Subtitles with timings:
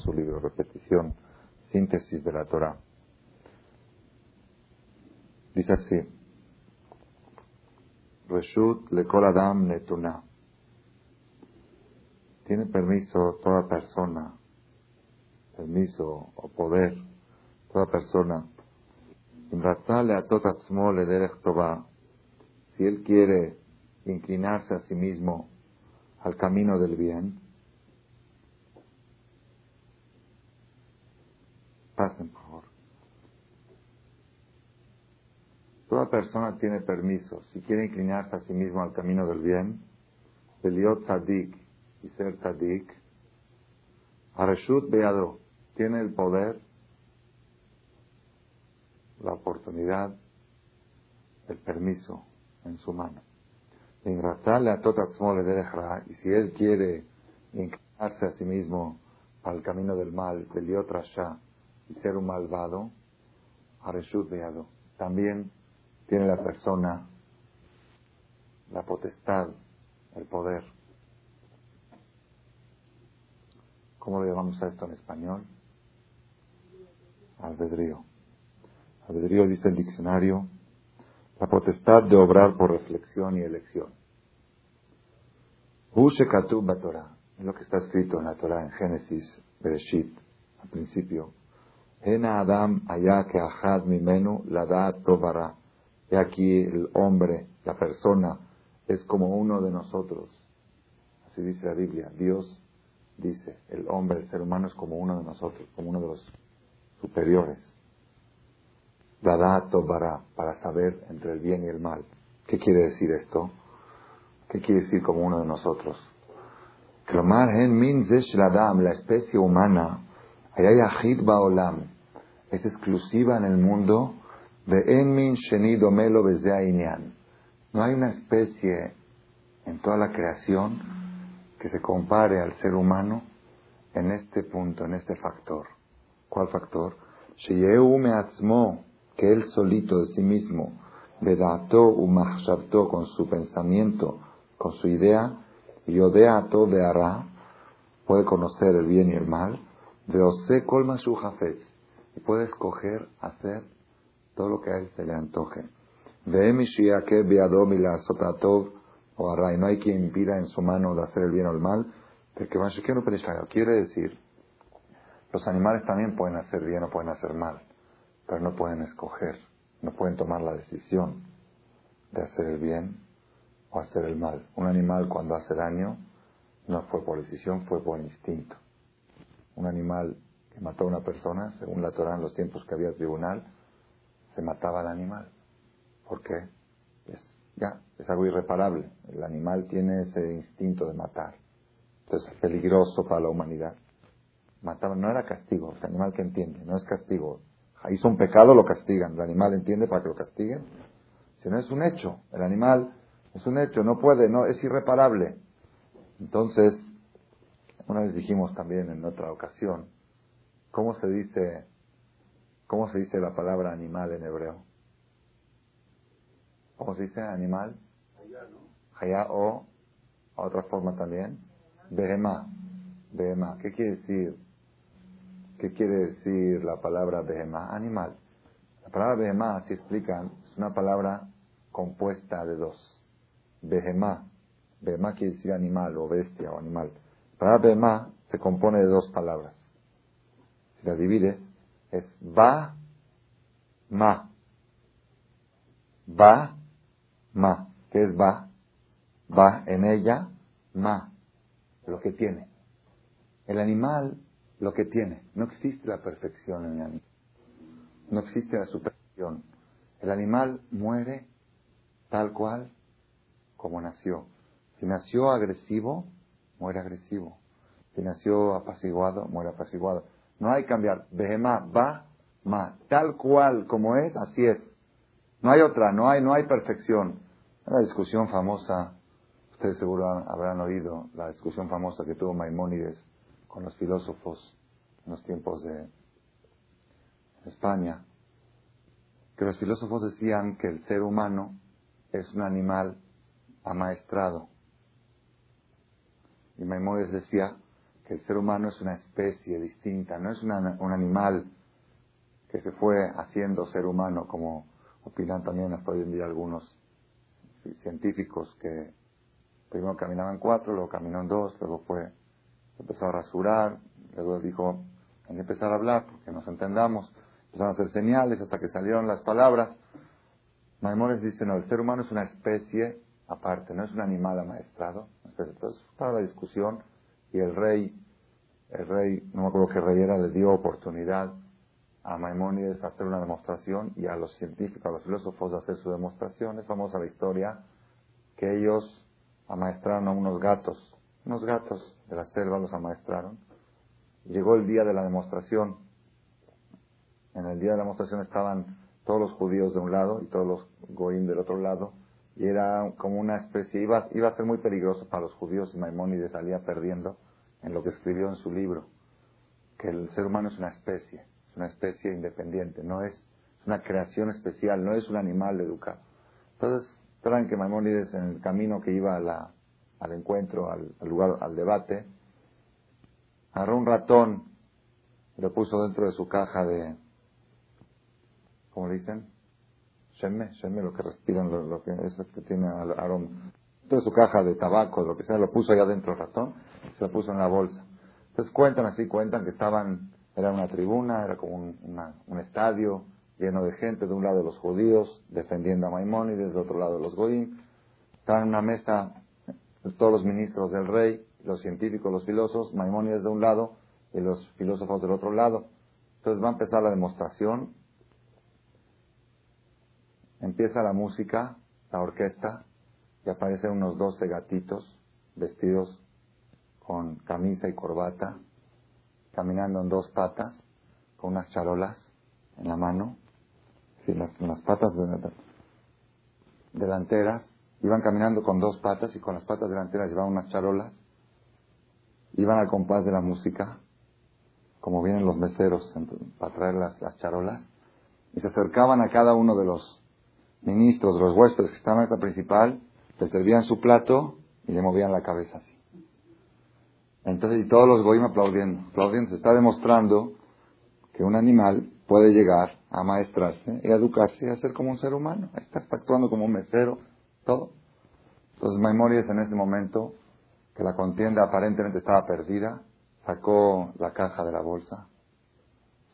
[0.00, 1.14] su libro Repetición,
[1.70, 2.76] Síntesis de la Torah.
[5.54, 5.96] Dice así,
[8.28, 10.22] Reshut lekol adam netuna.
[12.44, 14.34] Tiene permiso toda persona,
[15.56, 16.96] permiso o poder,
[17.72, 18.46] toda persona.
[22.76, 23.58] Si él quiere
[24.04, 25.48] inclinarse a sí mismo
[26.20, 27.40] al camino del bien,
[32.00, 32.64] pasen por favor.
[35.90, 39.82] Toda persona tiene permiso, si quiere inclinarse a sí mismo al camino del bien,
[40.62, 41.54] Beliot Tzadik
[42.02, 42.90] y ser Tzadik,
[44.34, 45.40] Areshut Beado
[45.74, 46.58] tiene el poder,
[49.22, 50.16] la oportunidad,
[51.48, 52.24] el permiso
[52.64, 53.20] en su mano.
[54.06, 54.14] Y
[56.14, 57.04] si él quiere
[57.52, 58.98] inclinarse a sí mismo
[59.42, 61.49] al camino del mal, Beliot Rasha, y
[62.02, 62.90] ser un malvado,
[63.82, 65.50] Areshut Beado, también
[66.06, 67.06] tiene la persona
[68.70, 69.48] la potestad,
[70.14, 70.62] el poder.
[73.98, 75.44] ¿Cómo le llamamos a esto en español?
[77.38, 78.04] Albedrío.
[79.08, 80.46] Albedrío dice el diccionario,
[81.40, 83.92] la potestad de obrar por reflexión y elección.
[86.80, 90.16] Torah, es lo que está escrito en la Torah en Génesis, Bereshit,
[90.62, 91.32] al principio.
[92.02, 92.82] Ena Adam
[93.30, 95.54] que ahad mimenu la tovara.
[96.10, 98.38] He aquí el hombre, la persona,
[98.86, 100.28] es como uno de nosotros.
[101.30, 102.10] Así dice la Biblia.
[102.16, 102.60] Dios
[103.16, 106.32] dice, el hombre, el ser humano es como uno de nosotros, como uno de los
[107.00, 107.58] superiores.
[109.22, 112.04] Dadato bara, para saber entre el bien y el mal.
[112.46, 113.50] ¿Qué quiere decir esto?
[114.48, 115.96] ¿Qué quiere decir como uno de nosotros?
[118.82, 120.06] la especie humana,
[122.50, 124.14] es exclusiva en el mundo
[127.72, 128.94] no hay una especie
[129.66, 130.78] en toda la creación
[131.58, 133.22] que se compare al ser humano
[133.94, 135.66] en este punto, en este factor.
[136.28, 136.96] ¿Cuál factor?
[139.16, 140.72] que él solito de sí mismo,
[141.20, 141.88] vedato
[142.88, 144.20] con su pensamiento,
[144.56, 145.36] con su idea,
[145.86, 147.26] yodeato beara,
[148.06, 149.60] puede conocer el bien y el mal,
[150.12, 151.14] veose colma su
[152.16, 153.62] y puede escoger hacer
[154.34, 155.64] todo lo que a él se le antoje.
[159.16, 161.58] o array, no hay quien impida en su mano de hacer el bien o el
[161.58, 161.86] mal,
[162.34, 162.58] porque
[163.48, 164.18] quiere decir,
[165.32, 167.60] los animales también pueden hacer bien o pueden hacer mal,
[168.26, 169.36] pero no pueden escoger,
[169.82, 171.22] no pueden tomar la decisión
[172.12, 172.96] de hacer el bien
[173.70, 174.46] o hacer el mal.
[174.56, 175.98] Un animal cuando hace daño
[176.66, 178.56] no fue por decisión, fue por instinto.
[179.60, 180.16] Un animal
[180.54, 183.44] que mató a una persona, según la Torah en los tiempos que había tribunal,
[184.34, 185.28] se mataba al animal.
[186.08, 186.48] ¿Por qué?
[187.06, 187.20] Es,
[187.56, 188.88] ya, es algo irreparable.
[189.08, 191.34] El animal tiene ese instinto de matar.
[192.06, 193.76] Entonces es peligroso para la humanidad.
[194.62, 197.42] Mataba, no era castigo, el animal que entiende, no es castigo.
[197.90, 199.12] Hizo un pecado, lo castigan.
[199.12, 200.64] El animal entiende para que lo castiguen.
[201.42, 202.94] Si no es un hecho, el animal
[203.34, 205.36] es un hecho, no puede, no, es irreparable.
[206.18, 206.72] Entonces,
[207.86, 209.86] una vez dijimos también en otra ocasión,
[210.70, 211.64] ¿cómo se dice
[212.70, 214.62] ¿Cómo se dice la palabra animal en hebreo?
[216.76, 217.74] ¿Cómo se dice animal?
[218.94, 219.66] Hayá o,
[220.36, 221.40] a otra forma también,
[221.90, 222.46] behemá.
[223.10, 223.58] Behemá.
[223.58, 224.36] ¿Qué quiere decir?
[225.58, 227.74] ¿Qué quiere decir la palabra behemá?
[227.74, 228.14] Animal.
[228.84, 231.28] La palabra behemá, así explican, es una palabra
[231.72, 233.02] compuesta de dos.
[233.62, 234.28] Behemá.
[234.80, 236.92] Behemá quiere decir animal o bestia o animal.
[237.40, 239.54] Behemá se compone de dos palabras.
[240.80, 241.40] Si la divides,
[241.90, 242.74] es va,
[243.88, 244.30] ma.
[246.08, 246.56] Va,
[247.32, 247.68] ma.
[247.90, 248.48] ¿Qué es va?
[249.36, 250.28] Va en ella,
[250.74, 251.12] ma.
[251.86, 252.46] Lo que tiene.
[253.46, 254.18] El animal,
[254.58, 255.22] lo que tiene.
[255.34, 257.02] No existe la perfección en el animal.
[258.10, 259.42] No existe la superstición.
[260.00, 261.26] El animal muere
[262.10, 262.70] tal cual
[263.56, 264.26] como nació.
[264.78, 266.06] Si nació agresivo,
[266.60, 267.38] muere agresivo.
[267.94, 270.04] Si nació apaciguado, muere apaciguado.
[270.38, 271.06] No hay que cambiar.
[271.10, 272.06] Behemá, va,
[272.44, 272.78] ma.
[272.88, 274.62] Tal cual como es, así es.
[275.42, 277.18] No hay otra, no hay, no hay perfección.
[277.66, 278.92] La discusión famosa,
[279.52, 282.96] ustedes seguro habrán oído la discusión famosa que tuvo Maimónides
[283.48, 284.56] con los filósofos
[285.06, 285.88] en los tiempos de
[287.46, 288.04] España,
[289.36, 291.58] que los filósofos decían que el ser humano
[292.12, 292.96] es un animal
[293.64, 294.48] amaestrado.
[296.60, 297.56] Y Maimónides decía
[298.06, 301.50] que el ser humano es una especie distinta, no es un animal
[302.50, 304.66] que se fue haciendo ser humano, como
[305.04, 306.76] opinan también hasta hoy en día algunos
[307.82, 308.92] científicos que
[309.70, 312.12] primero caminaban cuatro, luego caminaron dos, luego fue,
[312.78, 313.78] empezó a rasurar,
[314.14, 314.84] luego dijo,
[315.28, 317.10] hay que empezar a hablar porque nos entendamos,
[317.46, 319.70] empezaron a hacer señales hasta que salieron las palabras.
[320.82, 325.08] Maimonides dice, no, el ser humano es una especie aparte, no es un animal amaestrado.
[325.48, 326.82] Entonces estaba la discusión
[327.32, 327.94] y el rey,
[328.70, 331.32] el rey, no me acuerdo qué rey era, le dio oportunidad
[332.02, 335.90] a Maimónides hacer una demostración y a los científicos, a los filósofos de hacer su
[335.90, 336.58] demostración.
[336.58, 337.60] Es famosa la historia
[338.36, 339.04] que ellos
[339.48, 340.78] amaestraron a unos gatos,
[341.26, 343.38] unos gatos de la selva los amaestraron.
[344.24, 345.76] Llegó el día de la demostración.
[347.34, 350.46] En el día de la demostración estaban todos los judíos de un lado y todos
[350.46, 351.92] los goín del otro lado.
[352.40, 355.76] Y era como una especie, iba, iba a ser muy peligroso para los judíos y
[355.76, 357.18] Maimónides salía perdiendo
[357.62, 358.86] en lo que escribió en su libro,
[359.78, 361.20] que el ser humano es una especie
[361.50, 363.22] es una especie independiente, no es,
[363.66, 365.98] una creación especial, no es un animal educado.
[366.54, 366.88] Entonces,
[367.20, 372.06] traen que Maimónides en el camino que iba al encuentro, al, lugar, al debate,
[373.52, 374.44] agarró un ratón
[375.36, 376.96] y lo puso dentro de su caja de,
[378.72, 379.26] ¿cómo le dicen?
[380.20, 383.28] Shemme, shemme, lo que respiran, lo, que es que tiene aroma.
[383.88, 386.54] De su caja de tabaco, lo que sea, lo puso allá dentro el ratón,
[386.98, 387.84] se lo puso en la bolsa.
[388.30, 393.04] Entonces cuentan así, cuentan que estaban era una tribuna, era como un, estadio
[393.38, 397.14] lleno de gente, de un lado los judíos defendiendo a Maimónides, de otro lado los
[397.14, 397.60] goín.
[398.20, 399.14] Estaban en una mesa
[399.98, 403.72] todos los ministros del rey, los científicos, los filósofos, Maimónides de un lado
[404.12, 405.66] y los filósofos del otro lado.
[406.18, 407.74] Entonces va a empezar la demostración.
[410.40, 411.56] Empieza la música,
[411.92, 412.64] la orquesta,
[413.24, 414.84] y aparecen unos doce gatitos
[415.36, 415.98] vestidos
[416.78, 418.38] con camisa y corbata,
[419.32, 420.54] caminando en dos patas,
[421.16, 422.02] con unas charolas
[422.56, 423.16] en la mano,
[424.04, 424.30] sí, las,
[424.62, 424.92] patas
[426.72, 427.42] delanteras,
[427.82, 430.92] iban caminando con dos patas y con las patas delanteras llevaban unas charolas,
[432.34, 433.78] iban al compás de la música,
[434.80, 435.94] como vienen los meseros
[436.38, 437.62] para traer las, las charolas,
[438.32, 439.99] y se acercaban a cada uno de los
[440.62, 442.80] ministros, los huéspedes que estaban en esta principal,
[443.18, 445.70] le servían su plato y le movían la cabeza así.
[447.24, 450.32] Entonces, y todos los goyim aplaudiendo, aplaudiendo, se está demostrando
[451.12, 455.14] que un animal puede llegar a maestrarse y educarse y a ser como un ser
[455.14, 455.50] humano.
[455.56, 456.98] Está, está actuando como un mesero,
[457.44, 457.70] todo.
[458.54, 460.14] Entonces, Maimonides en ese momento,
[460.74, 462.82] que la contienda aparentemente estaba perdida,
[463.26, 465.06] sacó la caja de la bolsa,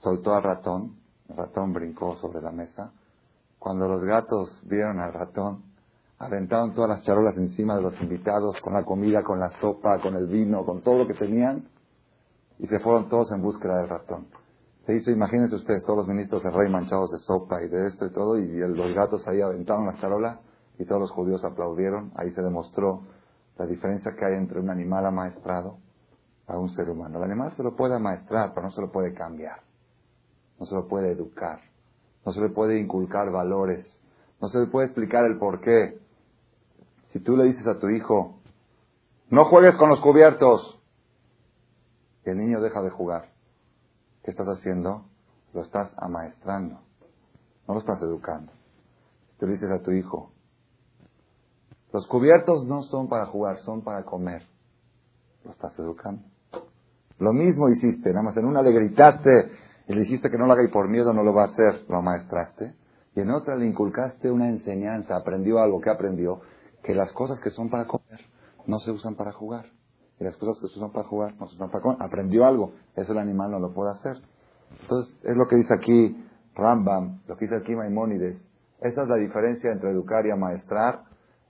[0.02, 0.96] soltó al ratón,
[1.28, 2.92] el ratón brincó sobre la mesa.
[3.66, 5.64] Cuando los gatos vieron al ratón,
[6.20, 10.14] aventaron todas las charolas encima de los invitados, con la comida, con la sopa, con
[10.14, 11.66] el vino, con todo lo que tenían,
[12.60, 14.28] y se fueron todos en búsqueda del ratón.
[14.86, 18.06] Se hizo, imagínense ustedes, todos los ministros del rey manchados de sopa y de esto
[18.06, 20.40] y todo, y los gatos ahí aventaron las charolas,
[20.78, 22.12] y todos los judíos aplaudieron.
[22.14, 23.02] Ahí se demostró
[23.58, 25.78] la diferencia que hay entre un animal amaestrado
[26.46, 27.18] a un ser humano.
[27.18, 29.58] El animal se lo puede amaestrar, pero no se lo puede cambiar.
[30.60, 31.65] No se lo puede educar.
[32.26, 33.87] No se le puede inculcar valores.
[34.40, 36.00] No se le puede explicar el por qué.
[37.11, 38.40] Si tú le dices a tu hijo,
[39.31, 40.78] no juegues con los cubiertos,
[42.25, 43.31] y el niño deja de jugar,
[44.25, 45.06] ¿qué estás haciendo?
[45.54, 46.80] Lo estás amaestrando,
[47.66, 48.52] no lo estás educando.
[49.30, 50.33] Si tú le dices a tu hijo,
[51.92, 54.42] los cubiertos no son para jugar, son para comer,
[55.45, 56.25] lo estás educando.
[57.18, 60.52] Lo mismo hiciste, nada más en una le gritaste y le dijiste que no lo
[60.52, 62.75] haga y por miedo no lo va a hacer, lo amaestraste.
[63.14, 66.40] Y en otra le inculcaste una enseñanza, aprendió algo que aprendió
[66.83, 68.21] que las cosas que son para comer
[68.66, 69.66] no se usan para jugar.
[70.19, 71.99] Y las cosas que se usan para jugar no se usan para comer.
[72.00, 74.16] Aprendió algo, eso el animal no lo puede hacer.
[74.81, 76.25] Entonces, es lo que dice aquí
[76.55, 78.37] Rambam, lo que dice aquí Maimónides.
[78.81, 81.05] Esa es la diferencia entre educar y amaestrar.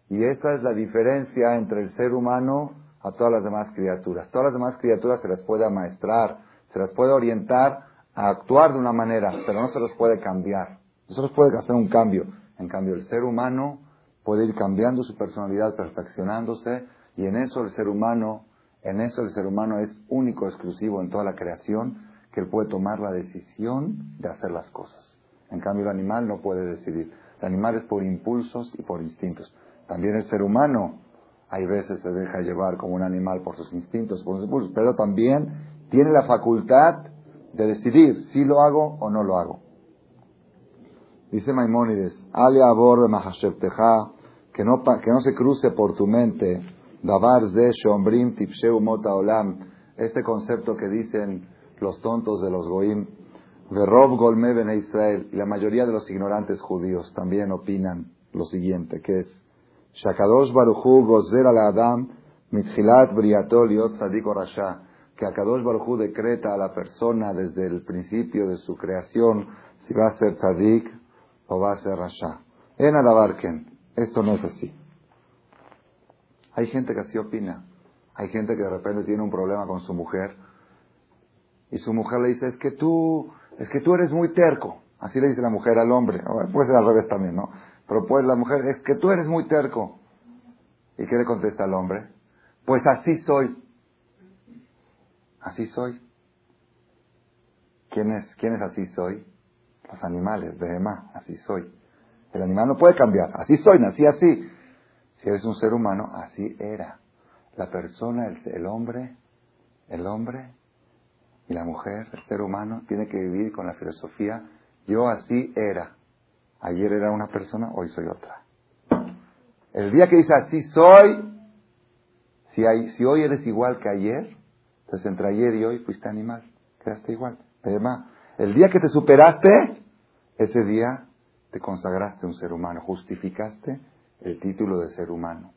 [0.08, 4.30] Y esa es la diferencia entre el ser humano a todas las demás criaturas.
[4.30, 6.38] Todas las demás criaturas se las puede amaestrar,
[6.72, 10.78] se las puede orientar a actuar de una manera, pero no se las puede cambiar.
[11.08, 12.24] No se les puede hacer un cambio.
[12.58, 13.80] En cambio, el ser humano
[14.24, 18.46] puede ir cambiando su personalidad, perfeccionándose, y en eso el ser humano,
[18.82, 22.68] en eso el ser humano es único, exclusivo en toda la creación, que él puede
[22.70, 25.04] tomar la decisión de hacer las cosas.
[25.50, 27.12] En cambio, el animal no puede decidir.
[27.40, 29.54] El animal es por impulsos y por instintos.
[29.88, 31.00] También el ser humano,
[31.50, 34.94] hay veces se deja llevar como un animal por sus instintos, por sus impulsos, pero
[34.96, 37.15] también tiene la facultad
[37.56, 39.60] de decidir si lo hago o no lo hago.
[41.30, 43.08] Dice Maimónides, Ale abor
[44.52, 46.62] que no, se cruce por tu mente,
[47.02, 49.58] Davar ze shombrim tipsheu mota olam,
[49.96, 51.46] este concepto que dicen
[51.80, 53.06] los tontos de los goim,
[53.70, 58.44] de Rob Golme Ben Israel, y la mayoría de los ignorantes judíos también opinan lo
[58.44, 59.42] siguiente, que es
[59.92, 62.08] Shakadosh Baruchu Gozer al Adam
[62.50, 64.85] Mitchilat Briatol Yot Rasha,
[65.16, 69.48] que Akadosh Baruchu decreta a la persona desde el principio de su creación
[69.86, 70.90] si va a ser Tzadik
[71.46, 72.40] o va a ser Rasha.
[72.78, 74.74] En Adabarken, esto no es así.
[76.54, 77.64] Hay gente que así opina.
[78.14, 80.36] Hay gente que de repente tiene un problema con su mujer
[81.70, 84.82] y su mujer le dice, es que tú, es que tú eres muy terco.
[84.98, 86.22] Así le dice la mujer al hombre.
[86.52, 87.50] Puede ser al revés también, ¿no?
[87.86, 89.98] Pero pues la mujer, es que tú eres muy terco.
[90.98, 92.08] ¿Y qué le contesta al hombre?
[92.64, 93.56] Pues así soy.
[95.46, 96.00] Así soy.
[97.90, 99.24] ¿Quién es, quién es así soy?
[99.88, 101.72] Los animales, Behemá, así soy.
[102.32, 103.30] El animal no puede cambiar.
[103.32, 104.50] Así soy, nací así.
[105.18, 106.98] Si eres un ser humano, así era.
[107.56, 109.16] La persona, el, el hombre,
[109.88, 110.52] el hombre
[111.48, 114.42] y la mujer, el ser humano, tiene que vivir con la filosofía,
[114.88, 115.94] yo así era.
[116.60, 118.42] Ayer era una persona, hoy soy otra.
[119.72, 121.38] El día que dice así soy,
[122.52, 124.35] si, hay, si hoy eres igual que ayer,
[124.86, 126.44] entonces entre ayer y hoy fuiste animal,
[126.82, 127.38] quedaste igual.
[127.64, 128.06] Además,
[128.38, 129.82] el día que te superaste,
[130.38, 131.06] ese día
[131.50, 133.80] te consagraste un ser humano, justificaste
[134.20, 135.52] el título de ser humano.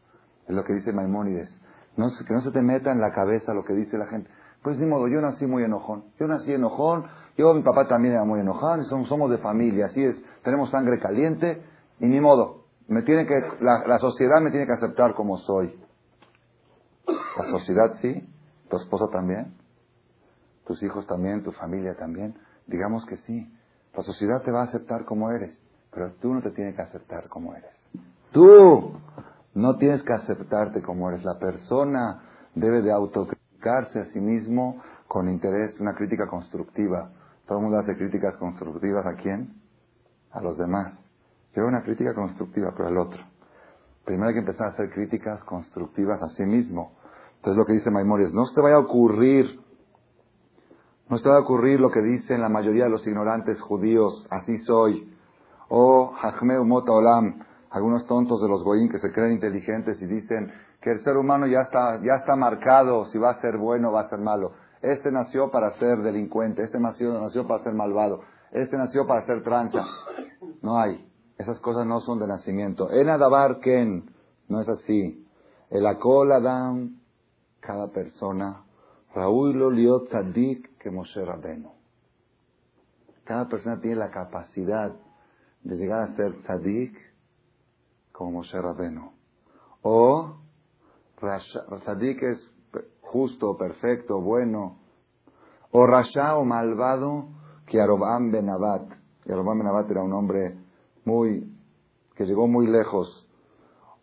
[0.48, 1.50] Es lo que dice Maimónides.
[1.96, 4.30] No, que no se te meta en la cabeza lo que dice la gente.
[4.64, 6.06] Pues ni modo, yo nací muy enojón.
[6.20, 7.06] Yo nací enojón,
[7.38, 11.00] yo, mi papá también era muy enojón, somos, somos de familia, así es, tenemos sangre
[11.00, 11.64] caliente,
[12.00, 12.66] y ni modo.
[12.88, 15.80] Me tiene que, la, la sociedad me tiene que aceptar como soy.
[17.08, 18.28] La sociedad sí,
[18.70, 19.54] tu esposa también,
[20.66, 22.36] tus hijos también, tu familia también.
[22.68, 23.52] Digamos que sí.
[23.96, 25.60] La sociedad te va a aceptar como eres,
[25.92, 27.74] pero tú no te tienes que aceptar como eres.
[28.32, 28.94] Tú
[29.56, 31.24] no tienes que aceptarte como eres.
[31.24, 32.22] La persona
[32.54, 37.12] debe de autocriticarse a sí mismo con interés, una crítica constructiva.
[37.48, 39.56] Todo el mundo hace críticas constructivas a quién?
[40.32, 40.94] A los demás.
[41.52, 43.24] Quiero una crítica constructiva, pero al otro.
[44.06, 46.99] Primero hay que empezar a hacer críticas constructivas a sí mismo.
[47.40, 49.62] Entonces lo que dice Maimonides, no se te vaya a ocurrir,
[51.08, 54.28] no se te vaya a ocurrir lo que dicen la mayoría de los ignorantes judíos,
[54.30, 55.16] así soy.
[55.70, 60.52] O Hachmeu Mota Olam, algunos tontos de los goyim que se creen inteligentes y dicen
[60.82, 63.94] que el ser humano ya está, ya está marcado si va a ser bueno o
[63.94, 64.52] va a ser malo.
[64.82, 69.44] Este nació para ser delincuente, este nació, nació para ser malvado, este nació para ser
[69.44, 69.86] tranza.
[70.62, 71.06] No hay.
[71.38, 72.92] Esas cosas no son de nacimiento.
[72.92, 74.12] En Adabar Ken,
[74.50, 75.26] no es así.
[75.70, 76.99] El Akol Adam,
[77.60, 78.64] cada persona,
[79.14, 81.72] Raúl Liot Tzadik que Moshe Rabenu.
[83.24, 84.96] Cada persona tiene la capacidad
[85.64, 86.98] de llegar a ser Tzadik
[88.12, 89.12] como Moshe Rabenu.
[89.82, 90.38] O
[91.20, 92.52] Tzadik es
[93.02, 94.78] justo, perfecto, bueno.
[95.72, 97.30] O Rasha o malvado
[97.66, 98.92] que Arobam Benabat.
[99.26, 100.58] Y Arobam Benabat era un hombre
[101.06, 101.56] muy,
[102.16, 103.28] que llegó muy lejos.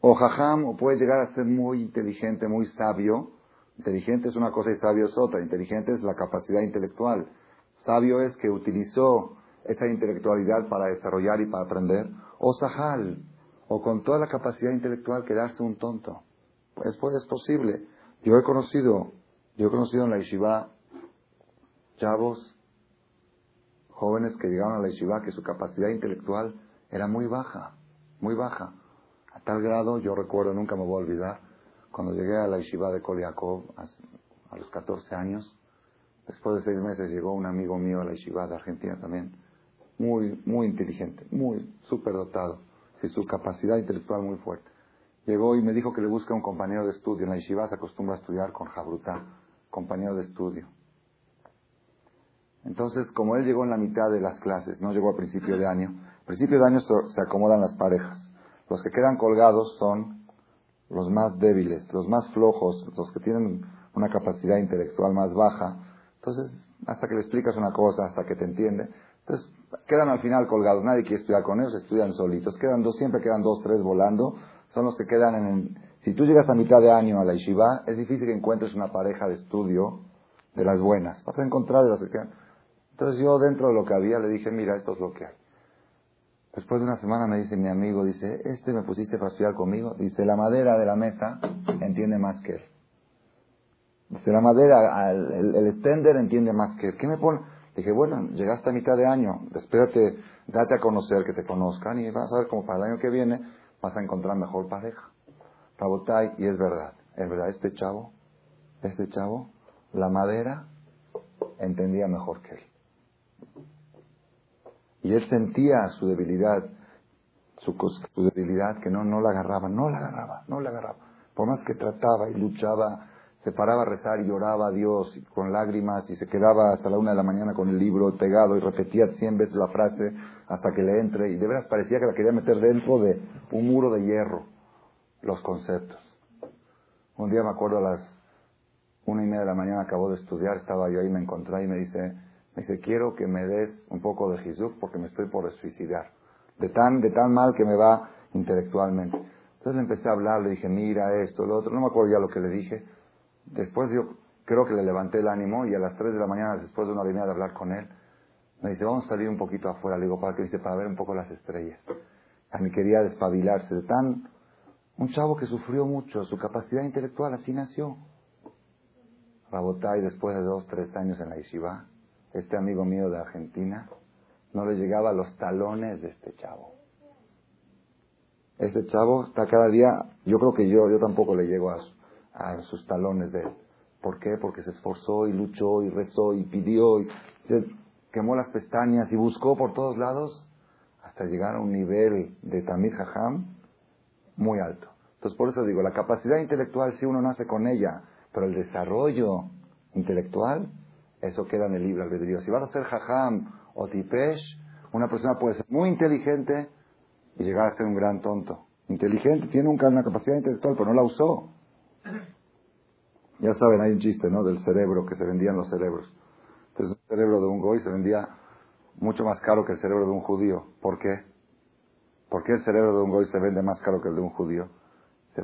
[0.01, 3.31] O Jajam, o puede llegar a ser muy inteligente, muy sabio.
[3.79, 5.41] Inteligente es una cosa y sabio es otra.
[5.41, 7.29] Inteligente es la capacidad intelectual.
[7.85, 12.07] Sabio es que utilizó esa intelectualidad para desarrollar y para aprender.
[12.39, 13.23] O Sahal,
[13.69, 16.23] o con toda la capacidad intelectual quedarse un tonto.
[16.75, 17.87] Pues, pues es posible.
[18.23, 19.13] Yo he conocido,
[19.57, 20.71] yo he conocido en la yeshiva
[21.97, 22.55] chavos,
[23.91, 26.55] jóvenes que llegaron a la yeshiva que su capacidad intelectual
[26.91, 27.77] era muy baja,
[28.21, 28.75] muy baja.
[29.33, 31.41] A tal grado, yo recuerdo, nunca me voy a olvidar,
[31.97, 35.59] cuando llegué a la yeshiva de Koliakov a, los 14 años,
[36.29, 39.33] después de seis meses llegó un amigo mío a la yeshiva de Argentina también,
[39.97, 42.61] muy, muy inteligente, muy superdotado,
[43.03, 44.71] y su capacidad intelectual muy fuerte.
[45.25, 47.25] Llegó y me dijo que le busca un compañero de estudio.
[47.25, 49.25] En la yeshiva se acostumbra a estudiar con Jabrutá,
[49.71, 50.69] compañero de estudio.
[52.67, 55.67] Entonces, como él llegó en la mitad de las clases, no llegó a principio de
[55.67, 58.19] año, a principio de año se acomodan las parejas.
[58.69, 60.16] Los que quedan colgados son
[60.91, 63.63] los más débiles, los más flojos, los que tienen
[63.95, 65.77] una capacidad intelectual más baja.
[66.17, 66.53] Entonces,
[66.87, 68.89] hasta que le explicas una cosa, hasta que te entiende,
[69.21, 69.51] entonces
[69.87, 70.85] quedan al final colgados.
[70.85, 72.57] Nadie quiere estudiar con ellos, estudian solitos.
[72.59, 74.35] Quedan dos, siempre quedan dos, tres volando
[74.77, 75.79] son los que quedan en el...
[76.03, 78.93] Si tú llegas a mitad de año a la yeshiva, es difícil que encuentres una
[78.93, 80.01] pareja de estudio
[80.55, 81.25] de las buenas.
[81.25, 82.31] Vas a encontrar de las que quedan.
[82.93, 85.35] Entonces yo dentro de lo que había le dije, mira, esto es lo que hay.
[86.57, 89.95] Después de una semana me dice mi amigo, dice, este me pusiste para estudiar conmigo.
[89.99, 91.39] Dice, la madera de la mesa
[91.81, 92.63] entiende más que él.
[94.09, 96.97] Dice, la madera, el, el extender entiende más que él.
[96.97, 97.41] ¿Qué me pone?
[97.77, 102.11] Dije, bueno, llegaste a mitad de año, espérate, date a conocer, que te conozcan y
[102.11, 103.39] vas a ver cómo para el año que viene
[103.83, 105.11] vas a encontrar mejor pareja.
[105.77, 108.13] Rabotay, y es verdad, es verdad, este chavo,
[108.83, 109.51] este chavo,
[109.93, 110.65] la madera
[111.59, 112.61] entendía mejor que él.
[115.07, 116.65] Y él sentía su debilidad,
[117.59, 117.77] su,
[118.13, 120.99] su, debilidad, que no, no la agarraba, no la agarraba, no la agarraba.
[121.33, 123.07] Por más que trataba y luchaba,
[123.45, 126.99] se paraba a rezar y lloraba a Dios con lágrimas y se quedaba hasta la
[126.99, 130.13] una de la mañana con el libro pegado y repetía cien veces la frase
[130.49, 133.23] hasta que le entre y de veras parecía que la quería meter dentro de
[133.53, 134.47] un muro de hierro,
[135.23, 136.01] los conceptos.
[137.17, 138.01] Un día me acuerdo a las
[139.05, 141.69] una y media de la mañana acabó de estudiar, estaba yo ahí, me encontré y
[141.69, 142.26] me dice,
[142.63, 146.11] dice, quiero que me des un poco de Jesús porque me estoy por suicidar.
[146.59, 149.17] De tan, de tan mal que me va intelectualmente.
[149.17, 152.19] Entonces le empecé a hablar, le dije, mira esto, lo otro, no me acuerdo ya
[152.19, 152.85] lo que le dije.
[153.47, 156.57] Después yo creo que le levanté el ánimo y a las tres de la mañana,
[156.57, 157.87] después de una hora de hablar con él,
[158.63, 159.99] me dice, vamos a salir un poquito afuera.
[159.99, 160.43] Le digo, ¿para qué?
[160.43, 161.79] Dice, para ver un poco las estrellas.
[162.51, 164.29] A mí quería despabilarse de tan...
[164.99, 167.99] Un chavo que sufrió mucho, su capacidad intelectual así nació.
[169.51, 171.85] Rabotay, después de dos, tres años en la yeshiva,
[172.39, 173.89] este amigo mío de Argentina,
[174.53, 176.73] no le llegaba a los talones de este chavo.
[178.59, 179.91] Este chavo está cada día,
[180.25, 181.77] yo creo que yo, yo tampoco le llego a,
[182.33, 183.51] a sus talones de él.
[184.01, 184.37] ¿Por qué?
[184.41, 187.09] Porque se esforzó y luchó y rezó y pidió y
[188.13, 190.49] quemó las pestañas y buscó por todos lados
[191.03, 193.57] hasta llegar a un nivel de Tamir Jajam
[194.37, 194.89] muy alto.
[195.17, 198.03] Entonces por eso digo, la capacidad intelectual si uno nace con ella,
[198.33, 199.51] pero el desarrollo
[199.95, 200.71] intelectual,
[201.27, 202.41] eso queda en el libre albedrío.
[202.41, 204.41] Si vas a ser jajam o tipesh,
[204.93, 206.69] una persona puede ser muy inteligente
[207.37, 208.67] y llegar a ser un gran tonto.
[208.89, 211.51] Inteligente, tiene una capacidad intelectual, pero no la usó.
[213.41, 214.43] Ya saben, hay un chiste, ¿no?
[214.43, 216.11] Del cerebro, que se vendían los cerebros.
[216.71, 218.29] Entonces, el cerebro de un goy se vendía
[218.99, 220.67] mucho más caro que el cerebro de un judío.
[220.81, 221.25] ¿Por qué?
[222.31, 224.31] ¿Por qué el cerebro de un goy se vende más caro que el de un
[224.31, 224.69] judío?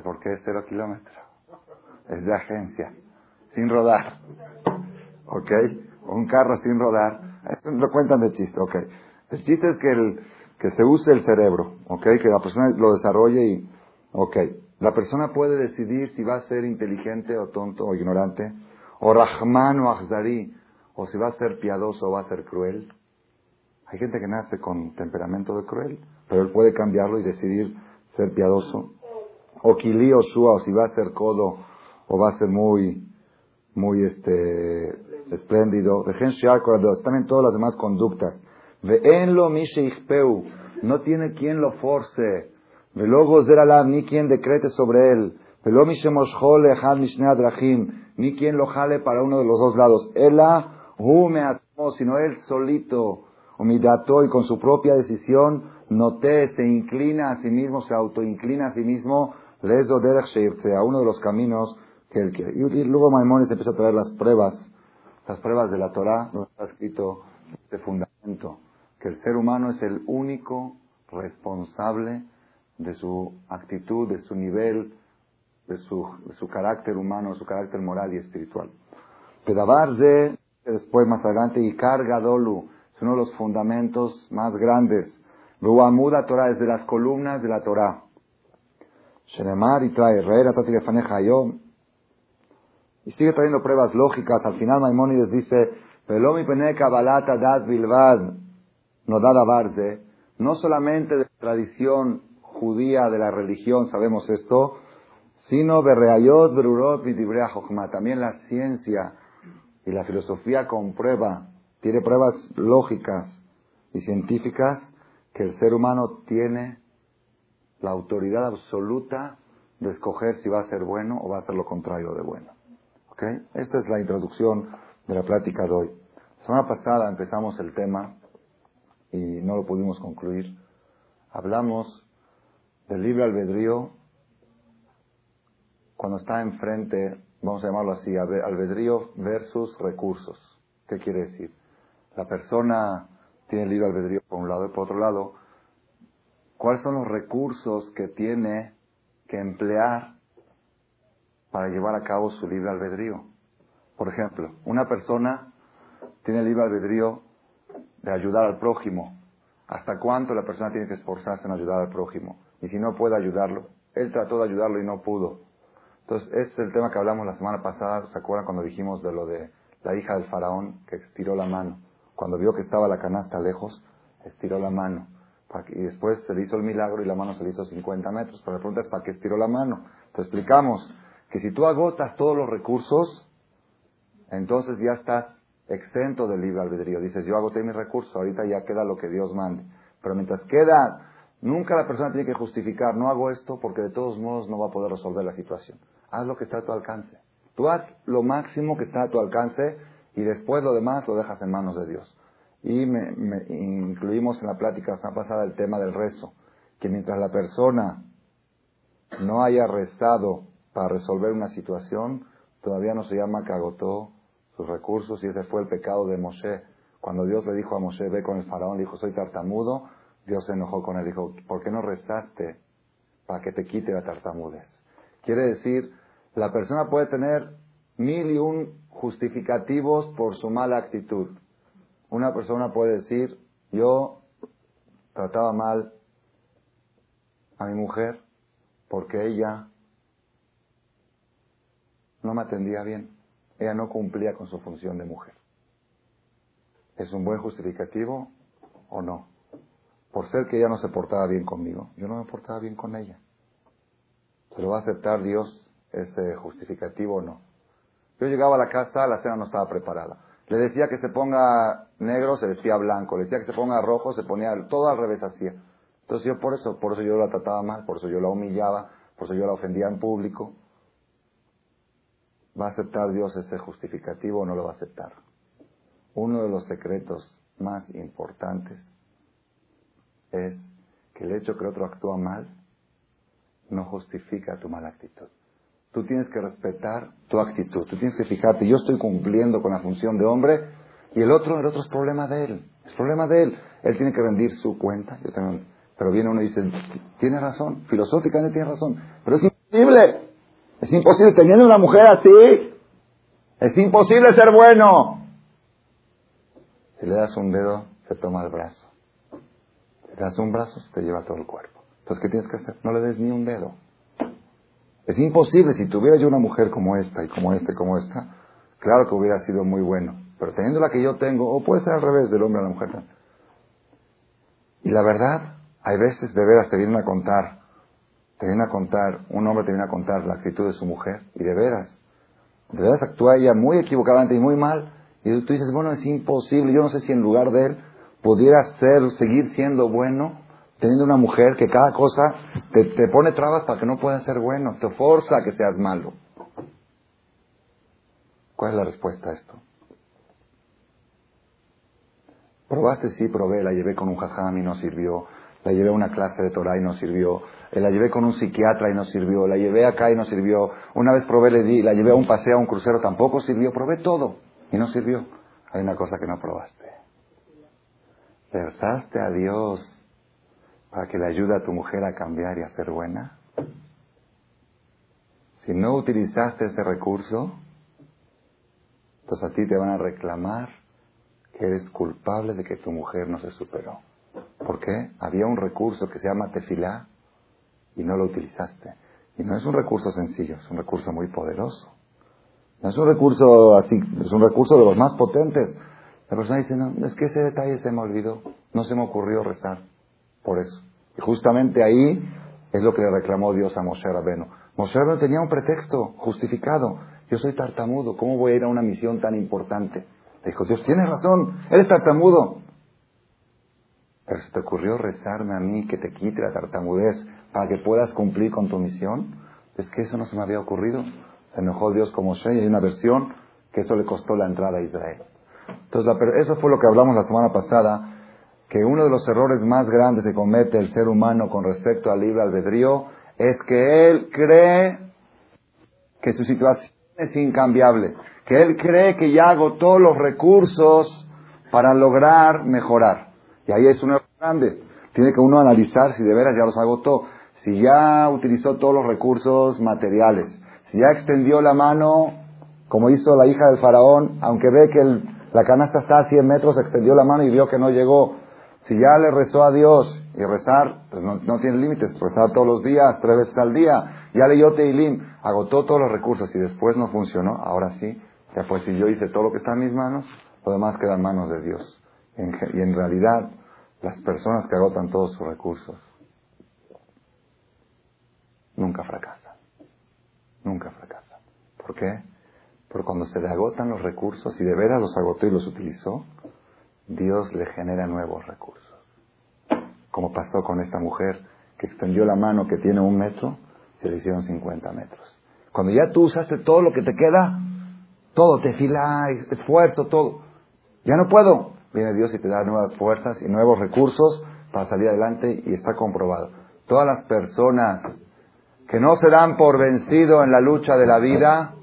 [0.03, 1.23] ¿Por qué es cero kilómetros?
[2.09, 2.93] es de agencia,
[3.53, 4.19] sin rodar.
[5.25, 5.51] ¿Ok?
[6.07, 7.19] Un carro sin rodar.
[7.63, 8.75] Lo cuentan de chiste, ¿ok?
[9.31, 10.19] El chiste es que, el,
[10.59, 12.03] que se use el cerebro, ¿ok?
[12.03, 13.69] Que la persona lo desarrolle y,
[14.11, 14.37] ¿ok?
[14.79, 18.53] La persona puede decidir si va a ser inteligente o tonto o ignorante,
[18.99, 20.53] o rahman o ahzari,
[20.95, 22.91] o si va a ser piadoso o va a ser cruel.
[23.87, 27.75] Hay gente que nace con temperamento de cruel, pero él puede cambiarlo y decidir
[28.15, 28.93] ser piadoso.
[29.61, 31.59] O kili o shua, o si va a ser codo
[32.07, 33.07] o va a ser muy,
[33.75, 34.93] muy este,
[35.31, 36.03] espléndido.
[37.03, 38.39] También todas las demás conductas.
[38.83, 39.49] en lo
[40.81, 42.51] no tiene quien lo force.
[42.93, 43.41] luego
[43.85, 45.37] ni quien decrete sobre él.
[48.15, 50.11] ni quien lo jale para uno de los dos lados.
[50.15, 51.41] Ela, hu me
[51.97, 53.25] sino él solito,
[53.57, 58.73] humidato y con su propia decisión, noté, se inclina a sí mismo, se autoinclina a
[58.73, 60.35] sí mismo, leso derech
[60.75, 61.77] a uno de los caminos
[62.15, 64.53] y luego Maimónides empieza a traer las pruebas,
[65.27, 67.21] las pruebas de la Torah, donde está escrito
[67.63, 68.59] este fundamento,
[68.99, 70.75] que el ser humano es el único
[71.11, 72.23] responsable
[72.77, 74.93] de su actitud, de su nivel,
[75.67, 78.69] de su, de su carácter humano, su carácter moral y espiritual.
[79.45, 85.13] Pedabarze, después más adelante, y carga dolu, es uno de los fundamentos más grandes.
[85.61, 88.03] Ruamuda Torah, es de las columnas de la Torah.
[89.27, 91.59] Shenemar y trae, Reera Tatilefaneja Yom,
[93.05, 94.45] y sigue trayendo pruebas lógicas.
[94.45, 95.71] Al final Maimónides dice,
[96.07, 98.33] Pelomi balata dad bilvad,
[99.07, 100.01] no dada barze,
[100.37, 104.77] no solamente de la tradición judía de la religión sabemos esto,
[105.49, 107.49] sino berreayot berurot vidibrea
[107.91, 109.13] También la ciencia
[109.85, 111.47] y la filosofía comprueba,
[111.81, 113.43] tiene pruebas lógicas
[113.93, 114.79] y científicas
[115.33, 116.79] que el ser humano tiene
[117.81, 119.37] la autoridad absoluta
[119.79, 122.52] de escoger si va a ser bueno o va a ser lo contrario de bueno.
[123.23, 124.69] Esta es la introducción
[125.07, 125.91] de la plática de hoy.
[126.39, 128.17] La semana pasada empezamos el tema
[129.13, 130.57] y no lo pudimos concluir.
[131.31, 132.05] Hablamos
[132.89, 133.91] del libre albedrío
[135.95, 140.37] cuando está enfrente, vamos a llamarlo así, albedrío versus recursos.
[140.89, 141.53] ¿Qué quiere decir?
[142.17, 143.07] La persona
[143.47, 145.35] tiene libre albedrío por un lado y por otro lado,
[146.57, 148.73] ¿cuáles son los recursos que tiene
[149.29, 150.13] que emplear
[151.53, 153.25] para llevar a cabo su libre albedrío.
[153.95, 155.53] Por ejemplo, una persona
[156.25, 157.21] tiene libre albedrío
[158.01, 159.21] de ayudar al prójimo.
[159.67, 162.39] ¿Hasta cuánto la persona tiene que esforzarse en ayudar al prójimo?
[162.59, 165.41] Y si no puede ayudarlo, él trató de ayudarlo y no pudo.
[166.01, 168.07] Entonces, ese es el tema que hablamos la semana pasada.
[168.11, 169.51] ¿Se acuerdan cuando dijimos de lo de
[169.83, 171.77] la hija del faraón que estiró la mano?
[172.15, 173.79] Cuando vio que estaba la canasta lejos,
[174.25, 175.05] estiró la mano.
[175.69, 178.41] Y después se le hizo el milagro y la mano se le hizo 50 metros.
[178.43, 179.85] Pero la pregunta es, ¿para qué estiró la mano?
[180.15, 180.91] Te explicamos
[181.33, 183.27] que si tú agotas todos los recursos,
[184.29, 185.25] entonces ya estás
[185.67, 187.01] exento del libre albedrío.
[187.01, 189.65] Dices, yo agoté mi recurso, ahorita ya queda lo que Dios mande.
[190.03, 191.09] Pero mientras queda,
[191.41, 194.67] nunca la persona tiene que justificar, no hago esto porque de todos modos no va
[194.67, 195.79] a poder resolver la situación.
[196.11, 197.17] Haz lo que está a tu alcance.
[197.55, 199.79] Tú haz lo máximo que está a tu alcance
[200.15, 202.15] y después lo demás lo dejas en manos de Dios.
[202.61, 203.11] Y me,
[203.49, 206.35] incluimos en la plática pasada el tema del rezo,
[206.79, 208.03] que mientras la persona
[209.19, 212.25] no haya rezado para resolver una situación,
[212.61, 214.11] todavía no se llama que agotó
[214.57, 216.63] sus recursos y ese fue el pecado de Moshe.
[216.99, 219.89] Cuando Dios le dijo a Moshe, ve con el faraón, le dijo, soy tartamudo,
[220.25, 222.57] Dios se enojó con él, dijo, ¿por qué no rezaste
[223.25, 224.67] para que te quite la tartamudez?
[225.21, 225.93] Quiere decir,
[226.35, 227.55] la persona puede tener
[227.97, 231.29] mil y un justificativos por su mala actitud.
[232.09, 233.37] Una persona puede decir,
[233.71, 234.21] yo
[235.13, 235.93] trataba mal
[237.57, 238.19] a mi mujer
[238.87, 239.67] porque ella
[242.23, 243.15] no me atendía bien.
[243.59, 245.33] Ella no cumplía con su función de mujer.
[246.97, 248.29] ¿Es un buen justificativo
[248.89, 249.27] o no?
[250.11, 252.95] Por ser que ella no se portaba bien conmigo, yo no me portaba bien con
[252.95, 253.19] ella.
[254.55, 257.41] ¿Se lo va a aceptar Dios ese justificativo o no?
[258.19, 260.19] Yo llegaba a la casa, la cena no estaba preparada.
[260.47, 263.17] Le decía que se ponga negro, se vestía blanco.
[263.17, 265.53] Le decía que se ponga rojo, se ponía todo al revés hacía.
[266.01, 268.91] Entonces yo por eso, por eso yo la trataba mal, por eso yo la humillaba,
[269.17, 270.53] por eso yo la ofendía en público.
[272.59, 275.13] ¿Va a aceptar Dios ese justificativo o no lo va a aceptar?
[276.13, 278.79] Uno de los secretos más importantes
[280.31, 280.59] es
[281.15, 282.47] que el hecho que el otro actúa mal
[283.69, 285.27] no justifica tu mala actitud.
[285.91, 287.85] Tú tienes que respetar tu actitud.
[287.87, 290.59] Tú tienes que fijarte, yo estoy cumpliendo con la función de hombre
[291.15, 292.71] y el otro, el otro es problema de él.
[292.85, 293.57] Es problema de él.
[293.83, 295.19] Él tiene que rendir su cuenta.
[295.97, 296.61] Pero viene uno y dice,
[297.19, 299.01] tiene razón, filosóficamente tiene razón.
[299.23, 300.32] Pero es imposible.
[300.81, 301.33] Es imposible.
[301.33, 302.73] Teniendo una mujer así,
[303.59, 305.25] es imposible ser bueno.
[306.99, 308.87] Si le das un dedo, se toma el brazo.
[309.31, 311.81] Si le das un brazo, se te lleva todo el cuerpo.
[311.99, 312.75] Entonces, ¿qué tienes que hacer?
[312.83, 313.75] No le des ni un dedo.
[315.05, 318.35] Es imposible, si tuviera yo una mujer como esta y como esta y como esta,
[318.79, 320.21] claro que hubiera sido muy bueno.
[320.39, 322.69] Pero teniendo la que yo tengo, o puede ser al revés, del hombre a la
[322.69, 322.89] mujer.
[324.83, 327.62] Y la verdad, hay veces de veras te vienen a contar,
[328.43, 331.21] te vienen a contar, un hombre te viene a contar la actitud de su mujer,
[331.33, 331.97] y de veras,
[332.73, 334.91] de veras actúa ella muy equivocadamente y muy mal,
[335.23, 337.77] y tú dices, bueno, es imposible, yo no sé si en lugar de él
[338.21, 340.41] pudiera ser, seguir siendo bueno,
[340.81, 342.35] teniendo una mujer que cada cosa
[342.73, 345.77] te, te pone trabas para que no puedas ser bueno, te forza a que seas
[345.77, 346.11] malo.
[348.57, 349.53] ¿Cuál es la respuesta a esto?
[352.67, 355.27] Probaste, sí, probé, la llevé con un jajam y no sirvió,
[355.63, 357.41] la llevé a una clase de Torah y no sirvió,
[357.79, 361.13] la llevé con un psiquiatra y no sirvió, la llevé acá y no sirvió, una
[361.13, 363.97] vez probé, le di, la llevé a un paseo, a un crucero, tampoco sirvió, probé
[363.97, 364.37] todo
[364.71, 365.25] y no sirvió.
[365.71, 366.85] Hay una cosa que no probaste.
[368.51, 369.99] Versaste a Dios
[370.91, 373.39] para que le ayude a tu mujer a cambiar y a ser buena?
[375.65, 377.51] Si no utilizaste ese recurso,
[379.21, 380.69] entonces a ti te van a reclamar
[381.57, 384.01] que eres culpable de que tu mujer no se superó.
[384.59, 385.11] ¿Por qué?
[385.19, 387.07] Había un recurso que se llama tefilá
[387.95, 388.95] y no lo utilizaste.
[389.37, 391.91] Y no es un recurso sencillo, es un recurso muy poderoso.
[392.81, 395.75] No es un recurso así, es un recurso de los más potentes.
[396.29, 398.41] La persona dice, no, es que ese detalle se me olvidó,
[398.73, 399.83] no se me ocurrió rezar.
[400.43, 400.81] Por eso.
[401.17, 402.21] Y justamente ahí
[402.71, 404.47] es lo que le reclamó Dios a Moshe Rabeno.
[404.75, 406.99] Moshe Rabeno tenía un pretexto justificado.
[407.29, 410.05] Yo soy tartamudo, ¿cómo voy a ir a una misión tan importante?
[410.43, 412.57] Le dijo, Dios, tienes razón, eres tartamudo.
[414.25, 417.15] Pero se te ocurrió rezarme a mí que te quite la tartamudez
[417.53, 419.35] para que puedas cumplir con tu misión.
[419.77, 421.03] Es que eso no se me había ocurrido.
[421.53, 423.33] Se enojó Dios con Moshe y hay una versión
[423.71, 425.21] que eso le costó la entrada a Israel.
[425.85, 428.13] Entonces, eso fue lo que hablamos la semana pasada
[428.73, 432.19] que uno de los errores más grandes que comete el ser humano con respecto al
[432.19, 433.05] libre albedrío
[433.37, 434.97] es que él cree
[436.23, 438.15] que su situación es incambiable,
[438.47, 441.27] que él cree que ya agotó los recursos
[441.71, 443.33] para lograr mejorar.
[443.67, 444.81] Y ahí es un error grande.
[445.13, 447.25] Tiene que uno analizar si de veras ya los agotó,
[447.63, 450.47] si ya utilizó todos los recursos materiales,
[450.91, 452.33] si ya extendió la mano,
[452.89, 454.99] como hizo la hija del faraón, aunque ve que
[455.53, 458.35] la canasta está a 100 metros, extendió la mano y vio que no llegó.
[458.83, 462.83] Si ya le rezó a Dios y rezar, pues no, tiene límites, rezar todos los
[462.83, 467.07] días, tres veces al día, ya leyó Teilim, agotó todos los recursos y después no
[467.07, 468.21] funcionó, ahora sí,
[468.55, 470.25] ya pues si yo hice todo lo que está en mis manos,
[470.65, 472.03] lo demás queda en manos de Dios.
[472.37, 473.51] y en realidad,
[474.01, 475.95] las personas que agotan todos sus recursos
[478.75, 479.55] nunca fracasan.
[480.63, 481.39] Nunca fracasan.
[481.77, 482.23] ¿Por qué?
[482.89, 486.25] Pero cuando se le agotan los recursos, y de veras los agotó y los utilizó,
[487.07, 488.93] Dios le genera nuevos recursos.
[490.11, 491.41] Como pasó con esta mujer
[491.77, 493.57] que extendió la mano que tiene un metro,
[493.99, 495.39] se le hicieron 50 metros.
[495.71, 497.59] Cuando ya tú usaste todo lo que te queda,
[498.33, 500.41] todo, te fila, esfuerzo, todo.
[501.03, 501.73] Ya no puedo.
[501.93, 505.95] Viene Dios y te da nuevas fuerzas y nuevos recursos para salir adelante y está
[505.95, 506.51] comprobado.
[506.87, 508.03] Todas las personas
[508.87, 511.73] que no se dan por vencido en la lucha de la vida,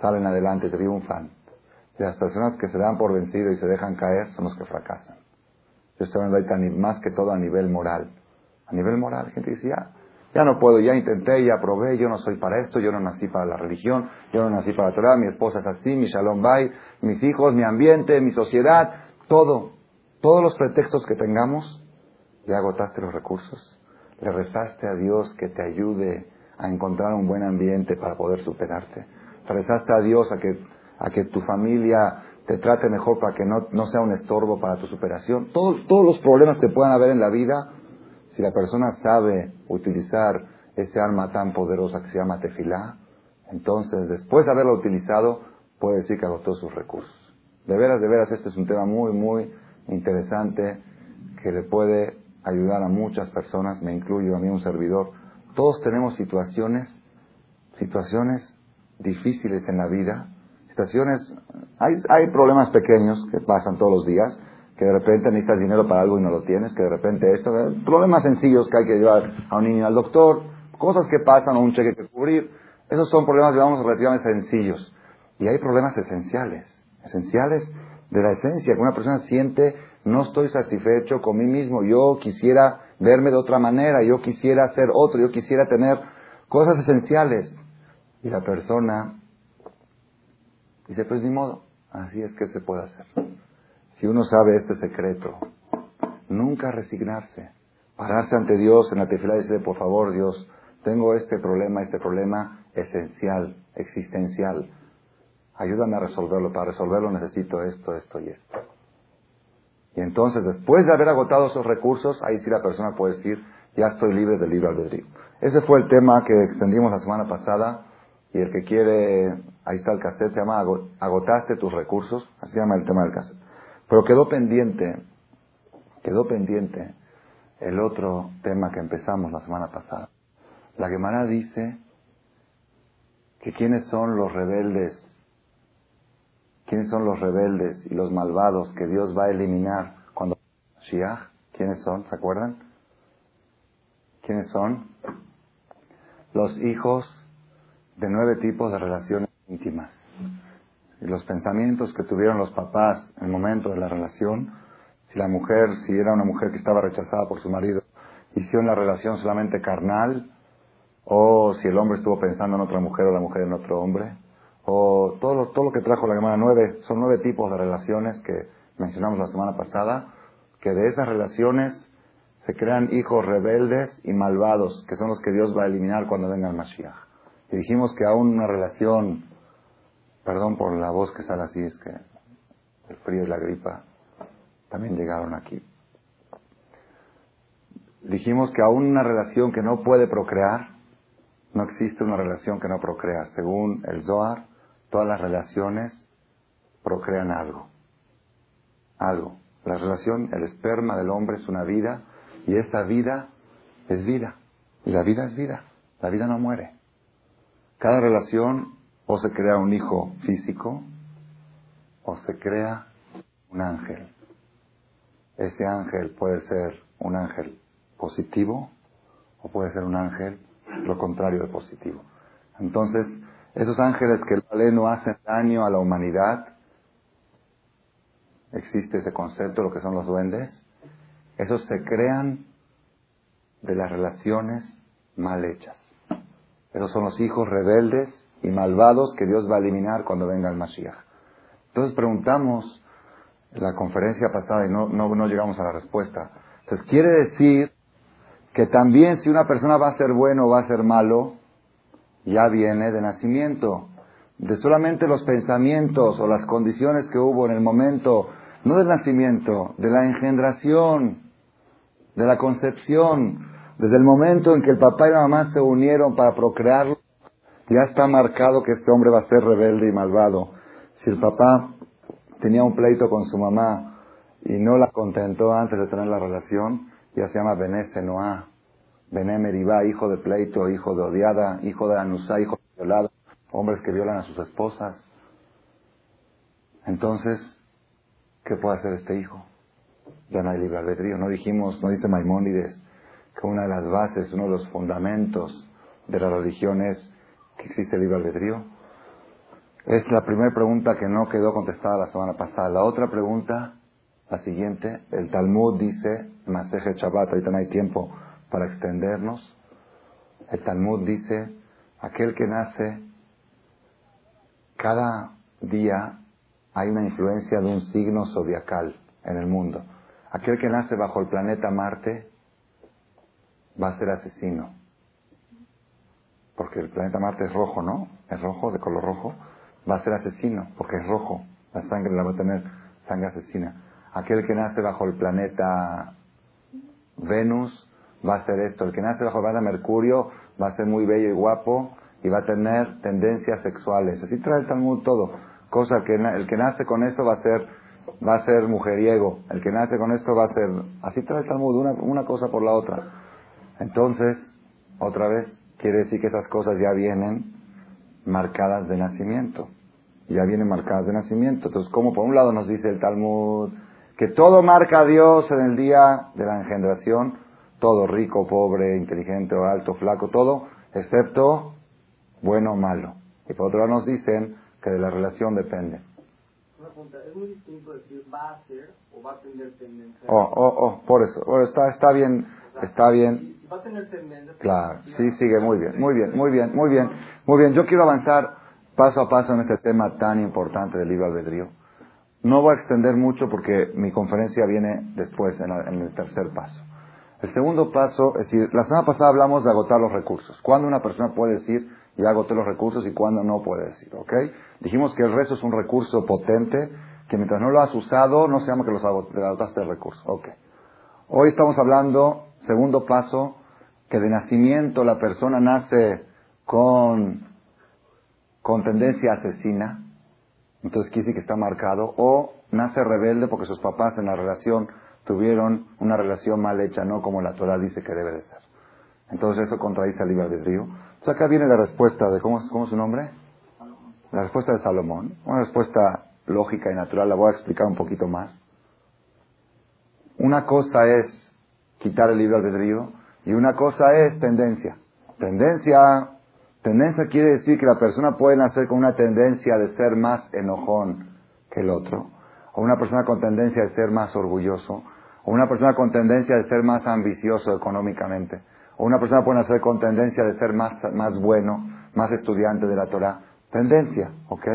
[0.00, 1.30] salen adelante, triunfan.
[1.98, 4.64] Y las personas que se dan por vencido y se dejan caer son los que
[4.64, 5.16] fracasan.
[5.98, 8.10] Yo estoy hablando ahí más que todo a nivel moral.
[8.66, 9.92] A nivel moral, gente dice, ya,
[10.34, 13.28] ya no puedo, ya intenté, ya probé, yo no soy para esto, yo no nací
[13.28, 16.42] para la religión, yo no nací para la Torah, mi esposa es así, mi shalom
[16.42, 19.72] bay, mis hijos, mi ambiente, mi sociedad, todo.
[20.20, 21.84] Todos los pretextos que tengamos,
[22.46, 23.78] ya agotaste los recursos.
[24.20, 26.26] Le rezaste a Dios que te ayude
[26.58, 29.06] a encontrar un buen ambiente para poder superarte.
[29.46, 30.58] Rezaste a Dios a que,
[30.98, 34.76] a que tu familia te trate mejor para que no, no sea un estorbo para
[34.76, 35.48] tu superación.
[35.52, 37.72] todos los problemas que puedan haber en la vida,
[38.32, 40.44] si la persona sabe utilizar
[40.76, 42.98] ese arma tan poderosa que se llama tefilá,
[43.50, 45.40] entonces después de haberlo utilizado,
[45.78, 47.14] puede decir que agotó sus recursos.
[47.66, 49.50] De veras, de veras, este es un tema muy, muy
[49.88, 50.82] interesante
[51.42, 55.10] que le puede ayudar a muchas personas, me incluyo a mí un servidor.
[55.54, 56.88] Todos tenemos situaciones,
[57.78, 58.54] situaciones
[58.98, 60.28] difíciles en la vida,
[60.68, 61.32] situaciones,
[61.78, 64.38] hay, hay problemas pequeños que pasan todos los días,
[64.76, 67.50] que de repente necesitas dinero para algo y no lo tienes, que de repente esto,
[67.56, 70.42] eh, problemas sencillos que hay que llevar a un niño al doctor,
[70.78, 72.50] cosas que pasan o un cheque que cubrir,
[72.90, 74.92] esos son problemas, digamos, relativamente sencillos.
[75.38, 76.66] Y hay problemas esenciales,
[77.04, 77.70] esenciales
[78.10, 82.80] de la esencia, que una persona siente, no estoy satisfecho con mí mismo, yo quisiera
[82.98, 85.98] verme de otra manera, yo quisiera ser otro, yo quisiera tener
[86.48, 87.54] cosas esenciales.
[88.22, 89.20] Y la persona
[90.88, 93.06] dice, pues ni modo, así es que se puede hacer.
[93.98, 95.38] Si uno sabe este secreto,
[96.28, 97.50] nunca resignarse,
[97.96, 100.48] pararse ante Dios en la tefila y decirle, por favor Dios,
[100.82, 104.70] tengo este problema, este problema esencial, existencial.
[105.54, 106.52] Ayúdame a resolverlo.
[106.52, 108.73] Para resolverlo necesito esto, esto y esto.
[109.96, 113.42] Y entonces, después de haber agotado esos recursos, ahí sí la persona puede decir,
[113.76, 115.06] ya estoy libre del libre albedrío.
[115.40, 117.86] Ese fue el tema que extendimos la semana pasada.
[118.32, 119.28] Y el que quiere,
[119.64, 120.64] ahí está el cassette, se llama
[120.98, 122.28] Agotaste tus recursos.
[122.40, 123.38] Así se llama el tema del cassette.
[123.88, 124.96] Pero quedó pendiente,
[126.02, 126.94] quedó pendiente
[127.60, 130.08] el otro tema que empezamos la semana pasada.
[130.76, 131.78] La Gemara dice
[133.40, 135.03] que quiénes son los rebeldes,
[136.74, 140.36] quiénes son los rebeldes y los malvados que Dios va a eliminar cuando
[140.80, 141.20] Shiach,
[141.52, 142.04] ¿quiénes son?
[142.06, 142.56] ¿Se acuerdan?
[144.22, 144.88] ¿Quiénes son?
[146.32, 147.08] Los hijos
[147.96, 149.92] de nueve tipos de relaciones íntimas
[151.00, 154.52] y los pensamientos que tuvieron los papás en el momento de la relación,
[155.10, 157.84] si la mujer, si era una mujer que estaba rechazada por su marido,
[158.34, 160.28] hicieron la relación solamente carnal,
[161.04, 164.16] o si el hombre estuvo pensando en otra mujer o la mujer en otro hombre,
[164.64, 168.20] o todo lo, todo lo que trajo la semana nueve, son nueve tipos de relaciones
[168.22, 168.48] que
[168.78, 170.14] mencionamos la semana pasada,
[170.60, 171.72] que de esas relaciones
[172.46, 176.28] se crean hijos rebeldes y malvados, que son los que Dios va a eliminar cuando
[176.28, 176.94] venga el Mashiach.
[177.50, 179.24] Y dijimos que aún una relación
[180.24, 181.90] Perdón por la voz que sale así, es que
[182.88, 183.84] el frío y la gripa
[184.70, 185.62] también llegaron aquí.
[188.02, 190.70] Dijimos que aún una relación que no puede procrear,
[191.52, 193.26] no existe una relación que no procrea.
[193.34, 194.46] Según el Zohar,
[194.94, 195.92] todas las relaciones
[196.84, 197.66] procrean algo.
[198.96, 199.40] Algo.
[199.64, 202.02] La relación, el esperma del hombre es una vida
[202.46, 203.28] y esta vida
[203.88, 204.36] es vida.
[204.84, 205.64] Y la vida es vida.
[206.00, 206.74] La vida no muere.
[207.78, 208.76] Cada relación
[209.06, 210.84] o se crea un hijo físico
[212.04, 212.86] o se crea
[213.50, 214.14] un ángel.
[215.36, 217.58] Ese ángel puede ser un ángel
[217.96, 218.70] positivo
[219.42, 220.38] o puede ser un ángel
[220.84, 222.00] lo contrario de positivo.
[222.60, 223.23] Entonces,
[223.54, 226.54] esos ángeles que la no hacen daño a la humanidad,
[228.52, 230.50] existe ese concepto, lo que son los duendes,
[231.38, 232.46] esos se crean
[233.62, 234.64] de las relaciones
[235.16, 235.76] mal hechas.
[236.72, 238.08] Esos son los hijos rebeldes
[238.42, 240.98] y malvados que Dios va a eliminar cuando venga el Mashiach.
[241.68, 242.82] Entonces preguntamos
[243.52, 246.30] en la conferencia pasada y no, no, llegamos a la respuesta.
[246.62, 247.72] Entonces quiere decir
[248.52, 251.36] que también si una persona va a ser bueno o va a ser malo,
[252.24, 253.88] ya viene de nacimiento.
[254.38, 258.28] De solamente los pensamientos o las condiciones que hubo en el momento,
[258.64, 261.22] no del nacimiento, de la engendración,
[262.16, 263.46] de la concepción,
[263.78, 266.98] desde el momento en que el papá y la mamá se unieron para procrearlo,
[267.68, 270.50] Ya está marcado que este hombre va a ser rebelde y malvado.
[270.96, 271.74] Si el papá
[272.40, 274.00] tenía un pleito con su mamá
[274.42, 278.48] y no la contentó antes de tener la relación, ya se llama Bené Senoá,
[279.10, 283.10] Bené Meribá, hijo de pleito, hijo de odiada, hijo de Anusá, hijo de violada,
[283.52, 284.96] hombres que violan a sus esposas.
[286.86, 287.38] Entonces,
[288.44, 289.44] ¿qué puede hacer este hijo?
[290.30, 291.16] Ya no hay libre albedrío.
[291.16, 292.76] No dijimos, no dice Maimónides,
[293.40, 295.70] que una de las bases, uno de los fundamentos
[296.08, 297.10] de la religión es
[297.58, 298.64] que existe libre albedrío.
[299.86, 302.70] Es la primera pregunta que no quedó contestada la semana pasada.
[302.70, 303.74] La otra pregunta,
[304.30, 308.10] la siguiente, el Talmud dice, Maseje Shabbat, ahorita no hay tiempo
[308.54, 309.42] para extendernos.
[310.52, 311.58] El Talmud dice,
[311.98, 313.02] aquel que nace,
[314.76, 316.20] cada día
[316.72, 319.84] hay una influencia de un signo zodiacal en el mundo.
[320.30, 322.30] Aquel que nace bajo el planeta Marte
[323.82, 324.72] va a ser asesino.
[326.56, 328.06] Porque el planeta Marte es rojo, ¿no?
[328.30, 329.34] Es rojo, de color rojo
[329.90, 332.62] va a ser asesino, porque es rojo, la sangre la va a tener
[333.08, 333.82] sangre asesina.
[334.12, 336.14] Aquel que nace bajo el planeta
[337.16, 337.90] Venus
[338.26, 341.28] va a ser esto, el que nace bajo el Mercurio va a ser muy bello
[341.28, 344.22] y guapo y va a tener tendencias sexuales.
[344.22, 345.32] Así trae el Talmud todo.
[345.68, 347.66] Cosa que el que nace con esto va a ser
[348.26, 350.70] va a ser mujeriego, el que nace con esto va a ser
[351.02, 353.02] así trae el Talmud una, una cosa por la otra.
[353.80, 354.36] Entonces,
[354.98, 357.54] otra vez quiere decir que esas cosas ya vienen
[358.24, 359.68] marcadas de nacimiento.
[360.28, 361.68] Ya vienen marcadas de nacimiento.
[361.68, 363.72] Entonces, como por un lado nos dice el Talmud
[364.16, 367.43] que todo marca a Dios en el día de la engendración,
[367.84, 371.74] todo rico, pobre, inteligente o alto, flaco, todo, excepto
[372.40, 373.12] bueno o malo.
[373.46, 376.00] Y por otro lado nos dicen que de la relación depende.
[377.28, 380.26] Es muy distinto decir va a ser o va a tener tendencia.
[380.28, 381.44] Oh, oh, oh, por eso.
[381.60, 382.46] está, está bien,
[382.80, 384.54] está bien va a tener tendencia.
[384.60, 387.10] Claro, sí, sigue muy bien, muy bien, muy bien, muy bien,
[387.44, 387.74] muy bien.
[387.74, 388.48] Yo quiero avanzar
[388.96, 391.68] paso a paso en este tema tan importante del libre albedrío.
[392.44, 396.80] No voy a extender mucho porque mi conferencia viene después, en, el tercer paso.
[397.44, 400.58] El segundo paso, es decir, la semana pasada hablamos de agotar los recursos.
[400.62, 404.08] ¿Cuándo una persona puede decir, ya agoté los recursos y cuándo no puede decir?
[404.14, 404.32] ¿Ok?
[404.80, 406.90] Dijimos que el rezo es un recurso potente
[407.28, 410.22] que mientras no lo has usado, no se llama que los agotaste el recurso.
[410.26, 410.48] Ok.
[411.28, 413.56] Hoy estamos hablando Segundo paso,
[414.08, 416.24] que de nacimiento la persona nace
[416.64, 417.46] con,
[418.62, 420.02] con tendencia asesina,
[420.82, 424.88] entonces quiere decir que está marcado, o nace rebelde porque sus papás en la relación
[425.24, 428.58] tuvieron una relación mal hecha, no como la Torah dice que debe de ser.
[429.30, 430.82] Entonces eso contradice al libre albedrío.
[430.82, 433.30] Entonces acá viene la respuesta de, ¿cómo, cómo es su nombre?
[434.32, 435.34] La respuesta de Salomón.
[435.44, 438.54] Una respuesta lógica y natural, la voy a explicar un poquito más.
[440.38, 441.52] Una cosa es
[441.98, 443.12] quitar el libre albedrío,
[443.46, 444.96] y una cosa es tendencia.
[445.38, 446.30] Tendencia,
[446.82, 451.30] tendencia quiere decir que la persona puede nacer con una tendencia de ser más enojón
[451.70, 452.30] que el otro,
[452.72, 455.02] o una persona con tendencia de ser más orgulloso,
[455.44, 458.60] o una persona con tendencia de ser más ambicioso económicamente,
[458.96, 462.96] o una persona puede nacer con tendencia de ser más, más bueno, más estudiante de
[462.96, 463.40] la Torah.
[463.70, 464.66] Tendencia, ¿ok?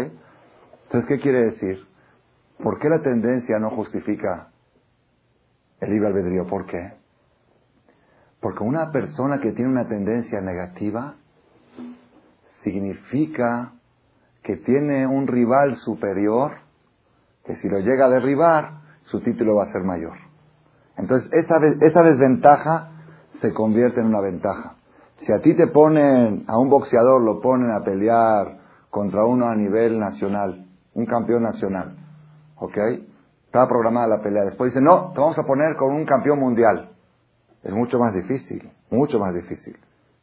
[0.84, 1.77] Entonces, ¿qué quiere decir?
[2.62, 4.49] ¿Por qué la tendencia no justifica
[5.79, 6.45] el libre albedrío?
[6.47, 6.93] ¿Por qué?
[8.41, 11.15] Porque una persona que tiene una tendencia negativa
[12.63, 13.73] significa
[14.43, 16.51] que tiene un rival superior
[17.45, 20.28] que si lo llega a derribar, su título va a ser mayor.
[20.99, 22.89] Entonces, esa, esa desventaja
[23.41, 24.75] se convierte en una ventaja.
[25.19, 28.59] Si a ti te ponen, a un boxeador lo ponen a pelear
[28.89, 31.95] contra uno a nivel nacional, un campeón nacional,
[32.57, 32.77] ¿ok?
[33.45, 34.43] Estaba programada la pelea.
[34.43, 36.89] Después dice, no, te vamos a poner con un campeón mundial.
[37.63, 39.77] Es mucho más difícil, mucho más difícil.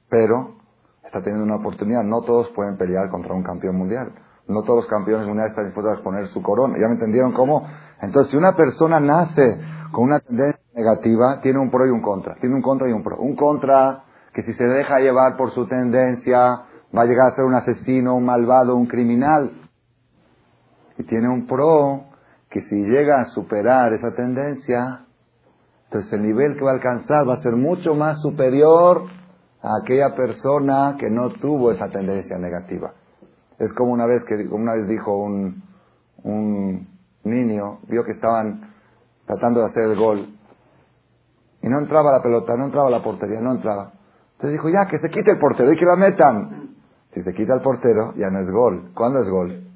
[0.08, 0.56] Pero
[1.04, 2.02] está teniendo una oportunidad.
[2.04, 4.12] No todos pueden pelear contra un campeón mundial.
[4.46, 6.78] No todos los campeones mundiales están dispuestos a poner su corona.
[6.78, 7.66] ¿Ya me entendieron cómo?
[8.00, 9.58] Entonces, si una persona nace
[9.96, 12.34] con una tendencia negativa, tiene un pro y un contra.
[12.34, 13.16] Tiene un contra y un pro.
[13.16, 14.04] Un contra
[14.34, 16.38] que si se deja llevar por su tendencia,
[16.94, 19.52] va a llegar a ser un asesino, un malvado, un criminal.
[20.98, 22.08] Y tiene un pro
[22.50, 25.06] que si llega a superar esa tendencia,
[25.84, 29.04] entonces el nivel que va a alcanzar va a ser mucho más superior
[29.62, 32.92] a aquella persona que no tuvo esa tendencia negativa.
[33.58, 35.62] Es como una vez que una vez dijo un,
[36.22, 36.86] un
[37.24, 38.75] niño, vio que estaban
[39.26, 40.36] tratando de hacer el gol
[41.62, 43.92] y no entraba la pelota, no entraba la portería, no entraba.
[44.32, 46.76] Entonces dijo, ya, que se quite el portero y que la metan.
[47.12, 48.92] Si se quita el portero, ya no es gol.
[48.94, 49.66] ¿Cuándo es gol?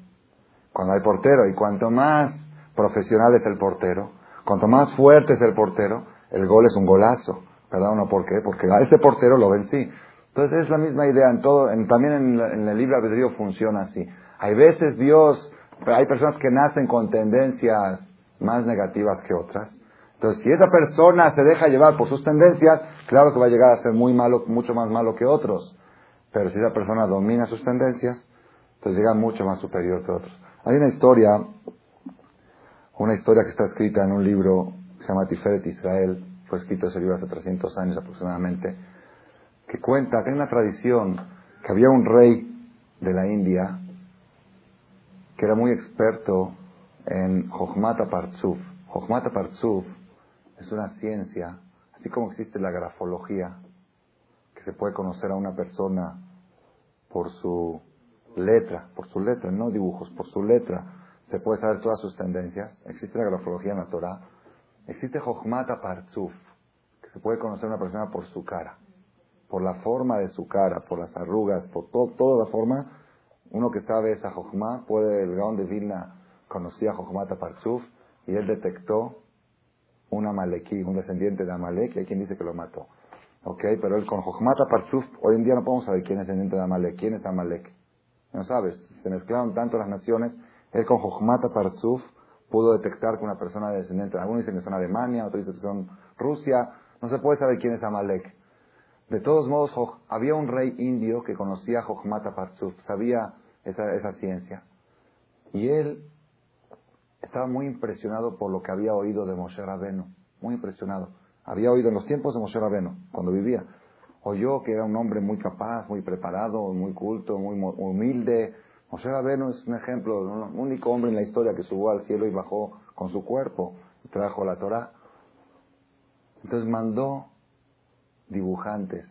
[0.71, 1.47] Cuando hay portero.
[1.47, 2.31] Y cuanto más
[2.75, 4.11] profesional es el portero,
[4.45, 7.43] Cuanto más fuerte es el portero, el gol es un golazo.
[7.71, 8.07] ¿Verdad no?
[8.09, 8.41] ¿Por qué?
[8.43, 9.89] Porque a ese portero lo vencí.
[10.29, 14.05] Entonces es la misma idea en todo, también en, en el libre albedrío funciona así.
[14.39, 15.51] Hay veces Dios,
[15.85, 18.10] hay personas que nacen con tendencias
[18.41, 19.73] más negativas que otras.
[20.15, 23.73] Entonces, si esa persona se deja llevar por sus tendencias, claro que va a llegar
[23.73, 25.77] a ser muy malo, mucho más malo que otros.
[26.31, 28.27] Pero si esa persona domina sus tendencias,
[28.75, 30.39] entonces llega mucho más superior que otros.
[30.65, 31.29] Hay una historia,
[32.97, 36.87] una historia que está escrita en un libro que se llama Tiferet Israel, fue escrito
[36.87, 38.75] ese libro hace 300 años aproximadamente,
[39.67, 41.15] que cuenta que hay una tradición
[41.65, 42.47] que había un rey
[42.99, 43.79] de la India
[45.37, 46.53] que era muy experto
[47.05, 48.57] en Jochmata Partsuf.
[48.87, 49.85] Jochmata Partsuf
[50.59, 51.59] es una ciencia,
[51.93, 53.57] así como existe la grafología,
[54.53, 56.21] que se puede conocer a una persona
[57.09, 57.81] por su
[58.35, 60.85] letra, por su letra, no dibujos, por su letra,
[61.29, 62.77] se puede saber todas sus tendencias.
[62.85, 64.21] Existe la grafología en la Torah.
[64.87, 66.33] Existe Jochmata Partsuf,
[67.01, 68.77] que se puede conocer a una persona por su cara,
[69.49, 72.97] por la forma de su cara, por las arrugas, por toda la forma
[73.51, 76.20] uno que sabe esa Jochma, puede, el Gaón de Vilna
[76.51, 77.81] conocía a Jochmata Partsuf
[78.27, 79.23] y él detectó
[80.09, 82.87] un Amalekí, un descendiente de Amalek, y hay quien dice que lo mató.
[83.43, 83.63] ¿Ok?
[83.81, 86.61] Pero él con Jochmata Partsuf, hoy en día no podemos saber quién es descendiente de
[86.61, 86.99] Amalek.
[86.99, 87.73] ¿Quién es Amalek?
[88.33, 88.75] No sabes.
[89.01, 90.33] Se mezclaron tanto las naciones.
[90.73, 92.03] Él con Jochmata Partsuf
[92.51, 95.61] pudo detectar que una persona de descendiente, algunos dicen que son Alemania, otros dicen que
[95.61, 96.69] son Rusia.
[97.01, 98.35] No se puede saber quién es Amalek.
[99.09, 99.73] De todos modos,
[100.07, 103.33] había un rey indio que conocía a Jochmata Partsuf, sabía
[103.63, 104.63] esa, esa ciencia.
[105.53, 106.10] Y él
[107.21, 110.07] estaba muy impresionado por lo que había oído de Moshe Rabeno,
[110.41, 111.09] muy impresionado.
[111.43, 113.63] Había oído en los tiempos de Moshe Rabeno, cuando vivía.
[114.23, 118.53] Oyó que era un hombre muy capaz, muy preparado, muy culto, muy humilde.
[118.91, 122.27] Moshe Rabeno es un ejemplo, un único hombre en la historia que subió al cielo
[122.27, 124.91] y bajó con su cuerpo y trajo la Torah.
[126.43, 127.27] Entonces mandó
[128.29, 129.05] dibujantes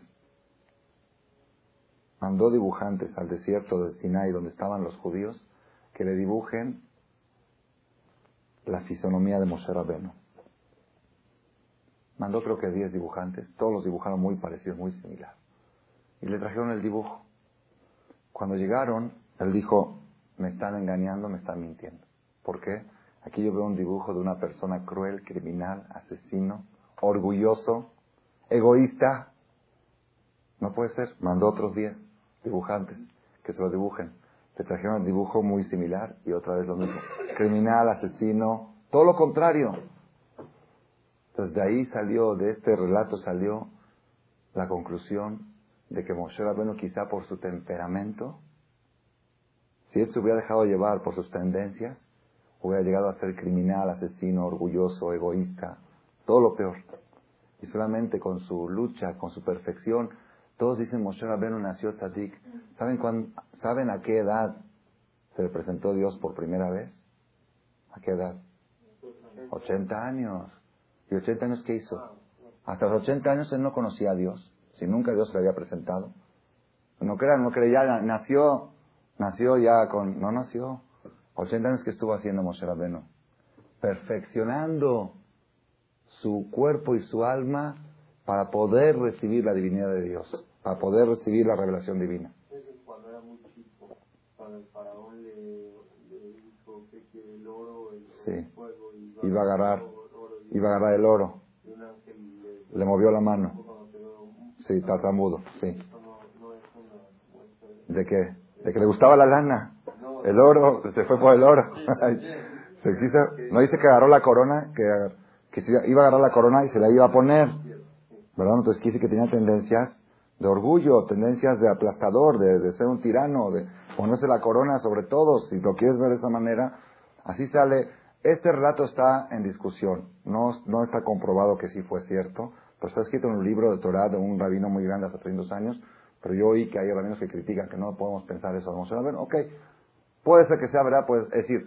[2.20, 5.42] mandó dibujantes al desierto de Sinai donde estaban los judíos
[5.94, 6.82] que le dibujen
[8.71, 10.14] la fisonomía de Moshe Rabeno.
[12.18, 15.35] Mandó creo que 10 dibujantes, todos los dibujaron muy parecidos, muy similar.
[16.21, 17.25] Y le trajeron el dibujo.
[18.33, 20.01] Cuando llegaron, él dijo,
[20.39, 22.05] me están engañando, me están mintiendo.
[22.43, 22.85] ¿Por qué?
[23.23, 26.64] Aquí yo veo un dibujo de una persona cruel, criminal, asesino,
[27.01, 27.91] orgulloso,
[28.49, 29.33] egoísta.
[30.61, 31.09] No puede ser.
[31.21, 31.97] Mandó otros 10
[32.45, 32.99] dibujantes
[33.45, 34.12] que se lo dibujen.
[34.59, 37.01] Le trajeron un dibujo muy similar y otra vez lo mismo.
[37.36, 39.72] Criminal, asesino, todo lo contrario.
[41.30, 43.68] Entonces de ahí salió, de este relato salió
[44.55, 45.51] la conclusión
[45.88, 48.38] de que Moshe Rabbeinu quizá por su temperamento,
[49.92, 51.98] si él se hubiera dejado llevar por sus tendencias,
[52.62, 55.78] hubiera llegado a ser criminal, asesino, orgulloso, egoísta,
[56.26, 56.76] todo lo peor.
[57.62, 60.11] Y solamente con su lucha, con su perfección,
[60.57, 62.34] todos dicen Moshe Rabbeinu nació tzadik.
[62.78, 62.98] ¿Saben,
[63.62, 64.56] ¿Saben a qué edad
[65.36, 66.90] se le presentó Dios por primera vez?
[67.92, 68.36] ¿A qué edad?
[69.50, 70.50] 80 años.
[71.11, 72.16] ¿Y 80 años qué hizo?
[72.64, 74.52] Hasta los 80 años él no conocía a Dios.
[74.78, 76.12] Si nunca Dios le había presentado.
[77.00, 78.70] No crean, no crean, ya nació,
[79.18, 80.82] nació ya con, no nació.
[81.34, 83.02] 80 años que estuvo haciendo Moshe Rabbeinu.
[83.80, 85.14] Perfeccionando
[86.20, 87.76] su cuerpo y su alma
[88.24, 92.32] para poder recibir la divinidad de Dios para poder recibir la revelación divina.
[92.84, 93.96] Cuando era muy chico,
[94.51, 98.90] cuando el faraón le, dijo que el oro, el, fuego,
[99.22, 99.82] iba, a agarrar,
[100.51, 101.42] iba a agarrar el oro.
[102.72, 103.53] le, movió la mano.
[104.66, 105.78] Sí, tartamudo, sí.
[107.88, 108.36] ¿De qué?
[108.64, 109.74] ¿De que le gustaba la lana?
[110.24, 111.62] El oro, se fue por el oro.
[112.82, 113.18] se quiso,
[113.53, 114.82] no dice que agarró la corona, que,
[115.53, 117.48] que iba a agarrar la corona y se la iba a poner.
[118.36, 118.57] ¿Verdad?
[118.59, 120.01] Entonces quise que tenía tendencias
[120.40, 123.66] de orgullo, tendencias de aplastador, de, ser un tirano, de
[124.01, 126.78] ponerse la corona sobre todos, si lo quieres ver de esa manera,
[127.24, 127.90] así sale.
[128.22, 133.03] Este relato está en discusión, no, no está comprobado que sí fue cierto, pero está
[133.03, 135.80] escrito en un libro de Torah de un rabino muy grande hace 300 años,
[136.22, 138.72] pero yo oí que hay rabinos que critican que no podemos pensar eso.
[138.72, 139.34] Vamos a ver, ok,
[140.22, 141.66] puede ser que sea verdad, puede, es decir,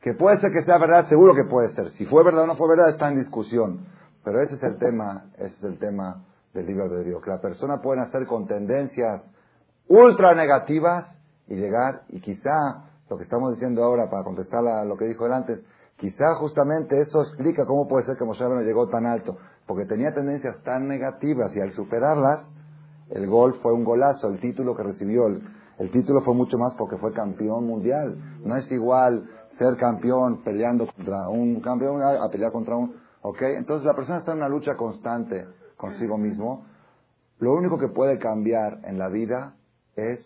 [0.00, 1.90] que puede ser que sea verdad, seguro que puede ser.
[1.92, 3.86] Si fue verdad o no fue verdad, está en discusión.
[4.22, 7.22] Pero ese es el tema, ese es el tema del libro de Dios.
[7.22, 9.24] Que la persona puede nacer con tendencias
[9.88, 11.13] ultra negativas
[11.48, 15.26] y llegar, y quizá lo que estamos diciendo ahora para contestar a lo que dijo
[15.26, 15.62] él antes,
[15.96, 19.36] quizá justamente eso explica cómo puede ser que Moshe no llegó tan alto,
[19.66, 22.48] porque tenía tendencias tan negativas y al superarlas,
[23.10, 25.42] el gol fue un golazo, el título que recibió, el,
[25.78, 28.16] el título fue mucho más porque fue campeón mundial.
[28.44, 29.28] No es igual
[29.58, 32.96] ser campeón peleando contra un campeón a, pelear contra un...
[33.22, 33.42] ¿Ok?
[33.42, 36.66] Entonces la persona está en una lucha constante consigo mismo.
[37.38, 39.54] Lo único que puede cambiar en la vida
[39.96, 40.20] es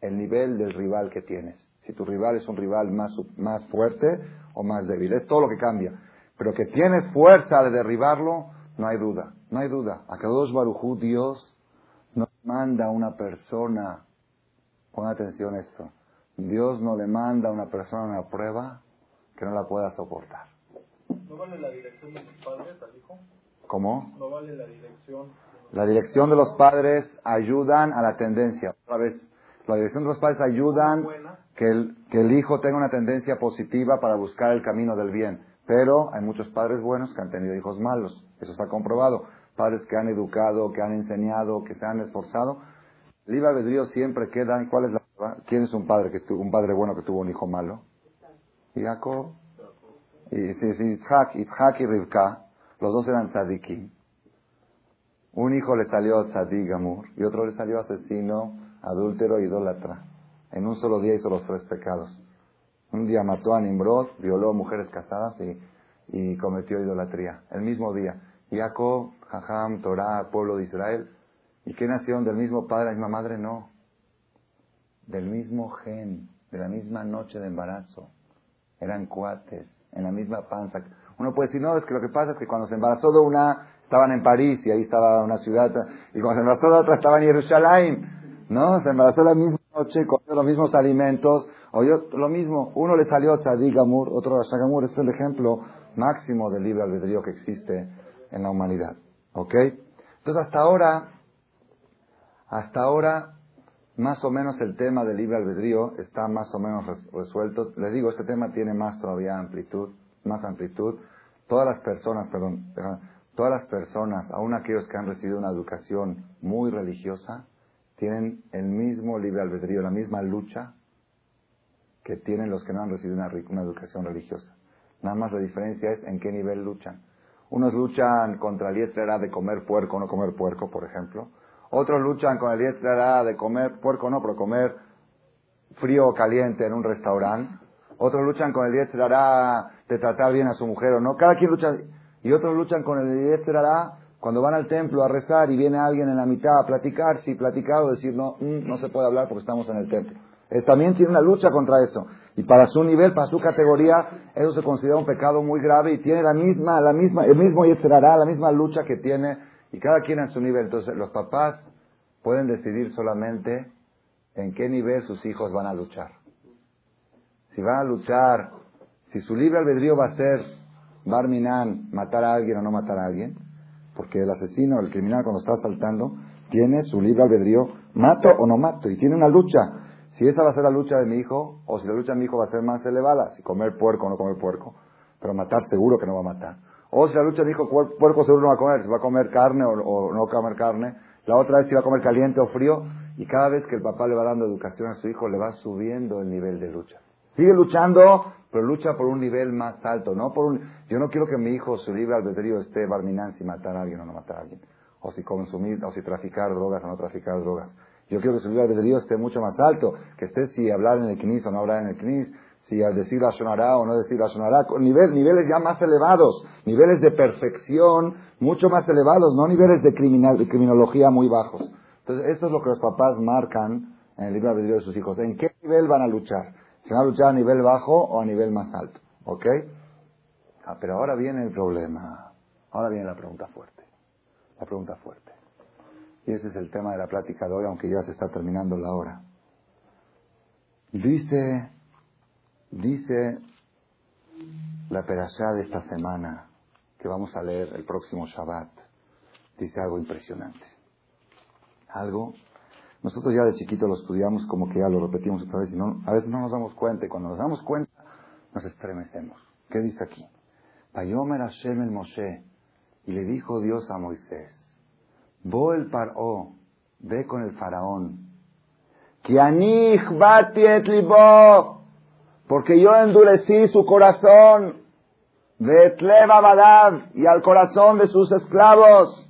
[0.00, 1.56] el nivel del rival que tienes.
[1.84, 4.06] Si tu rival es un rival más, más fuerte
[4.54, 5.12] o más débil.
[5.12, 5.92] Es todo lo que cambia.
[6.36, 9.32] Pero que tienes fuerza de derribarlo, no hay duda.
[9.50, 10.02] No hay duda.
[10.08, 11.54] A dos Barujú, Dios
[12.14, 14.04] no manda a una persona,
[14.92, 15.90] pon atención a esto,
[16.36, 18.80] Dios no le manda a una persona una prueba
[19.36, 20.46] que no la pueda soportar.
[21.28, 23.18] ¿No vale la dirección de los padres al hijo?
[23.66, 24.14] ¿Cómo?
[24.18, 25.28] ¿No vale la dirección?
[25.72, 28.74] La dirección de los padres ayudan a la tendencia.
[28.84, 29.14] Otra vez,
[29.66, 31.06] la dirección de los padres ayudan
[31.56, 35.40] que el, que el hijo tenga una tendencia positiva para buscar el camino del bien.
[35.66, 38.24] Pero hay muchos padres buenos que han tenido hijos malos.
[38.40, 39.24] Eso está comprobado.
[39.56, 42.60] Padres que han educado, que han enseñado, que se han esforzado.
[43.26, 44.62] El libre albedrío siempre queda.
[44.62, 45.02] ¿Y cuál es la
[45.46, 47.80] ¿Quién es un padre que tuvo, un padre bueno que tuvo un hijo malo?
[48.74, 49.32] Jacob.
[50.30, 52.46] Y sí, sí, Itzhak, y Rivka,
[52.80, 53.90] los dos eran tzadikim.
[55.32, 60.04] Un hijo le salió tzadik amur y otro le salió asesino, adúltero, idólatra.
[60.52, 62.10] En un solo día hizo los tres pecados.
[62.92, 65.58] Un día mató a Nimrod, violó a mujeres casadas y,
[66.08, 67.42] y cometió idolatría.
[67.50, 68.22] El mismo día.
[68.50, 71.10] Jacob, Jajam, Torah, pueblo de Israel.
[71.64, 73.36] ¿Y qué nacieron del mismo padre, la misma madre?
[73.36, 73.76] No
[75.06, 78.10] del mismo gen, de la misma noche de embarazo.
[78.80, 80.80] Eran cuates, en la misma panza.
[81.18, 83.20] Uno puede decir, no, es que lo que pasa es que cuando se embarazó de
[83.20, 85.70] una, estaban en París y ahí estaba una ciudad,
[86.12, 88.15] y cuando se embarazó de otra estaba en Jerusalén.
[88.48, 88.80] ¿No?
[88.80, 92.72] Se embarazó la misma noche, comió los mismos alimentos, oyó lo mismo.
[92.74, 94.84] Uno le salió Tzadik Amur, otro Rashagamur.
[94.84, 95.60] Este es el ejemplo
[95.96, 97.88] máximo del libre albedrío que existe
[98.30, 98.96] en la humanidad.
[99.32, 99.54] ¿Ok?
[99.54, 101.08] Entonces hasta ahora,
[102.48, 103.36] hasta ahora
[103.96, 107.72] más o menos el tema del libre albedrío está más o menos resuelto.
[107.76, 109.94] Les digo, este tema tiene más todavía amplitud,
[110.24, 110.98] más amplitud.
[111.48, 112.74] Todas las personas, perdón,
[113.34, 117.46] todas las personas, aun aquellos que han recibido una educación muy religiosa,
[117.96, 120.74] tienen el mismo libre albedrío, la misma lucha
[122.04, 124.54] que tienen los que no han recibido una, una educación religiosa.
[125.02, 127.02] Nada más la diferencia es en qué nivel luchan.
[127.50, 131.28] Unos luchan contra el era de comer puerco o no comer puerco, por ejemplo
[131.70, 134.76] otros luchan con el diestra de comer puerco no, pero comer
[135.76, 137.52] frío o caliente en un restaurante.
[137.98, 141.16] Otros luchan con el diestra de tratar bien a su mujer o no.
[141.16, 141.68] Cada quien lucha.
[142.22, 146.08] Y otros luchan con el diestra cuando van al templo a rezar y viene alguien
[146.08, 149.28] en la mitad a platicar, si platicar o decir no, mm, no se puede hablar
[149.28, 150.18] porque estamos en el templo.
[150.64, 152.06] también tiene una lucha contra eso.
[152.36, 155.98] Y para su nivel, para su categoría, eso se considera un pecado muy grave y
[155.98, 159.38] tiene la misma, la misma, el mismo la misma lucha que tiene
[159.72, 160.66] y cada quien a su nivel.
[160.66, 161.60] Entonces, los papás
[162.22, 163.72] pueden decidir solamente
[164.34, 166.10] en qué nivel sus hijos van a luchar.
[167.54, 168.50] Si van a luchar,
[169.12, 170.40] si su libre albedrío va a ser
[171.06, 173.45] Barminan, matar a alguien o no matar a alguien,
[173.96, 176.12] porque el asesino, el criminal cuando está asaltando,
[176.50, 179.58] tiene su libre albedrío, mato o no mato, y tiene una lucha.
[180.18, 182.18] Si esa va a ser la lucha de mi hijo, o si la lucha de
[182.18, 184.74] mi hijo va a ser más elevada, si comer puerco o no comer puerco,
[185.20, 186.56] pero matar seguro que no va a matar.
[186.90, 189.28] O si la lucha dijo puerco seguro no va a comer, si va a comer
[189.30, 190.94] carne o, o no comer carne.
[191.26, 192.84] La otra vez si va a comer caliente o frío.
[193.18, 195.52] Y cada vez que el papá le va dando educación a su hijo, le va
[195.52, 196.98] subiendo el nivel de lucha.
[197.36, 200.60] Sigue luchando, pero lucha por un nivel más alto, no por un...
[200.88, 204.00] Yo no quiero que mi hijo, su libre albedrío, esté barminán si matar a alguien
[204.00, 204.60] o no matar a alguien.
[205.00, 207.70] O si consumir, o si traficar drogas o no traficar drogas.
[208.08, 211.10] Yo quiero que su libre albedrío esté mucho más alto, que esté si hablar en
[211.10, 212.32] el knis o no hablar en el knis,
[212.62, 216.44] si al decir la sonará o no decir la sonará, nivel, niveles ya más elevados,
[216.64, 221.70] niveles de perfección mucho más elevados, no niveles de, criminal, de criminología muy bajos.
[222.00, 225.18] Entonces, esto es lo que los papás marcan en el libro albedrío de sus hijos.
[225.18, 226.54] ¿En qué nivel van a luchar?
[226.86, 229.00] ¿Se van a luchar a nivel bajo o a nivel más alto?
[229.24, 229.46] ¿Ok?
[230.64, 232.32] Ah, pero ahora viene el problema.
[232.70, 233.82] Ahora viene la pregunta fuerte.
[234.58, 235.32] La pregunta fuerte.
[236.26, 238.76] Y ese es el tema de la plática de hoy, aunque ya se está terminando
[238.76, 239.20] la hora.
[240.92, 241.76] Dice
[242.70, 243.38] Dice
[244.90, 246.50] la perashá de esta semana,
[246.98, 248.68] que vamos a leer el próximo Shabbat,
[249.58, 250.66] dice algo impresionante.
[251.88, 252.34] Algo,
[253.06, 256.02] nosotros ya de chiquito lo estudiamos como que ya lo repetimos otra vez y no,
[256.06, 257.92] a veces no nos damos cuenta y cuando nos damos cuenta
[258.52, 259.40] nos estremecemos.
[259.70, 260.26] ¿Qué dice aquí?
[260.92, 261.92] Payomer Hashem el
[263.04, 264.52] y le dijo Dios a Moisés,
[265.44, 266.54] Bo el Paró,
[266.98, 268.26] ve con el faraón,
[272.48, 274.82] porque yo endurecí su corazón,
[275.60, 279.25] y al corazón de sus esclavos,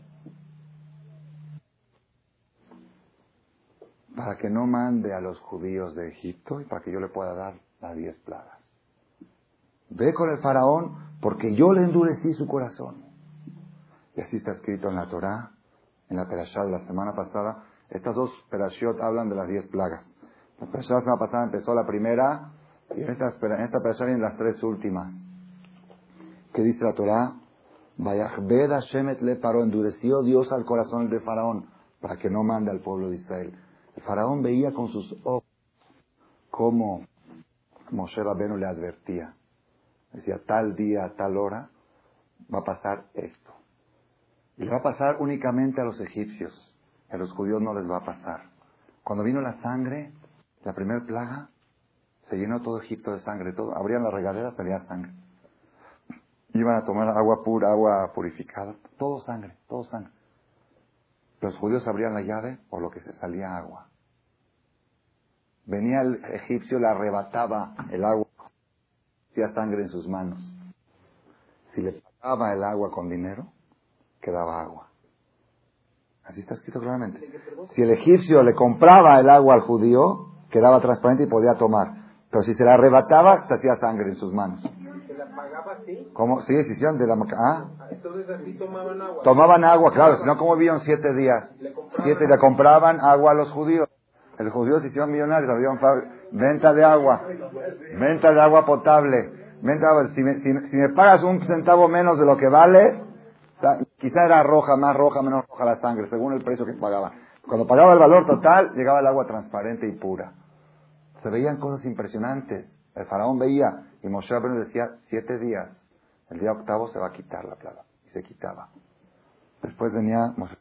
[4.16, 7.34] para que no mande a los judíos de Egipto y para que yo le pueda
[7.34, 8.58] dar las diez plagas.
[9.90, 13.04] Ve con el faraón porque yo le endurecí su corazón.
[14.16, 15.50] Y así está escrito en la Torá,
[16.08, 17.64] en la perashá de la semana pasada.
[17.90, 20.04] Estas dos perashot hablan de las diez plagas.
[20.60, 22.52] La perashá la semana pasada empezó la primera
[22.96, 25.12] y en esta, en esta perashá vienen las tres últimas.
[26.54, 27.34] ¿Qué dice la Torah?
[27.98, 31.66] Vayachbed Hashemet le paró, endureció Dios al corazón de Faraón
[32.00, 33.65] para que no mande al pueblo de Israel.
[34.00, 35.44] Faraón veía con sus ojos
[36.50, 37.06] cómo
[37.90, 39.34] Moshe Rabenu le advertía.
[40.12, 41.70] Decía, tal día, tal hora,
[42.52, 43.52] va a pasar esto.
[44.56, 46.74] Y le va a pasar únicamente a los egipcios.
[47.10, 48.50] A los judíos no les va a pasar.
[49.04, 50.12] Cuando vino la sangre,
[50.64, 51.50] la primera plaga,
[52.28, 53.52] se llenó todo Egipto de sangre.
[53.52, 55.12] Todo, abrían la regadera, salía sangre.
[56.54, 58.74] Iban a tomar agua pura, agua purificada.
[58.98, 60.12] Todo sangre, todo sangre.
[61.40, 63.85] Los judíos abrían la llave, por lo que se salía agua.
[65.66, 68.26] Venía el egipcio, le arrebataba el agua,
[69.30, 70.38] hacía sangre en sus manos.
[71.74, 73.48] Si le pagaba el agua con dinero,
[74.20, 74.88] quedaba agua.
[76.24, 77.20] Así está escrito claramente.
[77.74, 81.88] Si el egipcio le compraba el agua al judío, quedaba transparente y podía tomar.
[82.30, 84.60] Pero si se la arrebataba, se hacía sangre en sus manos.
[85.06, 86.08] ¿Se la pagaba así?
[86.12, 86.42] ¿Cómo?
[86.42, 87.14] Sí, decisión de la...
[87.14, 87.64] ¿Ah?
[87.90, 89.22] Entonces así tomaban agua.
[89.22, 91.54] Tomaban agua, claro, si no, ¿cómo vivían siete días?
[91.60, 93.85] Le Siete, le compraban agua a los judíos.
[94.38, 97.22] El judío se hicieron millonarios, fab- venta de agua,
[97.98, 99.30] venta de agua potable,
[99.62, 100.08] venta de agua.
[100.14, 103.02] Si me, si, me pagas un centavo menos de lo que vale,
[103.98, 107.12] quizá era roja, más roja, menos roja la sangre, según el precio que pagaba.
[107.46, 110.32] Cuando pagaba el valor total, llegaba el agua transparente y pura.
[111.22, 112.70] Se veían cosas impresionantes.
[112.94, 113.66] El faraón veía,
[114.02, 115.68] y Moshe Rabbeinu decía, siete días,
[116.30, 117.82] el día octavo se va a quitar la plaga.
[118.06, 118.68] Y se quitaba.
[119.62, 120.56] Después venía Moshe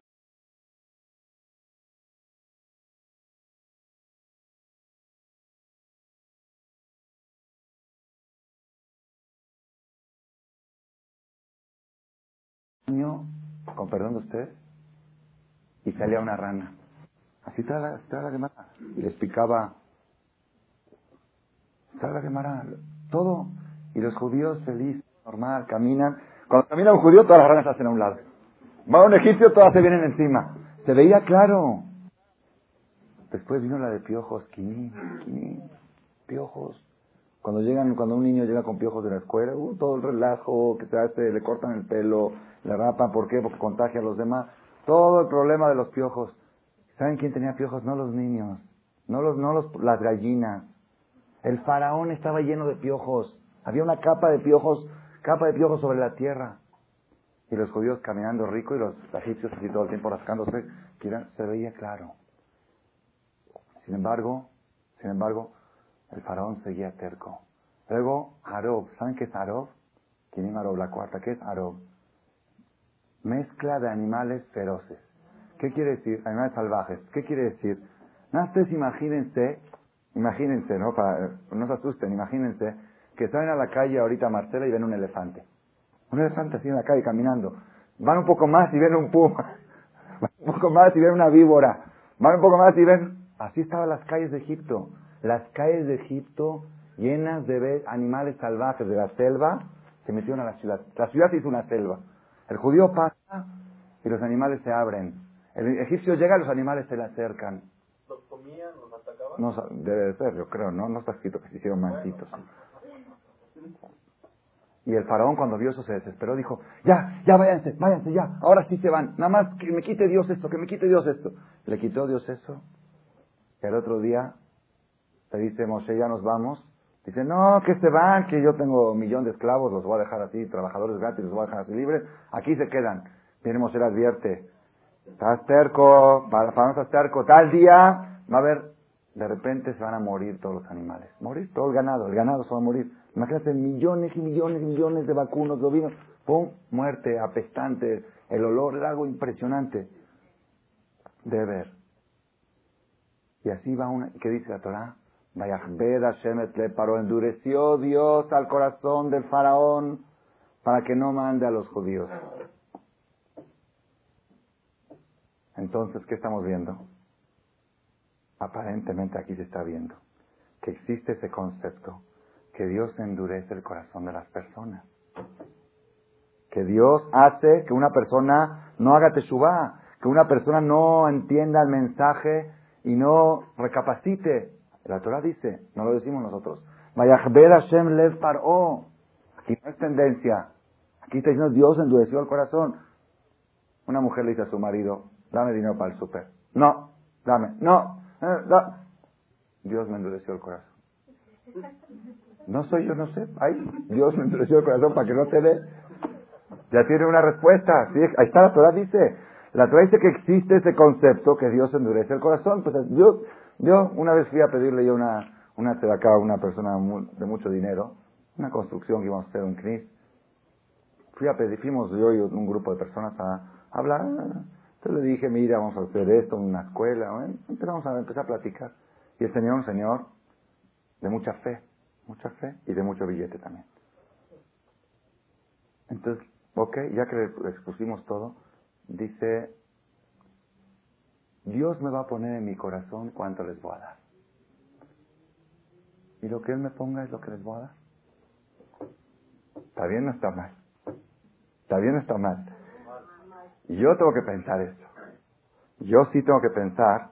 [12.85, 14.49] con perdón de ustedes,
[15.85, 16.73] y salía una rana.
[17.43, 18.67] Así está la, la Gemara.
[18.95, 19.73] Y les picaba.
[21.93, 22.63] Está la Gemara.
[23.09, 23.47] Todo.
[23.93, 26.17] Y los judíos felices, normal, caminan.
[26.47, 28.17] Cuando camina un judío, todas las ranas se hacen a un lado.
[28.93, 30.57] Va un egipcio, todas se vienen encima.
[30.85, 31.83] Se veía claro.
[33.31, 34.91] Después vino la de piojos, quini,
[36.27, 36.84] piojos.
[37.45, 40.79] Cuando llegan, cuando un niño llega con piojos de la escuela, uh, todo el relajo
[40.79, 42.31] que se hace, le cortan el pelo,
[42.63, 43.39] le rapan, ¿por qué?
[43.39, 44.47] Porque contagia a los demás.
[44.87, 46.35] Todo el problema de los piojos.
[46.97, 47.83] ¿Saben quién tenía piojos?
[47.83, 48.57] No los niños,
[49.07, 50.63] no los, no los, las gallinas.
[51.43, 53.39] El faraón estaba lleno de piojos.
[53.63, 54.83] Había una capa de piojos,
[55.21, 56.57] capa de piojos sobre la tierra.
[57.51, 60.65] Y los judíos caminando rico y los egipcios así todo el tiempo rascándose,
[60.99, 62.13] se veía claro.
[63.85, 64.49] Sin embargo,
[64.99, 65.51] sin embargo,
[66.11, 67.41] el faraón seguía terco.
[67.89, 69.69] Luego, Arob, ¿saben qué es Arob?
[70.31, 70.77] ¿Quién es Arob?
[70.77, 71.75] La cuarta, ¿qué es Arob?
[73.23, 74.99] Mezcla de animales feroces.
[75.59, 76.21] ¿Qué quiere decir?
[76.25, 76.99] Animales salvajes.
[77.13, 77.81] ¿Qué quiere decir?
[78.31, 79.59] Nada, ustedes imagínense,
[80.15, 80.93] imagínense, ¿no?
[80.93, 82.75] Para, no se asusten, imagínense
[83.15, 85.43] que salen a la calle ahorita Marcela y ven un elefante.
[86.11, 87.55] Un elefante así en la calle caminando.
[87.99, 89.55] Van un poco más y ven un puma.
[90.21, 91.85] Van un poco más y ven una víbora.
[92.19, 93.25] Van un poco más y ven...
[93.37, 94.89] Así estaban las calles de Egipto.
[95.25, 96.65] Las calles de Egipto
[96.97, 99.57] llenas de animales salvajes de la selva
[100.05, 100.81] se metieron a la ciudad.
[100.95, 101.97] La ciudad se hizo una selva.
[102.47, 103.47] El judío pasa
[104.03, 105.15] y los animales se abren.
[105.55, 107.63] El egipcio llega y los animales se le acercan.
[108.07, 109.41] ¿Los comían, los atacaban?
[109.41, 110.89] No, debe de ser, yo creo, ¿no?
[110.89, 112.27] No está escrito que se hicieron mansitos.
[114.85, 118.61] Y el faraón cuando vio eso se desesperó, dijo, ya, ya váyanse, váyanse, ya, ahora
[118.65, 121.31] sí se van, nada más que me quite Dios esto, que me quite Dios esto.
[121.65, 122.61] Le quitó Dios eso.
[123.63, 124.35] Y el otro día
[125.35, 126.63] le dice Moshe, ya nos vamos.
[127.05, 130.03] Dice, no, que se van, que yo tengo un millón de esclavos, los voy a
[130.03, 132.03] dejar así, trabajadores gratis, los voy a dejar así libres.
[132.31, 133.03] Aquí se quedan.
[133.43, 134.49] Viene Moshe, le advierte,
[135.05, 138.71] estás terco, para, para no estás terco, tal día va a haber,
[139.13, 141.09] de repente se van a morir todos los animales.
[141.19, 142.91] Morir todo el ganado, el ganado se va a morir.
[143.15, 145.93] Imagínate millones y millones y millones de vacunos, de ovinos,
[146.25, 149.87] pum, muerte, apestante, el olor era algo impresionante
[151.23, 151.71] de ver.
[153.43, 154.95] Y así va una, ¿qué dice la Torah?
[155.35, 160.05] Le paró, endureció Dios al corazón del faraón
[160.63, 162.09] para que no mande a los judíos.
[165.57, 166.87] Entonces, ¿qué estamos viendo?
[168.39, 169.95] Aparentemente aquí se está viendo
[170.65, 172.01] que existe ese concepto,
[172.55, 174.83] que Dios endurece el corazón de las personas.
[176.49, 181.69] Que Dios hace que una persona no haga teshuvah, que una persona no entienda el
[181.69, 182.51] mensaje
[182.83, 184.53] y no recapacite.
[184.85, 186.63] La Torah dice, no lo decimos nosotros.
[186.95, 188.85] Vayahbed Hashem lev paró.
[189.39, 190.49] Aquí no es tendencia.
[191.01, 192.75] Aquí está diciendo Dios endureció el corazón.
[193.87, 196.27] Una mujer le dice a su marido, dame dinero para el súper.
[196.53, 196.91] No,
[197.25, 198.37] dame, no, eh.
[199.63, 200.75] Dios me endureció el corazón.
[202.47, 203.27] No soy yo, no sé.
[203.39, 203.53] Ay,
[203.89, 205.61] Dios me endureció el corazón para que no te dé.
[206.71, 207.89] Ya tiene una respuesta.
[208.17, 209.17] Ahí está, la Torah dice.
[209.53, 212.63] La Torah dice que existe ese concepto que Dios endurece el corazón.
[212.63, 213.21] Pues yo,
[213.59, 217.49] yo una vez fui a pedirle yo una, una acá a una persona de mucho
[217.49, 217.95] dinero,
[218.37, 219.83] una construcción que íbamos a hacer un CNIS.
[221.13, 224.01] Fui a pedir, fuimos yo y un grupo de personas a hablar.
[224.01, 227.27] Entonces le dije, mira, vamos a hacer esto en una escuela.
[227.47, 228.73] Empezamos a empezar a platicar.
[229.19, 230.05] Y el Señor, un Señor
[231.01, 231.61] de mucha fe,
[232.07, 233.65] mucha fe y de mucho billete también.
[235.89, 238.35] Entonces, ok, ya que le expusimos todo,
[238.87, 239.55] dice,
[241.45, 243.97] Dios me va a poner en mi corazón cuánto les voy a dar.
[246.21, 247.71] Y lo que Él me ponga es lo que les voy a dar.
[249.55, 250.55] ¿Está bien o está mal?
[251.61, 252.45] ¿Está bien o está mal?
[253.67, 254.85] Yo tengo que pensar esto.
[255.79, 257.11] Yo sí tengo que pensar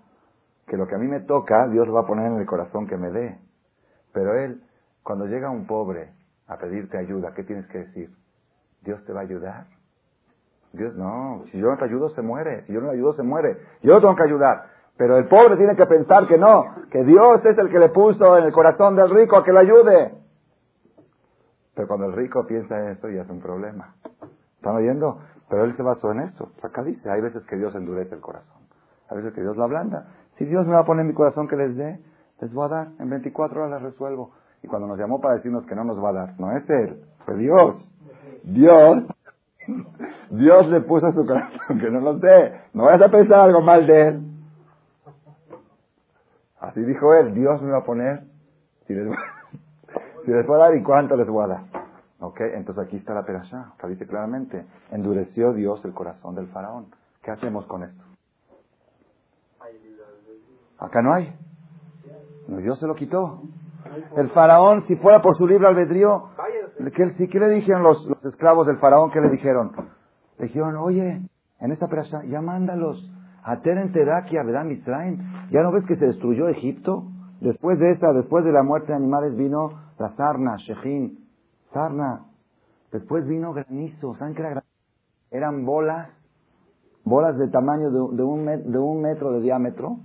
[0.68, 2.88] que lo que a mí me toca, Dios lo va a poner en el corazón
[2.88, 3.40] que me dé.
[4.14, 4.64] Pero Él,
[5.04, 6.14] cuando llega un pobre
[6.48, 8.16] a pedirte ayuda, ¿qué tienes que decir?
[8.82, 9.68] ¿Dios te va a ayudar?
[10.74, 13.21] Dios, no, si yo no te ayudo se muere, si yo no le ayudo se
[13.21, 14.65] muere, yo tengo que ayudar.
[14.97, 18.38] Pero el pobre tiene que pensar que no, que Dios es el que le puso
[18.38, 20.15] en el corazón del rico a que lo ayude.
[21.76, 23.95] Pero cuando el rico piensa en esto ya es un problema.
[24.55, 25.19] ¿Están oyendo?
[25.49, 26.49] Pero él se basó en esto.
[26.61, 28.63] Acá dice, hay veces que Dios endurece el corazón.
[29.09, 30.07] Hay veces que Dios lo ablanda.
[30.38, 31.99] Si Dios me va a poner en mi corazón que les dé,
[32.41, 32.88] les voy a dar.
[32.99, 34.32] En 24 horas les resuelvo.
[34.63, 37.03] Y cuando nos llamó para decirnos que no nos va a dar, no es Él,
[37.26, 37.89] fue Dios.
[38.43, 39.03] Dios,
[40.34, 42.60] Dios le puso a su corazón que no lo sé.
[42.74, 44.22] No vayas a pensar algo mal de Él.
[46.60, 48.24] Así dijo Él, Dios me va a poner,
[48.88, 49.06] si les,
[50.26, 51.62] si voy a dar y cuánto les voy a dar.
[52.20, 53.74] Ok, entonces aquí está la perashá.
[53.74, 56.88] Acá dice claramente, endureció Dios el corazón del faraón.
[57.22, 58.04] ¿Qué hacemos con esto?
[60.80, 61.36] Acá no hay.
[62.48, 63.42] Dios se lo quitó.
[64.16, 66.30] El faraón, si fuera por su libre albedrío,
[66.96, 69.12] ¿qué, ¿qué le dijeron los, los, esclavos del faraón?
[69.12, 69.93] ¿Qué le dijeron?
[70.40, 71.22] Le dijeron, oye,
[71.60, 73.10] en esta presa, ya mándalos
[73.44, 75.18] a Teren Tedaki, a Mitzrayim.
[75.52, 77.06] ¿Ya no ves que se destruyó Egipto?
[77.42, 81.20] Después de esta, después de la muerte de animales, vino la sarna, Shechin,
[81.74, 82.26] sarna.
[82.92, 84.16] Después vino granizo.
[84.16, 84.74] ¿Saben qué era granizo?
[85.32, 86.10] Eran bolas,
[87.04, 89.98] bolas de tamaño de, un, de un metro de diámetro,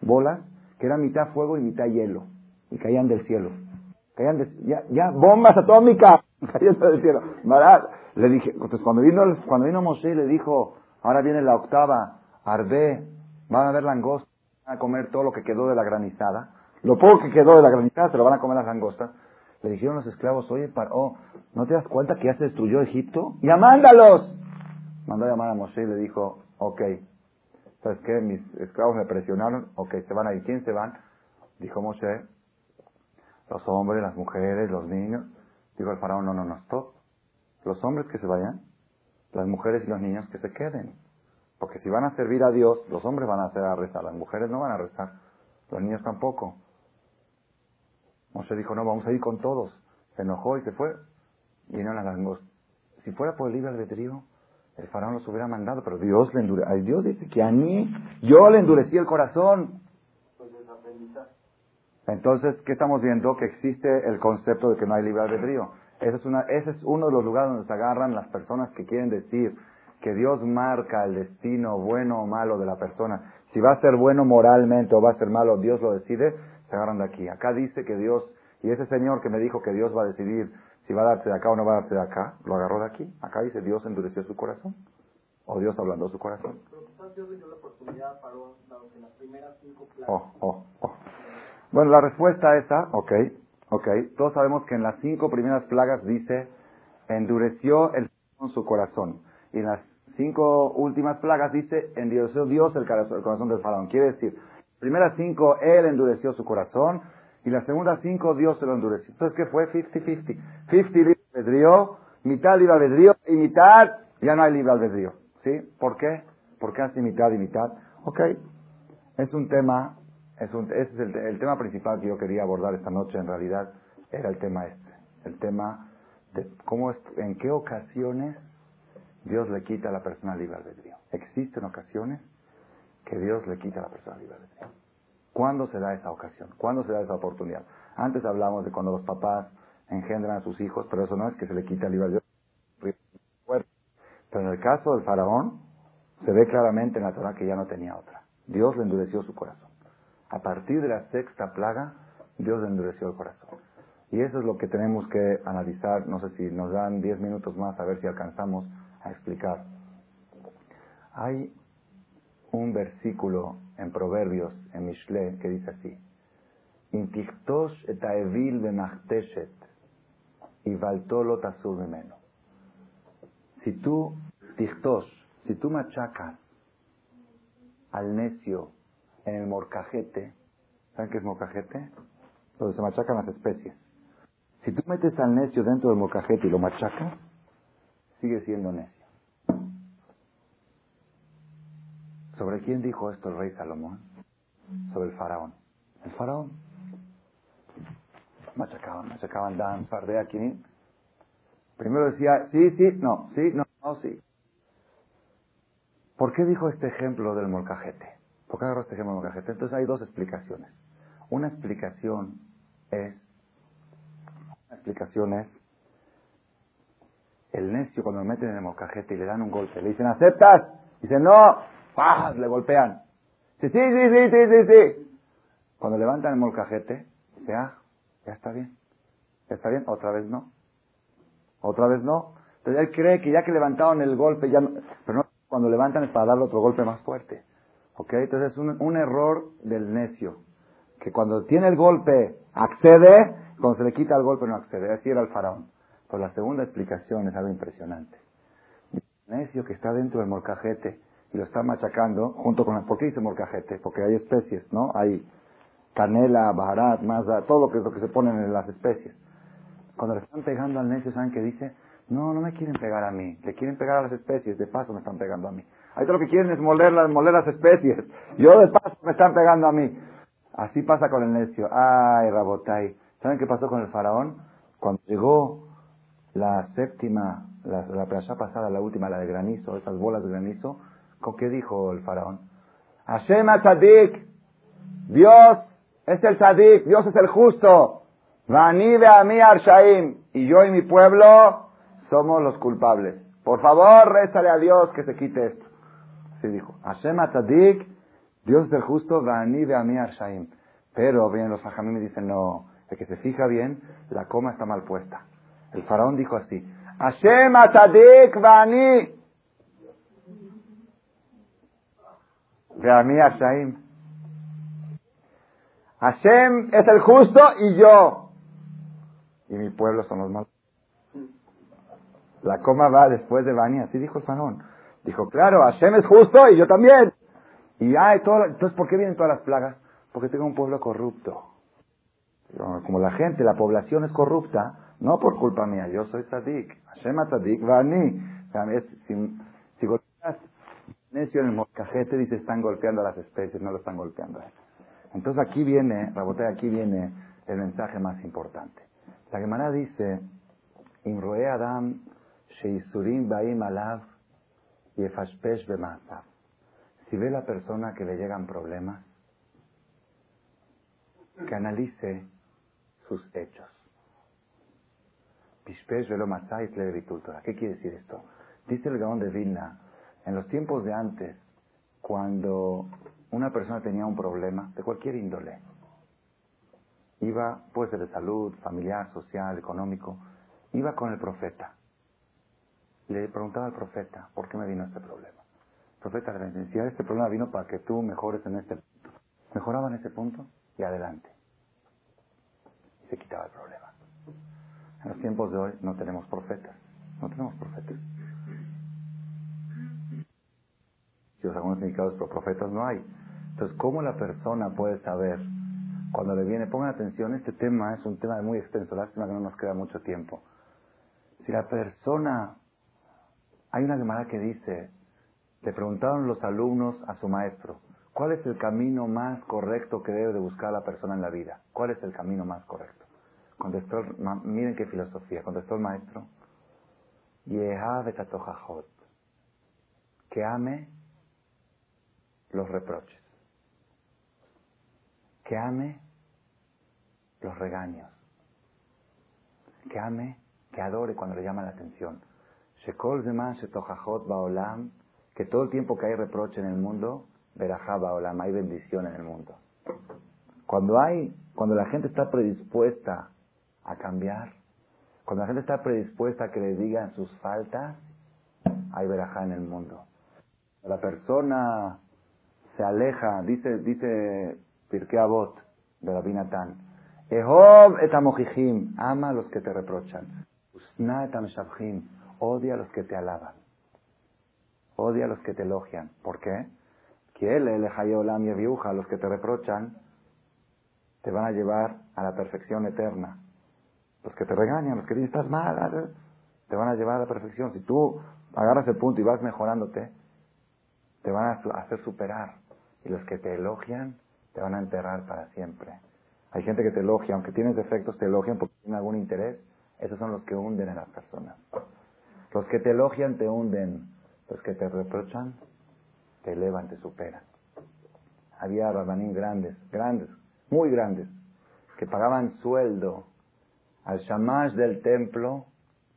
[0.00, 0.40] bolas,
[0.78, 2.24] que eran mitad fuego y mitad hielo,
[2.70, 3.50] y caían del cielo.
[4.14, 6.20] Caían de, ya, ya, bombas atómicas,
[6.52, 7.20] cayendo del cielo.
[8.20, 13.06] Le dije, entonces cuando vino, cuando vino Moshe le dijo, ahora viene la octava, Arbe,
[13.48, 14.30] van a ver langostas,
[14.66, 16.54] van a comer todo lo que quedó de la granizada.
[16.82, 19.10] Lo poco que quedó de la granizada se lo van a comer las langostas.
[19.62, 21.16] Le dijeron los esclavos, oye, oh,
[21.54, 23.34] ¿no te das cuenta que ya se destruyó Egipto?
[23.42, 24.34] ¡Ya mándalos!
[25.06, 26.80] Mandó a llamar a Moshe y le dijo, ok,
[27.82, 28.20] ¿sabes qué?
[28.20, 30.44] Mis esclavos me presionaron, ok, se van a ir.
[30.44, 30.94] ¿Quién se van?
[31.58, 32.22] Dijo Moshe,
[33.50, 35.26] los hombres, las mujeres, los niños.
[35.76, 36.99] Dijo el faraón, no, no, no, stop.
[37.64, 38.62] Los hombres que se vayan,
[39.32, 40.94] las mujeres y los niños que se queden.
[41.58, 44.14] Porque si van a servir a Dios, los hombres van a hacer a rezar, las
[44.14, 45.12] mujeres no van a rezar,
[45.70, 46.56] los niños tampoco.
[48.32, 49.72] Moshe dijo, no, vamos a ir con todos.
[50.16, 50.94] Se enojó y se fue.
[51.68, 52.48] Y no las langostas.
[53.04, 54.22] Si fuera por el libre albedrío,
[54.76, 56.84] el faraón los hubiera mandado, pero Dios le endureció.
[56.84, 57.92] Dios dice que a mí,
[58.22, 59.80] yo le endurecí el corazón.
[62.06, 63.36] Entonces, ¿qué estamos viendo?
[63.36, 65.70] Que existe el concepto de que no hay libre albedrío.
[66.00, 68.86] Ese es, una, ese es uno de los lugares donde se agarran las personas que
[68.86, 69.54] quieren decir
[70.00, 73.34] que Dios marca el destino bueno o malo de la persona.
[73.52, 76.34] Si va a ser bueno moralmente o va a ser malo, Dios lo decide,
[76.68, 77.28] se agarran de aquí.
[77.28, 78.24] Acá dice que Dios,
[78.62, 80.50] y ese señor que me dijo que Dios va a decidir
[80.86, 82.80] si va a darse de acá o no va a darse de acá, lo agarró
[82.80, 83.14] de aquí.
[83.20, 84.74] Acá dice Dios endureció su corazón.
[85.44, 86.60] O Dios hablando su corazón.
[90.06, 90.92] Oh, oh, oh.
[91.72, 93.12] Bueno, la respuesta esa, ok,
[93.70, 93.88] ok.
[94.16, 96.48] Todos sabemos que en las cinco primeras plagas dice,
[97.08, 98.10] endureció el
[98.48, 99.20] su corazón.
[99.52, 99.80] Y en las
[100.16, 103.88] cinco últimas plagas dice, endureció Dios el corazón del faraón.
[103.88, 104.38] Quiere decir,
[104.78, 107.02] primeras cinco, él endureció su corazón,
[107.44, 109.12] y las segundas cinco, Dios se lo endureció.
[109.12, 109.70] Entonces, ¿qué fue?
[109.72, 110.36] 50-50.
[110.70, 115.12] 50 libre albedrío, mitad libre albedrío, y mitad ya no hay libre albedrío.
[115.42, 115.50] ¿Sí?
[115.78, 116.22] ¿Por qué?
[116.58, 117.72] ¿Por qué así mitad y mitad?
[118.04, 118.20] Ok.
[119.16, 119.96] Es un tema,
[120.40, 123.72] es un, ese es el, tema principal que yo quería abordar esta noche, en realidad,
[124.10, 124.90] era el tema este.
[125.26, 125.90] El tema
[126.32, 128.36] de cómo, en qué ocasiones
[129.24, 130.96] Dios le quita a la persona libre albedrío.
[131.12, 132.20] Existen ocasiones
[133.04, 134.68] que Dios le quita a la persona libre albedrío.
[135.34, 136.48] ¿Cuándo se da esa ocasión?
[136.56, 137.62] ¿Cuándo se da esa oportunidad?
[137.96, 139.46] Antes hablamos de cuando los papás
[139.90, 142.30] engendran a sus hijos, pero eso no es que se le quite el libre albedrío.
[144.30, 145.68] Pero en el caso del faraón,
[146.24, 148.22] Se ve claramente en la Torah que ya no tenía otra.
[148.46, 149.69] Dios le endureció su corazón.
[150.30, 151.94] A partir de la sexta plaga,
[152.38, 153.58] Dios endureció el corazón.
[154.12, 156.06] Y eso es lo que tenemos que analizar.
[156.08, 158.66] No sé si nos dan diez minutos más a ver si alcanzamos
[159.02, 159.64] a explicar.
[161.12, 161.52] Hay
[162.52, 165.98] un versículo en Proverbios, en Mishle, que dice así.
[166.92, 167.08] Y.
[173.64, 174.14] Si tú,
[175.46, 176.38] si tú machacas
[177.92, 178.70] al necio
[179.24, 180.34] en el morcajete,
[180.94, 181.90] ¿saben qué es morcajete?
[182.58, 183.74] Donde se machacan las especies.
[184.64, 187.14] Si tú metes al necio dentro del morcajete y lo machacas,
[188.20, 189.06] sigue siendo necio.
[192.36, 194.00] ¿Sobre quién dijo esto el rey Salomón?
[194.92, 195.54] Sobre el faraón.
[196.04, 196.52] El faraón.
[198.56, 200.62] Machacaban, machacaban Dan, Fardea, aquí.
[201.76, 204.22] Primero decía, sí, sí, no, sí, no, no, sí.
[206.16, 208.19] ¿Por qué dijo este ejemplo del molcajete?
[208.50, 209.52] ¿Por qué agarró este del molcajete?
[209.52, 210.68] Entonces hay dos explicaciones.
[211.30, 212.40] Una explicación
[212.90, 213.14] es,
[214.66, 215.46] una explicación es,
[217.52, 220.06] el necio cuando lo meten en el molcajete y le dan un golpe, le dicen,
[220.06, 220.68] ¿aceptas?
[221.00, 221.58] Dice, no,
[221.94, 222.36] ¡paz!
[222.36, 223.02] Le golpean.
[223.60, 225.16] Dice, sí, sí, sí, sí, sí, sí.
[225.78, 227.06] Cuando levantan el molcajete,
[227.38, 227.78] dice, ah,
[228.26, 228.76] ya está bien.
[229.48, 230.50] Ya está bien, otra vez no.
[231.60, 232.34] Otra vez no.
[232.58, 234.70] Entonces él cree que ya que levantaron el golpe, ya no,
[235.06, 237.44] pero no, cuando levantan es para darle otro golpe más fuerte.
[237.96, 238.12] ¿Ok?
[238.14, 240.38] Entonces es un, error del necio.
[241.00, 244.92] Que cuando tiene el golpe accede, cuando se le quita el golpe no accede.
[244.92, 245.70] Así era el faraón.
[246.08, 248.18] Pues la segunda explicación es algo impresionante.
[248.92, 251.00] El necio que está dentro del molcajete
[251.32, 252.84] y lo está machacando junto con...
[252.86, 253.78] ¿Por qué dice molcajete?
[253.78, 254.90] Porque hay especies, ¿no?
[254.94, 255.24] Hay
[255.94, 259.14] canela, barat, maza, todo lo que lo que se ponen en las especies.
[259.96, 261.74] Cuando le están pegando al necio, ¿saben qué dice?
[262.08, 264.92] No, no me quieren pegar a mí, le quieren pegar a las especies, de paso
[264.92, 265.64] me están pegando a mí.
[265.94, 268.04] Ahí todo lo que quieren es moler las, moler las especies.
[268.38, 269.98] Yo de paso me están pegando a mí.
[270.54, 271.68] Así pasa con el necio.
[271.72, 272.96] Ay, Rabotai.
[273.22, 274.36] ¿Saben qué pasó con el faraón?
[274.78, 275.68] Cuando llegó
[276.34, 280.80] la séptima, la, la pasada, la última, la de granizo, esas bolas de granizo,
[281.20, 282.40] ¿con qué dijo el faraón?
[283.06, 284.26] Hashem Tzadik,
[285.08, 285.58] Dios
[286.06, 288.02] es el Tzadik, Dios es el justo.
[290.32, 291.66] Y yo y mi pueblo
[292.08, 293.14] somos los culpables.
[293.44, 295.66] Por favor, rézale a Dios que se quite esto.
[296.40, 296.74] Así dijo.
[296.82, 297.86] Hashem Atadik,
[298.44, 300.48] Dios es el justo, Vani Beami Arshaim.
[300.94, 304.64] Pero bien, los fajamim me dicen, no, el que se fija bien, la coma está
[304.64, 305.26] mal puesta.
[305.72, 306.66] El faraón dijo así,
[306.98, 309.14] Hashem Atadik Vani
[312.76, 313.76] Beami Arshaim.
[316.00, 318.30] Hashem es el justo y yo
[319.50, 320.48] y mi pueblo son los malos.
[322.42, 324.62] La coma va después de Bani, así dijo el faraón.
[325.10, 327.12] Dijo, claro, Hashem es justo y yo también.
[327.80, 329.76] Y hay todo, entonces, ¿por qué vienen todas las plagas?
[330.12, 331.46] Porque tengo un pueblo corrupto.
[332.86, 336.80] Como la gente, la población es corrupta, no por culpa mía, yo soy tzadik.
[336.86, 338.22] Hashem tzadik, Bani.
[339.08, 339.40] Si,
[339.80, 340.36] si golpeas
[341.10, 344.40] necio en el moscajete, dice, están golpeando a las especies, no lo están golpeando.
[345.12, 347.12] Entonces aquí viene, Rabote, aquí viene
[347.48, 348.80] el mensaje más importante.
[349.32, 350.20] La Gemara dice,
[351.02, 352.00] Imroe Adam
[352.62, 354.09] Sheisurim Baim Alav
[355.00, 356.24] Yefashpesh Bemasav.
[357.08, 359.04] Si ve la persona que le llegan problemas,
[361.46, 362.24] que analice
[363.08, 363.66] sus hechos.
[365.64, 366.26] Pishpesh Velo
[367.44, 368.24] ¿Qué quiere decir esto?
[368.66, 369.80] Dice el Gaón de Vilna,
[370.26, 371.36] en los tiempos de antes,
[372.00, 372.88] cuando
[373.30, 375.60] una persona tenía un problema de cualquier índole,
[377.20, 380.18] iba, puede ser de salud, familiar, social, económico,
[380.72, 381.74] iba con el profeta.
[383.10, 385.42] Le preguntaba al profeta, ¿por qué me vino este problema?
[386.00, 389.18] Profeta le decía, este problema vino para que tú mejores en este punto.
[389.52, 390.46] Mejoraba en ese punto
[390.78, 391.28] y adelante.
[393.04, 393.92] Y se quitaba el problema.
[395.02, 396.76] En los tiempos de hoy no tenemos profetas.
[397.20, 397.96] No tenemos profetas.
[401.40, 403.04] Si os algunos significados, pero profetas no hay.
[403.50, 405.40] Entonces, ¿cómo la persona puede saber
[406.12, 409.40] cuando le viene, pongan atención, este tema es un tema muy extenso, lástima que no
[409.40, 410.42] nos queda mucho tiempo.
[411.44, 412.56] Si la persona,
[413.72, 414.90] hay una llamada que dice,
[415.62, 417.80] le preguntaron los alumnos a su maestro,
[418.12, 421.60] ¿cuál es el camino más correcto que debe de buscar la persona en la vida?
[421.72, 423.04] ¿Cuál es el camino más correcto?
[423.58, 424.02] Contestó,
[424.44, 426.26] miren qué filosofía, contestó el maestro,
[430.30, 430.88] que ame
[432.50, 433.20] los reproches
[435.50, 435.98] que ame
[437.40, 438.08] los regaños,
[439.90, 440.38] que ame,
[440.72, 442.22] que adore cuando le llama la atención.
[442.84, 443.56] Shekol zeman
[444.26, 444.90] baolam
[445.34, 449.06] que todo el tiempo que hay reproche en el mundo, verajaba o la hay bendición
[449.06, 449.54] en el mundo.
[450.66, 453.30] Cuando hay, cuando la gente está predispuesta
[453.84, 454.52] a cambiar,
[455.24, 457.96] cuando la gente está predispuesta a que le digan sus faltas,
[458.92, 460.04] hay verajá en el mundo.
[460.82, 461.98] La persona
[462.76, 464.58] se aleja, dice, dice
[464.88, 465.54] Pirkei Avot
[466.00, 466.76] de Rabbi Natan,
[467.30, 470.46] Ehob etamojijim, ama a los que te reprochan.
[470.74, 472.02] Usna etamshavjim,
[472.40, 473.54] odia a los que te alaban.
[474.96, 476.10] Odia a los que te elogian.
[476.22, 476.66] ¿Por qué?
[477.40, 479.96] A los que te reprochan,
[481.22, 483.38] te van a llevar a la perfección eterna.
[484.24, 486.12] Los que te regañan, los que dicen estás mal,
[486.68, 487.72] te van a llevar a la perfección.
[487.72, 488.20] Si tú
[488.54, 490.10] agarras el punto y vas mejorándote,
[491.22, 492.56] te van a hacer superar.
[493.04, 494.18] Y los que te elogian,
[494.52, 495.92] te van a enterrar para siempre.
[496.52, 499.58] Hay gente que te elogia, aunque tienes defectos, te elogian porque tienen algún interés.
[499.98, 501.56] Esos son los que hunden a las personas.
[502.52, 504.08] Los que te elogian te hunden.
[504.48, 505.54] Los que te reprochan
[506.42, 507.42] te elevan, te superan.
[508.58, 510.28] Había rabanín grandes, grandes,
[510.70, 511.28] muy grandes,
[511.98, 513.26] que pagaban sueldo
[514.04, 515.66] al shamash del templo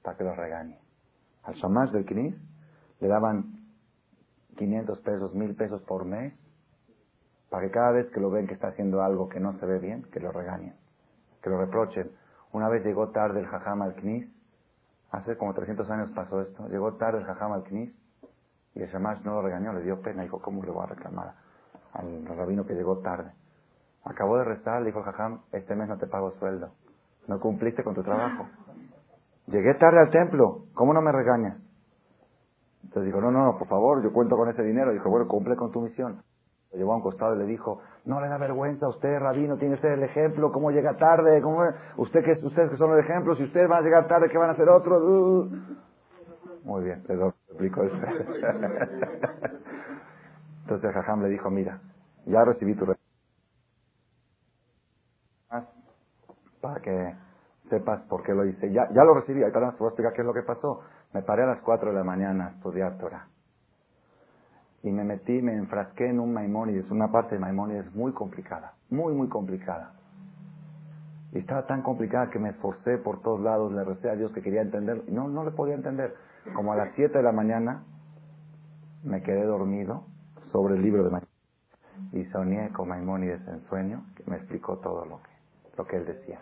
[0.02, 0.80] para que los regañe.
[1.44, 2.36] Al shamash del knis
[3.00, 3.54] le daban
[4.58, 6.34] 500 pesos, 1000 pesos por mes
[7.54, 9.78] para que cada vez que lo ven que está haciendo algo que no se ve
[9.78, 10.74] bien, que lo regañen,
[11.44, 12.10] que lo reprochen.
[12.52, 14.28] Una vez llegó tarde el jajam al knis,
[15.14, 17.94] hace como 300 años pasó esto, llegó tarde el jajam al knis
[18.74, 21.36] y el shamash no lo regañó, le dio pena, dijo, ¿cómo le voy a reclamar
[21.94, 23.32] al rabino que llegó tarde?
[24.04, 26.72] Acabó de restar, le dijo el jajam, este mes no te pago sueldo,
[27.28, 28.48] no cumpliste con tu trabajo.
[29.48, 31.64] Llegué tarde al templo, ¿cómo no me regañas?
[32.84, 34.92] Entonces dijo, no, no, por favor, yo cuento con ese dinero.
[34.92, 36.22] Dijo, bueno, cumple con tu misión.
[36.74, 39.58] Lo llevó a un costado y le dijo, no le da vergüenza a usted, rabino,
[39.58, 41.64] tiene usted el ejemplo, cómo llega tarde, cómo,
[41.98, 44.50] usted que, ustedes que son los ejemplos, si ustedes van a llegar tarde, ¿qué van
[44.50, 45.02] a hacer otros?
[45.04, 45.50] Uh.
[46.64, 47.96] Muy bien, le explico eso.
[50.62, 51.80] Entonces jajam le dijo, mira,
[52.26, 52.86] ya recibí tu
[56.60, 57.16] para que
[57.70, 58.72] sepas por qué lo hice.
[58.72, 60.82] Ya, ya lo recibí, ahorita te voy a explicar qué es lo que pasó.
[61.14, 63.28] Me paré a las 4 de la mañana a estudiar Torah
[64.84, 69.14] y me metí, me enfrasqué en un Maimónides, una parte de Maimónides muy complicada, muy,
[69.14, 69.94] muy complicada.
[71.32, 74.42] Y estaba tan complicada que me esforcé por todos lados, le recé a Dios que
[74.42, 76.14] quería entender, y no, no le podía entender.
[76.54, 77.84] Como a las 7 de la mañana
[79.04, 80.04] me quedé dormido
[80.52, 81.34] sobre el libro de Maimónides
[82.12, 85.30] y soñé con Maimónides en sueño, que me explicó todo lo que,
[85.78, 86.40] lo que él decía.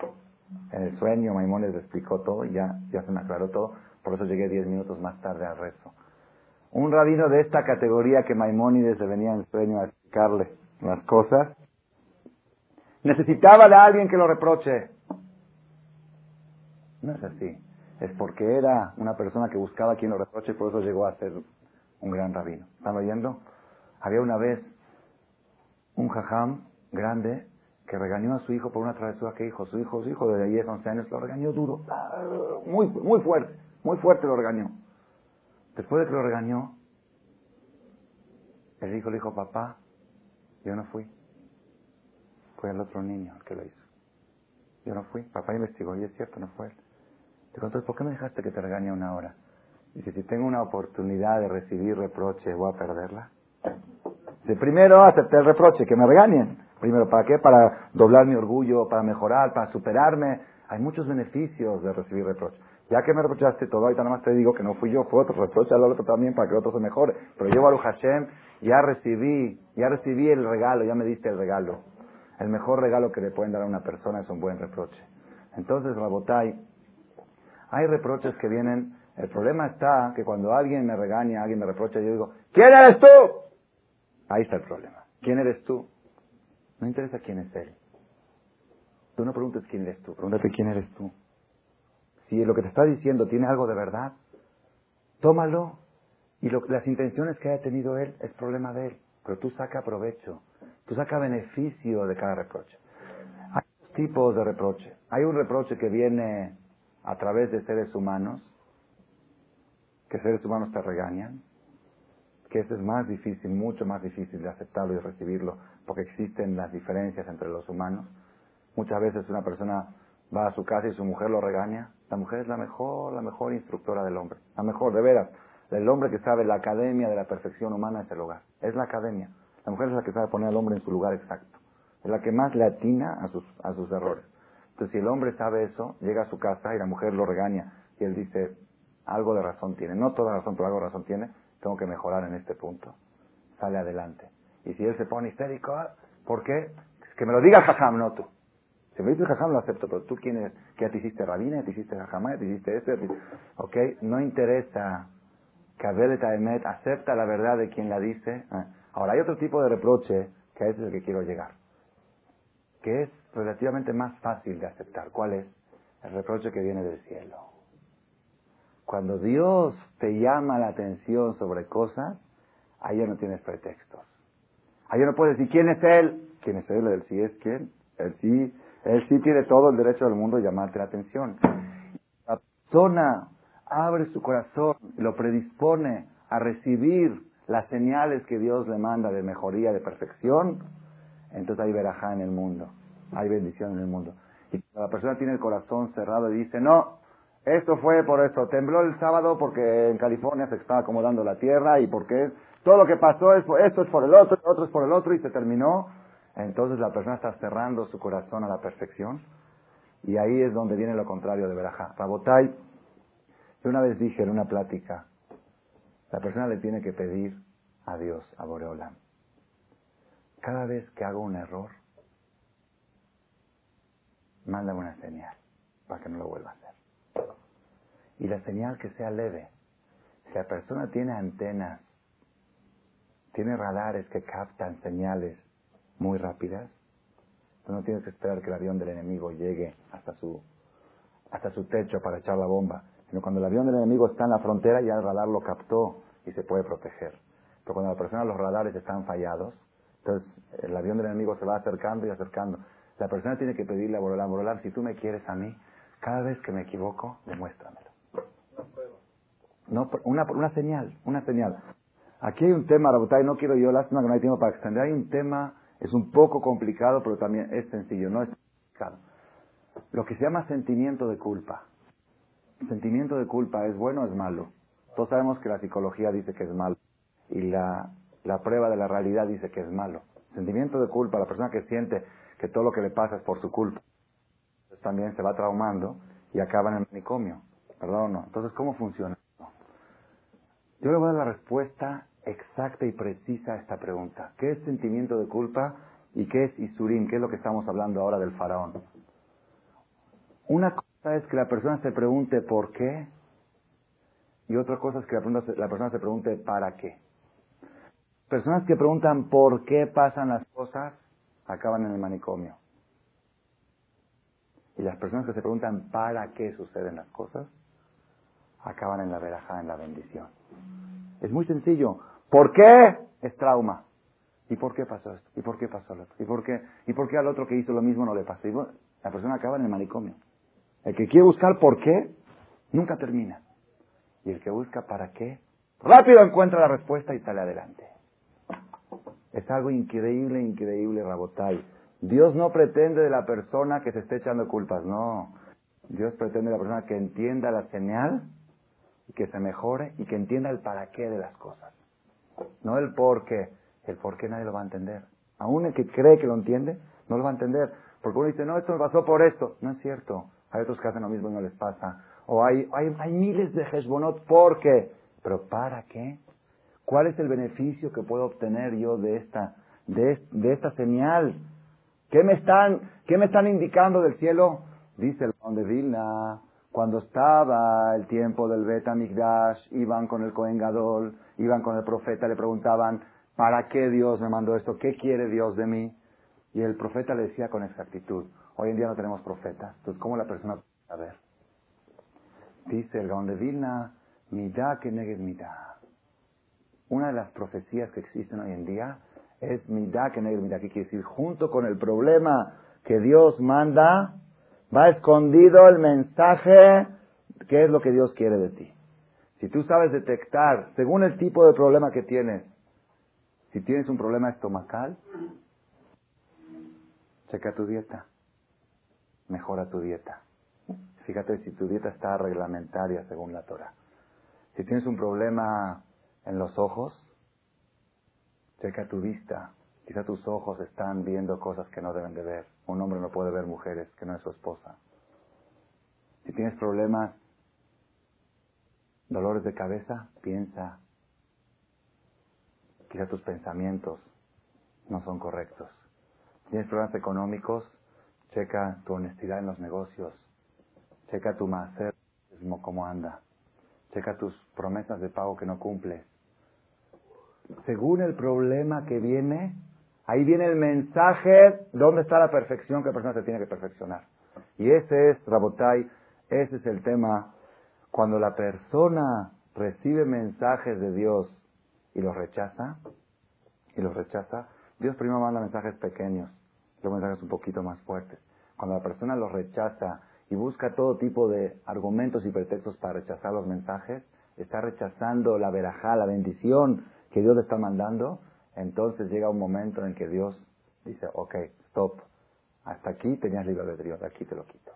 [0.71, 4.25] En el sueño Maimónides explicó todo y ya, ya se me aclaró todo, por eso
[4.25, 5.93] llegué 10 minutos más tarde al rezo.
[6.71, 10.51] Un rabino de esta categoría que Maimónides le venía en sueño a explicarle
[10.81, 11.55] las cosas,
[13.03, 14.89] necesitaba de alguien que lo reproche.
[17.01, 17.57] No es así.
[17.99, 21.05] Es porque era una persona que buscaba a quien lo reproche y por eso llegó
[21.05, 21.33] a ser
[21.99, 22.65] un gran rabino.
[22.77, 23.41] ¿Están oyendo?
[23.99, 24.59] Había una vez
[25.95, 26.61] un jajam
[26.91, 27.47] grande
[27.85, 29.65] que regañó a su hijo por una travesura que hizo.
[29.65, 31.81] Su hijo, su hijo de 10, 11 años, lo regañó duro.
[32.65, 33.53] Muy, muy fuerte,
[33.83, 34.71] muy fuerte lo regañó.
[35.75, 36.75] Después de que lo regañó,
[38.81, 39.77] el hijo le dijo, papá,
[40.65, 41.09] yo no fui.
[42.57, 43.81] Fue el otro niño el que lo hizo.
[44.85, 45.21] Yo no fui.
[45.23, 46.73] Papá investigó y es cierto, no fue él.
[47.53, 49.35] Dijo, entonces, ¿por qué me dejaste que te regañe una hora?
[49.93, 53.29] Dice, si tengo una oportunidad de recibir reproche, ¿voy a perderla?
[54.43, 56.57] Dice, primero acepté el reproche, que me regañen.
[56.79, 57.37] Primero, ¿para qué?
[57.37, 60.41] Para doblar mi orgullo, para mejorar, para superarme.
[60.69, 62.57] Hay muchos beneficios de recibir reproche.
[62.91, 65.21] Ya que me reprochaste todo, ahorita nada más te digo que no fui yo, fue
[65.21, 67.15] otro, reprocha al otro también para que el otro se mejore.
[67.37, 68.27] Pero yo, Baruch Hashem,
[68.59, 71.83] ya recibí, ya recibí el regalo, ya me diste el regalo.
[72.37, 75.01] El mejor regalo que le pueden dar a una persona es un buen reproche.
[75.55, 76.53] Entonces, Rabotai,
[77.69, 82.01] hay reproches que vienen, el problema está que cuando alguien me regaña, alguien me reprocha,
[82.01, 83.07] yo digo, ¿quién eres tú?
[84.27, 85.05] Ahí está el problema.
[85.21, 85.87] ¿Quién eres tú?
[86.81, 87.73] No interesa quién es él.
[89.15, 91.09] Tú no preguntes quién eres tú, pregúntate quién eres tú.
[92.31, 94.13] Si lo que te está diciendo tiene algo de verdad,
[95.19, 95.79] tómalo
[96.39, 98.97] y las intenciones que haya tenido él es problema de él.
[99.25, 100.41] Pero tú saca provecho,
[100.85, 102.77] tú saca beneficio de cada reproche.
[103.51, 104.93] Hay dos tipos de reproche.
[105.09, 106.57] Hay un reproche que viene
[107.03, 108.41] a través de seres humanos,
[110.09, 111.41] que seres humanos te regañan,
[112.49, 116.71] que eso es más difícil, mucho más difícil de aceptarlo y recibirlo, porque existen las
[116.71, 118.07] diferencias entre los humanos.
[118.77, 119.95] Muchas veces una persona
[120.35, 121.91] va a su casa y su mujer lo regaña.
[122.09, 124.39] La mujer es la mejor, la mejor instructora del hombre.
[124.55, 125.29] La mejor, de veras.
[125.69, 128.41] El hombre que sabe la academia de la perfección humana es el hogar.
[128.61, 129.29] Es la academia.
[129.65, 131.59] La mujer es la que sabe poner al hombre en su lugar exacto.
[132.03, 134.25] Es la que más le atina a sus, a sus errores.
[134.71, 137.73] Entonces, si el hombre sabe eso, llega a su casa y la mujer lo regaña
[137.99, 138.57] y él dice,
[139.05, 139.95] algo de razón tiene.
[139.95, 141.29] No toda razón, pero algo de razón tiene.
[141.61, 142.95] tengo que mejorar en este punto.
[143.59, 144.27] Sale adelante.
[144.65, 145.75] Y si él se pone histérico,
[146.25, 146.71] ¿por qué?
[147.15, 148.25] Que me lo diga el no tú.
[148.95, 151.63] Si me dice el jajam, lo acepto, pero tú quién eres, ya te hiciste rabina,
[151.63, 152.91] te hiciste jajam, ya te hiciste esto,
[153.57, 155.07] ok, no interesa
[155.81, 158.45] que Emet acepta la verdad de quien la dice.
[158.51, 161.51] Ah, ahora, hay otro tipo de reproche, que es el que quiero llegar,
[162.83, 165.09] que es relativamente más fácil de aceptar.
[165.09, 165.45] ¿Cuál es?
[166.03, 167.35] El reproche que viene del cielo.
[168.85, 172.17] Cuando Dios te llama la atención sobre cosas,
[172.79, 174.01] ahí ya no tienes pretextos.
[174.89, 176.29] Ahí ya no puedes decir, ¿quién es Él?
[176.41, 176.87] ¿Quién es Él?
[176.87, 177.71] Él sí es quién.
[177.97, 178.53] Él sí,
[178.85, 181.37] él sí tiene todo el derecho del mundo de llamarte la atención.
[182.27, 183.27] La persona
[183.65, 189.23] abre su corazón y lo predispone a recibir las señales que Dios le manda de
[189.23, 190.59] mejoría, de perfección,
[191.33, 192.69] entonces hay verajá en el mundo,
[193.13, 194.13] hay bendición en el mundo.
[194.51, 196.99] Y la persona tiene el corazón cerrado y dice, no,
[197.45, 201.79] esto fue por esto, tembló el sábado porque en California se estaba acomodando la tierra
[201.79, 202.31] y porque
[202.63, 205.13] todo lo que pasó es esto es por el otro, otro es por el otro
[205.13, 205.87] y se terminó.
[206.43, 209.21] Entonces la persona está cerrando su corazón a la perfección
[210.03, 211.93] y ahí es donde viene lo contrario de verajá.
[211.97, 212.47] Rabotai,
[213.63, 215.05] yo una vez dije en una plática,
[216.11, 217.37] la persona le tiene que pedir
[217.85, 218.95] a Dios, a Boreolam.
[220.41, 221.69] Cada vez que hago un error,
[224.45, 225.35] mándame una señal
[225.87, 226.71] para que no lo vuelva a hacer.
[228.19, 229.49] Y la señal que sea leve.
[230.27, 231.81] Si la persona tiene antenas,
[233.33, 235.37] tiene radares que captan señales
[236.01, 236.69] muy rápidas,
[237.65, 240.41] tú no tienes que esperar que el avión del enemigo llegue hasta su,
[241.29, 244.31] hasta su techo para echar la bomba, sino cuando el avión del enemigo está en
[244.31, 247.13] la frontera ya el radar lo captó y se puede proteger.
[247.63, 249.53] Pero cuando la persona, los radares están fallados,
[249.99, 250.27] entonces
[250.63, 252.57] el avión del enemigo se va acercando y acercando.
[252.97, 255.55] La persona tiene que pedirle a Borolam, Borolam, si tú me quieres a mí,
[255.99, 257.91] cada vez que me equivoco, demuéstramelo.
[259.67, 261.61] No, una, una señal, una señal.
[262.21, 264.83] Aquí hay un tema, Rabotay, no quiero yo, lástima que no hay tiempo para extender,
[264.83, 268.97] hay un tema, es un poco complicado, pero también es sencillo, no es complicado.
[269.91, 271.63] Lo que se llama sentimiento de culpa.
[272.69, 274.51] ¿Sentimiento de culpa es bueno o es malo?
[274.95, 276.77] Todos sabemos que la psicología dice que es malo
[277.29, 277.89] y la,
[278.23, 280.03] la prueba de la realidad dice que es malo.
[280.35, 282.05] Sentimiento de culpa, la persona que siente
[282.37, 283.81] que todo lo que le pasa es por su culpa,
[284.69, 285.97] pues también se va traumando
[286.33, 287.41] y acaba en el manicomio.
[287.79, 288.23] ¿Verdad o no?
[288.25, 289.17] Entonces, ¿cómo funciona?
[290.79, 294.33] Yo le voy a dar la respuesta exacta y precisa esta pregunta.
[294.37, 295.75] ¿Qué es sentimiento de culpa
[296.13, 297.07] y qué es Isurim?
[297.07, 298.83] ¿Qué es lo que estamos hablando ahora del faraón?
[300.47, 303.07] Una cosa es que la persona se pregunte por qué
[304.47, 306.99] y otra cosa es que la persona se pregunte para qué.
[308.27, 310.93] Personas que preguntan por qué pasan las cosas
[311.47, 312.55] acaban en el manicomio.
[314.77, 317.47] Y las personas que se preguntan para qué suceden las cosas
[318.63, 320.27] acaban en la verajá, en la bendición.
[321.21, 321.99] Es muy sencillo.
[322.31, 322.97] ¿Por qué?
[323.21, 323.83] Es trauma.
[324.49, 325.29] ¿Y por qué pasó esto?
[325.35, 326.15] ¿Y por qué pasó lo otro?
[326.17, 328.47] ¿Y por qué, ¿Y por qué al otro que hizo lo mismo no le pasó?
[329.03, 330.15] La persona acaba en el manicomio.
[330.83, 332.09] El que quiere buscar por qué,
[332.71, 333.41] nunca termina.
[334.23, 335.39] Y el que busca para qué,
[335.81, 337.85] rápido encuentra la respuesta y sale adelante.
[339.33, 341.63] Es algo increíble, increíble, Rabotai.
[342.01, 345.33] Dios no pretende de la persona que se esté echando culpas, no.
[345.89, 348.23] Dios pretende de la persona que entienda la señal
[349.13, 351.73] que se mejore y que entienda el para qué de las cosas.
[352.63, 353.49] No el por qué.
[353.85, 355.03] El por qué nadie lo va a entender.
[355.39, 356.77] Aún el que cree que lo entiende,
[357.09, 357.71] no lo va a entender.
[358.01, 359.57] Porque uno dice, no, esto me pasó por esto.
[359.61, 360.25] No es cierto.
[360.51, 362.03] Hay otros que hacen lo mismo y no les pasa.
[362.25, 364.91] O hay, hay, hay miles de Hezbonot, ¿por qué?
[365.23, 366.19] Pero ¿para qué?
[366.85, 369.55] ¿Cuál es el beneficio que puedo obtener yo de esta,
[369.87, 370.19] de,
[370.51, 371.35] esta señal?
[372.09, 374.61] ¿Qué me, están, ¿Qué me están indicando del cielo?
[374.97, 380.57] Dice el de Vilna, cuando estaba el tiempo del Bet Migdash, iban con el Cohen
[380.57, 383.03] Gadol, iban con el profeta, le preguntaban,
[383.35, 384.77] ¿para qué Dios me mandó esto?
[384.77, 385.97] ¿Qué quiere Dios de mí?
[386.53, 388.25] Y el profeta le decía con exactitud,
[388.55, 391.15] hoy en día no tenemos profetas, entonces ¿cómo la persona puede saber?
[392.67, 393.93] Dice el Gaon de Vilna,
[394.29, 395.77] Midah que negues Midah.
[396.89, 398.99] Una de las profecías que existen hoy en día
[399.41, 400.59] es Midah que Midah.
[400.59, 401.03] ¿Qué quiere decir?
[401.03, 402.53] Junto con el problema
[402.83, 404.15] que Dios manda,
[404.75, 406.87] va escondido el mensaje
[407.47, 408.73] que es lo que Dios quiere de ti.
[409.39, 412.43] Si tú sabes detectar, según el tipo de problema que tienes,
[413.51, 414.97] si tienes un problema estomacal,
[417.29, 418.05] checa tu dieta,
[419.27, 420.21] mejora tu dieta.
[421.05, 423.73] Fíjate si tu dieta está reglamentaria según la Torah.
[424.55, 425.83] Si tienes un problema
[426.25, 426.93] en los ojos,
[428.61, 429.51] checa tu vista.
[429.87, 432.45] Quizá tus ojos están viendo cosas que no deben de ver.
[432.71, 434.77] Un hombre no puede ver mujeres que no es su esposa.
[436.25, 437.13] Si tienes problemas,
[439.09, 440.79] dolores de cabeza, piensa
[442.89, 443.99] quizá tus pensamientos
[444.89, 445.69] no son correctos.
[446.49, 447.69] Tienes problemas económicos,
[448.33, 450.13] checa tu honestidad en los negocios,
[451.09, 451.93] checa tu macer,
[452.61, 453.19] cómo anda,
[453.93, 456.05] checa tus promesas de pago que no cumples.
[457.65, 459.55] Según el problema que viene,
[460.05, 464.03] ahí viene el mensaje, ¿dónde está la perfección que la persona se tiene que perfeccionar?
[464.57, 465.89] Y ese es, Rabotai,
[466.29, 467.33] ese es el tema.
[467.91, 471.35] Cuando la persona recibe mensajes de Dios
[471.93, 472.77] y los rechaza,
[473.75, 474.47] y los rechaza,
[474.79, 476.29] Dios primero manda mensajes pequeños,
[476.81, 478.19] luego mensajes un poquito más fuertes.
[478.57, 483.33] Cuando la persona los rechaza y busca todo tipo de argumentos y pretextos para rechazar
[483.33, 484.03] los mensajes,
[484.37, 488.21] está rechazando la verajá, la bendición que Dios le está mandando,
[488.55, 490.35] entonces llega un momento en que Dios
[490.85, 491.35] dice, ok,
[491.69, 492.01] stop,
[492.65, 494.71] hasta aquí tenías libre albedrío, de aquí te lo quito.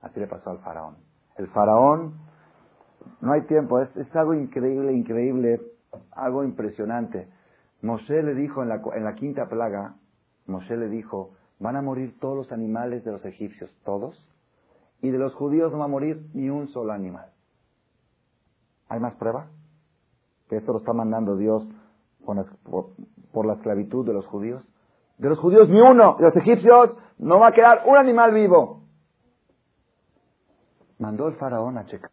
[0.00, 0.96] Así le pasó al faraón.
[1.36, 2.14] El faraón,
[3.20, 5.60] no hay tiempo, es, algo increíble, increíble,
[6.12, 7.28] algo impresionante.
[7.82, 9.94] Moshe le dijo en la, en la quinta plaga,
[10.46, 14.26] Moshe le dijo, van a morir todos los animales de los egipcios, todos,
[15.02, 17.30] y de los judíos no va a morir ni un solo animal.
[18.88, 19.46] ¿Hay más prueba?
[20.48, 21.66] Que esto lo está mandando Dios
[23.32, 24.66] por, la esclavitud de los judíos.
[25.18, 28.82] De los judíos ni uno, de los egipcios no va a quedar un animal vivo.
[30.98, 32.10] Mandó el faraón a checar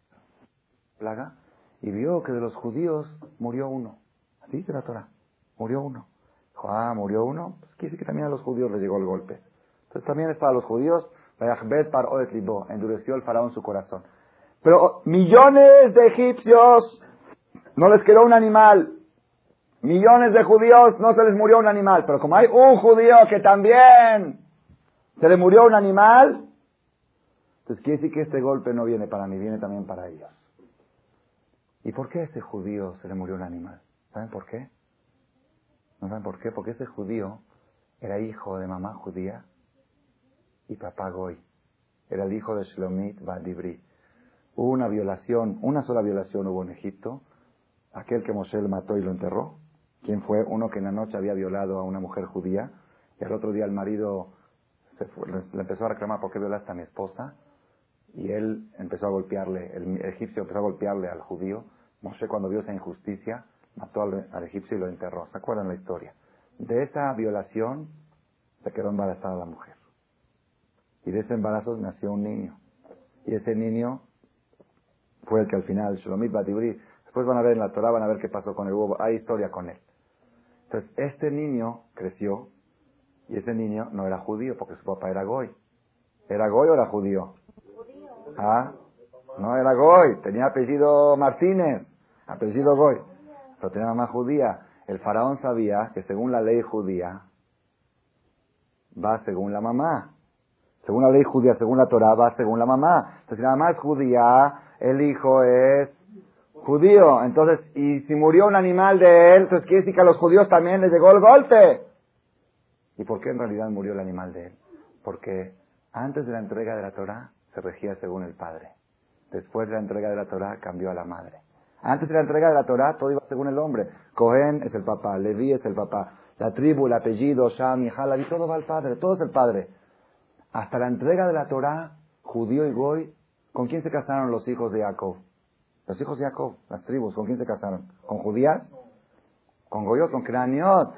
[0.98, 1.34] plaga
[1.80, 3.06] y vio que de los judíos
[3.38, 3.98] murió uno.
[4.42, 5.08] Así dice la Torah.
[5.56, 6.06] Murió uno.
[6.50, 7.56] Dijo, ah, murió uno.
[7.60, 9.40] Pues quiere decir que también a los judíos les llegó el golpe.
[9.84, 11.08] Entonces también es para los judíos.
[12.68, 14.02] Endureció el faraón su corazón.
[14.62, 17.00] Pero millones de egipcios
[17.76, 18.97] no les quedó un animal.
[19.82, 22.04] Millones de judíos no se les murió un animal.
[22.04, 24.40] Pero como hay un judío que también
[25.20, 26.48] se le murió un animal,
[27.60, 30.30] entonces quiere decir que este golpe no viene para mí, viene también para ellos.
[31.84, 33.80] ¿Y por qué a este judío se le murió un animal?
[34.12, 34.68] ¿Saben por qué?
[36.00, 36.50] ¿No saben por qué?
[36.50, 37.40] Porque ese judío
[38.00, 39.44] era hijo de mamá judía
[40.68, 41.38] y papá Goy.
[42.10, 43.82] Era el hijo de Shlomit Badibri.
[44.56, 47.22] Hubo una violación, una sola violación hubo en Egipto.
[47.92, 49.58] Aquel que Moshe mató y lo enterró.
[50.02, 50.44] ¿Quién fue?
[50.44, 52.70] Uno que en la noche había violado a una mujer judía.
[53.20, 54.32] Y al otro día el marido
[55.52, 57.34] le empezó a reclamar por qué violaste a mi esposa.
[58.14, 61.64] Y él empezó a golpearle, el egipcio empezó a golpearle al judío.
[62.00, 63.44] Moshe cuando vio esa injusticia,
[63.76, 65.26] mató al, egipcio y lo enterró.
[65.32, 66.14] ¿Se acuerdan la historia?
[66.58, 67.88] De esa violación
[68.64, 69.74] se quedó embarazada la mujer.
[71.04, 72.58] Y de ese embarazo nació un niño.
[73.26, 74.02] Y ese niño
[75.24, 78.02] fue el que al final, Shalomit Batibri, después van a ver en la Torah, van
[78.02, 79.00] a ver qué pasó con el huevo.
[79.00, 79.78] Hay historia con él.
[80.68, 82.48] Entonces, este niño creció
[83.28, 85.50] y ese niño no era judío porque su papá era goy.
[86.28, 87.34] ¿Era goy o era judío?
[88.36, 88.72] Ah,
[89.38, 91.86] no era goy, tenía apellido Martínez,
[92.26, 92.98] apellido goy
[93.60, 94.60] pero tenía mamá judía.
[94.86, 97.22] El faraón sabía que según la ley judía,
[99.02, 100.14] va según la mamá.
[100.86, 103.18] Según la ley judía, según la Torah, va según la mamá.
[103.20, 105.90] Entonces, si la mamá es judía, el hijo es
[106.64, 107.22] judío.
[107.22, 110.48] Entonces, y si murió un animal de él, entonces quiere decir que a los judíos
[110.48, 111.82] también les llegó el golpe.
[112.96, 114.52] ¿Y por qué en realidad murió el animal de él?
[115.04, 115.54] Porque
[115.92, 118.68] antes de la entrega de la Torah se regía según el padre.
[119.30, 121.40] Después de la entrega de la Torah cambió a la madre.
[121.82, 123.88] Antes de la entrega de la Torah, todo iba según el hombre.
[124.14, 128.24] Cohen es el papá, Levi es el papá, la tribu, el apellido, Sham y Halabi,
[128.28, 129.68] todo va al padre, todo es el padre.
[130.52, 133.14] Hasta la entrega de la Torah, judío y goy,
[133.52, 135.16] ¿con quién se casaron los hijos de Jacob?
[135.88, 137.88] Los hijos de Jacob, las tribus, ¿con quién se casaron?
[138.06, 138.60] ¿Con judías?
[139.70, 140.10] ¿Con goyot?
[140.10, 140.90] ¿Con craniot?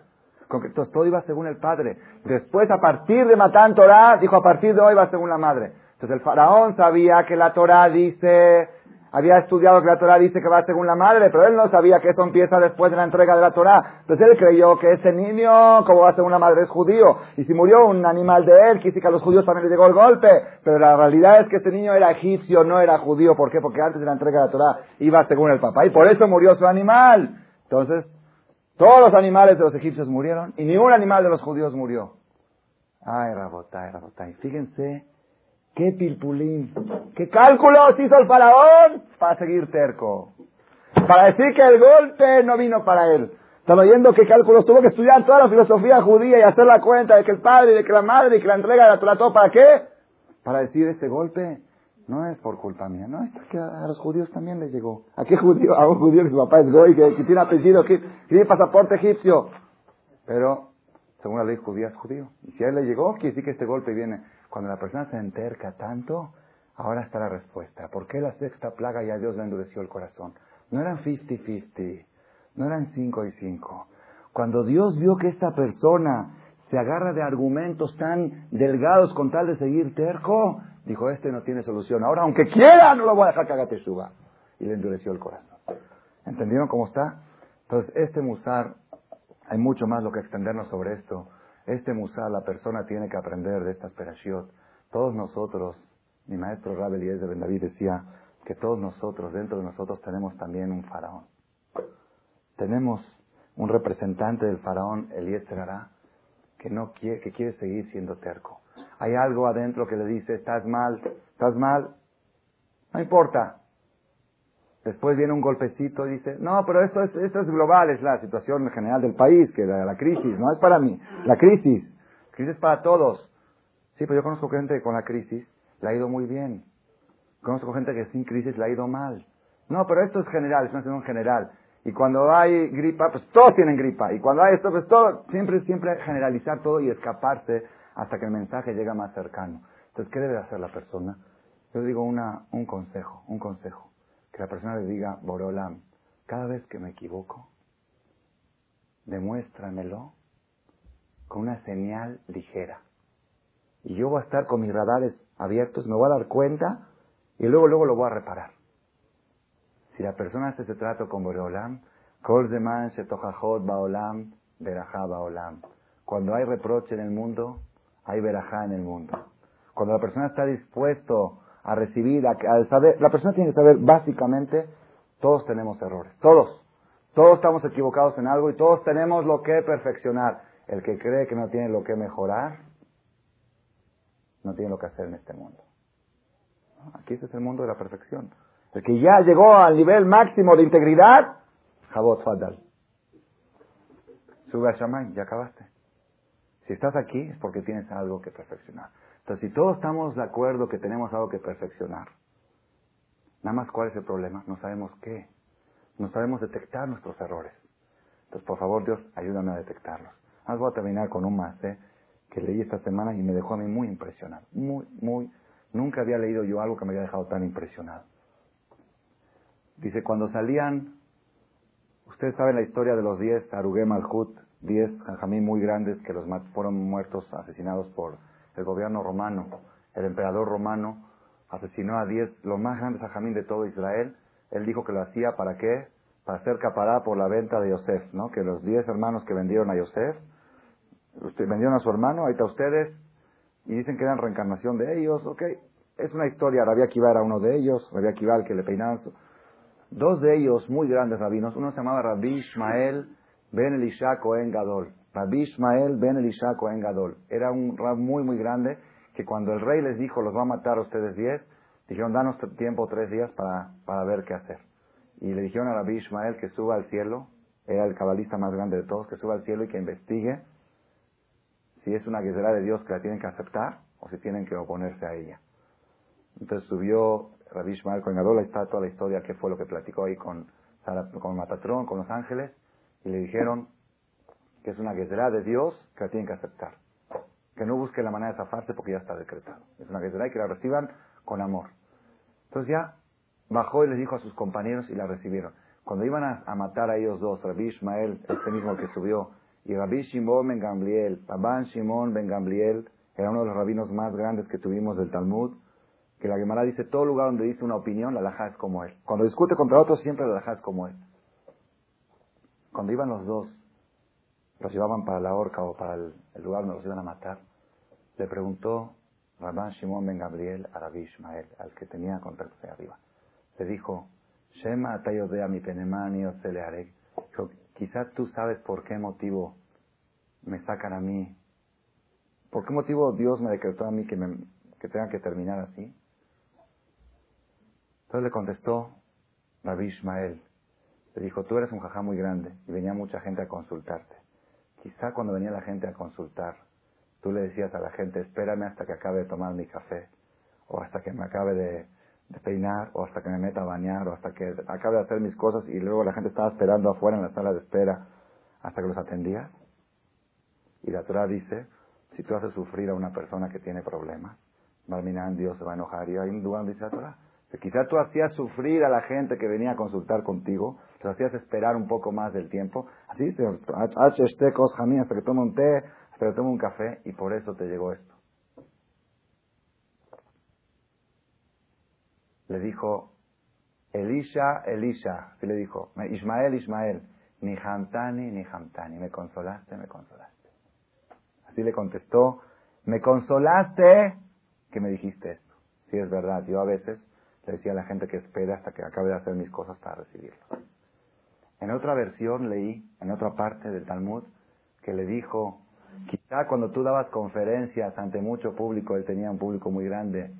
[0.48, 1.96] Con, entonces todo iba según el padre.
[2.24, 5.72] Después, a partir de Matán Torah, dijo a partir de hoy va según la madre.
[5.92, 8.68] Entonces el faraón sabía que la Torah dice
[9.12, 11.98] había estudiado que la Torah dice que va según la madre, pero él no sabía
[12.00, 14.02] que eso empieza después de la entrega de la Torah.
[14.02, 17.16] Entonces él creyó que ese niño, como va según la madre, es judío.
[17.36, 19.86] Y si murió un animal de él, quise que a los judíos también les llegó
[19.86, 20.28] el golpe.
[20.62, 23.34] Pero la realidad es que ese niño era egipcio, no era judío.
[23.34, 23.60] ¿Por qué?
[23.60, 25.84] Porque antes de la entrega de la Torah iba según el papá.
[25.86, 27.36] Y por eso murió su animal.
[27.64, 28.06] Entonces,
[28.76, 32.14] todos los animales de los egipcios murieron y ningún animal de los judíos murió.
[33.04, 34.34] Ay, rabotay, rabotay.
[34.34, 35.09] Fíjense
[35.74, 36.72] ¡Qué pilpulín!
[37.14, 39.02] ¿Qué cálculos hizo el faraón?
[39.18, 40.32] Para seguir terco.
[41.06, 43.30] Para decir que el golpe no vino para él.
[43.60, 47.16] Están oyendo qué cálculos tuvo que estudiar toda la filosofía judía y hacer la cuenta
[47.16, 49.16] de que el padre, de que la madre, y que la entrega de la Torah,
[49.16, 49.82] ¿todo para qué?
[50.42, 51.60] Para decir este golpe
[52.08, 55.04] no es por culpa mía, no, es que a los judíos también les llegó.
[55.16, 55.76] ¿A qué judío?
[55.76, 59.50] A un judío que su papá es goy, que, tiene apellido, que, tiene pasaporte egipcio.
[60.26, 60.70] Pero,
[61.22, 62.30] según la ley judía, es judío.
[62.42, 65.06] Y si a él le llegó, quiere decir que este golpe viene cuando la persona
[65.06, 66.32] se enterca tanto,
[66.76, 67.88] ahora está la respuesta.
[67.88, 70.34] ¿Por qué la sexta plaga ya Dios le endureció el corazón?
[70.70, 72.04] No eran 50-50,
[72.56, 73.86] no eran 5 y 5.
[74.32, 76.36] Cuando Dios vio que esta persona
[76.70, 81.62] se agarra de argumentos tan delgados con tal de seguir terco, dijo, este no tiene
[81.62, 82.04] solución.
[82.04, 84.12] Ahora, aunque quiera, no lo voy a dejar que haga teshuva.
[84.58, 85.56] Y le endureció el corazón.
[86.26, 87.22] ¿Entendieron cómo está?
[87.62, 88.74] Entonces, este musar,
[89.48, 91.28] hay mucho más lo que extendernos sobre esto.
[91.66, 94.50] Este musar, la persona tiene que aprender de estas perashiot.
[94.90, 95.76] Todos nosotros,
[96.26, 98.04] mi maestro Rabel Elías de Ben David decía
[98.44, 101.26] que todos nosotros, dentro de nosotros, tenemos también un faraón.
[102.56, 103.00] Tenemos
[103.56, 105.58] un representante del faraón, Eliezer
[106.58, 108.60] que no quiere, que quiere seguir siendo terco.
[108.98, 111.00] Hay algo adentro que le dice, estás mal,
[111.32, 111.96] estás mal,
[112.92, 113.59] no importa.
[114.84, 118.18] Después viene un golpecito y dice, no, pero esto es, esto es global, es la
[118.20, 121.84] situación general del país, que la, la crisis, no es para mí, la crisis,
[122.30, 123.30] crisis para todos.
[123.98, 125.46] Sí, pero yo conozco gente que con la crisis
[125.82, 126.64] le ha ido muy bien.
[127.42, 129.26] Conozco gente que sin crisis le ha ido mal.
[129.68, 131.50] No, pero esto es general, es una situación general.
[131.84, 134.12] Y cuando hay gripa, pues todos tienen gripa.
[134.12, 138.30] Y cuando hay esto, pues todo, siempre, siempre generalizar todo y escaparse hasta que el
[138.30, 139.62] mensaje llega más cercano.
[139.88, 141.16] Entonces, ¿qué debe hacer la persona?
[141.72, 143.90] Yo digo una, un consejo, un consejo.
[144.40, 145.82] La persona le diga, Borolam,
[146.24, 147.50] cada vez que me equivoco,
[149.04, 150.14] demuéstramelo
[151.28, 152.80] con una señal ligera.
[153.84, 156.88] Y yo voy a estar con mis radares abiertos, me voy a dar cuenta
[157.38, 158.52] y luego, luego lo voy a reparar.
[159.98, 161.82] Si la persona hace ese trato con Boreolam,
[162.22, 165.60] Kol Zeman Shetochachot Baolam, Berajá Baolam.
[166.06, 167.60] Cuando hay reproche en el mundo,
[168.04, 169.18] hay Berajá en el mundo.
[169.74, 172.36] Cuando la persona está dispuesto a recibir, a,
[172.68, 174.68] saber, la persona tiene que saber básicamente,
[175.20, 176.60] todos tenemos errores, todos.
[177.14, 180.42] Todos estamos equivocados en algo y todos tenemos lo que perfeccionar.
[180.68, 182.60] El que cree que no tiene lo que mejorar,
[184.44, 185.64] no tiene lo que hacer en este mundo.
[186.94, 188.30] Aquí este es el mundo de la perfección.
[188.72, 191.38] El que ya llegó al nivel máximo de integridad,
[191.90, 192.58] Jabot Fadal.
[194.50, 195.66] Sube al Shaman, ya acabaste.
[196.66, 198.90] Si estás aquí es porque tienes algo que perfeccionar.
[199.36, 202.08] Si todos estamos de acuerdo que tenemos algo que perfeccionar,
[203.42, 205.28] nada más cuál es el problema, no sabemos qué.
[205.98, 207.52] No sabemos detectar nuestros errores.
[208.24, 210.12] Entonces, por favor, Dios, ayúdame a detectarlos.
[210.48, 211.78] Más voy a terminar con un más, ¿eh?
[212.30, 214.46] que leí esta semana y me dejó a mí muy impresionado.
[214.52, 215.30] Muy, muy.
[215.72, 218.04] Nunca había leído yo algo que me había dejado tan impresionado.
[219.76, 220.94] Dice, cuando salían,
[222.06, 226.24] ustedes saben la historia de los diez Arugé Malhut, diez Jajamín muy grandes que los
[226.52, 228.18] fueron muertos, asesinados por
[228.56, 229.46] el gobierno romano.
[229.94, 231.04] El emperador romano
[231.48, 234.16] asesinó a diez, los más grandes Jajamín de todo Israel.
[234.50, 235.88] Él dijo que lo hacía para qué?
[236.24, 238.30] Para hacer capará por la venta de Yosef, ¿no?
[238.30, 240.16] Que los diez hermanos que vendieron a Yosef,
[241.38, 242.96] vendieron a su hermano, ahí está ustedes,
[243.66, 245.42] y dicen que eran reencarnación de ellos, ok.
[245.96, 249.00] Es una historia, Rabia Akiva era uno de ellos, Rabia Akiva el que le peinaban
[249.90, 253.08] Dos de ellos, muy grandes rabinos, uno se llamaba Rabbi Ishmael
[253.52, 254.92] ben Elisha Cohen Gadol.
[255.12, 257.16] Rabbi Ishmael ben Elisha Cohen Gadol.
[257.28, 258.78] Era un rab muy, muy grande
[259.14, 261.42] que cuando el rey les dijo, los va a matar a ustedes diez,
[261.88, 264.58] dijeron, danos tiempo tres días para, para ver qué hacer.
[265.20, 267.26] Y le dijeron a Rabbi Ishmael que suba al cielo,
[267.66, 270.40] era el cabalista más grande de todos, que suba al cielo y que investigue
[271.84, 274.54] si es una guerrera de Dios que la tienen que aceptar o si tienen que
[274.56, 275.40] oponerse a ella.
[276.40, 279.66] Entonces subió Rabbi Ishmael con Gadol, ahí está toda la historia, que fue lo que
[279.66, 280.46] platicó ahí con,
[281.20, 282.52] con Matatrón, con los ángeles,
[283.04, 283.68] y le dijeron
[284.62, 286.72] que es una guerrera de Dios que la tienen que aceptar.
[287.56, 289.62] Que no busque la manera de zafarse porque ya está decretado.
[289.78, 290.90] Es una guerrera y que la reciban
[291.24, 291.70] con amor.
[292.48, 292.96] Entonces ya
[293.48, 295.52] bajó y les dijo a sus compañeros y la recibieron.
[295.84, 299.30] Cuando iban a, matar a ellos dos, Rabbi Ishmael, este mismo que subió,
[299.64, 304.14] y Rabbi Shimon ben Gamliel, Rabban Shimon ben Gamliel, era uno de los rabinos más
[304.16, 305.56] grandes que tuvimos del Talmud,
[306.20, 308.94] que la Gemara dice, todo lugar donde dice una opinión, la alhaja es como él.
[309.04, 310.94] Cuando discute contra otros, siempre la alhaja es como él.
[312.72, 313.59] Cuando iban los dos,
[314.60, 316.12] los llevaban para la horca o para el,
[316.42, 317.38] lugar donde los iban a matar,
[318.18, 318.94] le preguntó
[319.40, 322.98] Rabban Shimon ben Gabriel a Rabbi Ishmael, al que tenía contacto de arriba.
[323.58, 324.08] Le dijo,
[324.52, 326.92] Shema de mi penemani o haré.
[327.30, 329.56] Dijo, quizás tú sabes por qué motivo
[330.42, 331.34] me sacan a mí.
[332.50, 334.16] ¿Por qué motivo Dios me decretó a mí que,
[334.88, 335.94] tenga que terminar así?
[338.02, 338.90] Entonces le contestó
[339.64, 340.42] Rabbi Ishmael.
[341.14, 344.19] Le dijo, tú eres un jajá muy grande y venía mucha gente a consultarte.
[344.82, 346.56] Quizá cuando venía la gente a consultar,
[347.20, 350.08] tú le decías a la gente, espérame hasta que acabe de tomar mi café,
[350.68, 351.86] o hasta que me acabe de,
[352.44, 355.36] peinar, o hasta que me meta a bañar, o hasta que acabe de hacer mis
[355.36, 358.06] cosas, y luego la gente estaba esperando afuera en la sala de espera
[358.62, 359.50] hasta que los atendías.
[360.82, 361.66] Y la Torah dice,
[362.16, 364.38] si tú haces sufrir a una persona que tiene problemas,
[364.86, 366.08] Barminan Dios se va a enojar.
[366.08, 367.16] Y hay un lugar dice la Torah,
[367.58, 371.76] Quizá tú hacías sufrir a la gente que venía a consultar contigo, los hacías esperar
[371.76, 372.86] un poco más del tiempo.
[373.08, 377.54] Así dice, hasta que tome un té, hasta que tome un café, y por eso
[377.54, 378.14] te llegó esto.
[382.48, 383.12] Le dijo,
[383.92, 387.02] Elisha, Elisha, y le dijo, Ismael, Ismael,
[387.40, 390.48] ni Hamtani, ni Hamtani, me consolaste, me consolaste.
[391.46, 392.42] Así le contestó,
[392.84, 394.18] me consolaste
[394.70, 395.54] que me dijiste esto.
[395.90, 397.00] Sí, es verdad, yo a veces
[397.46, 399.96] le decía a la gente que espera hasta que acabe de hacer mis cosas para
[399.96, 400.38] recibirlo.
[401.60, 404.24] En otra versión leí, en otra parte del Talmud,
[404.82, 405.60] que le dijo,
[406.08, 410.32] quizá cuando tú dabas conferencias ante mucho público, él tenía un público muy grande,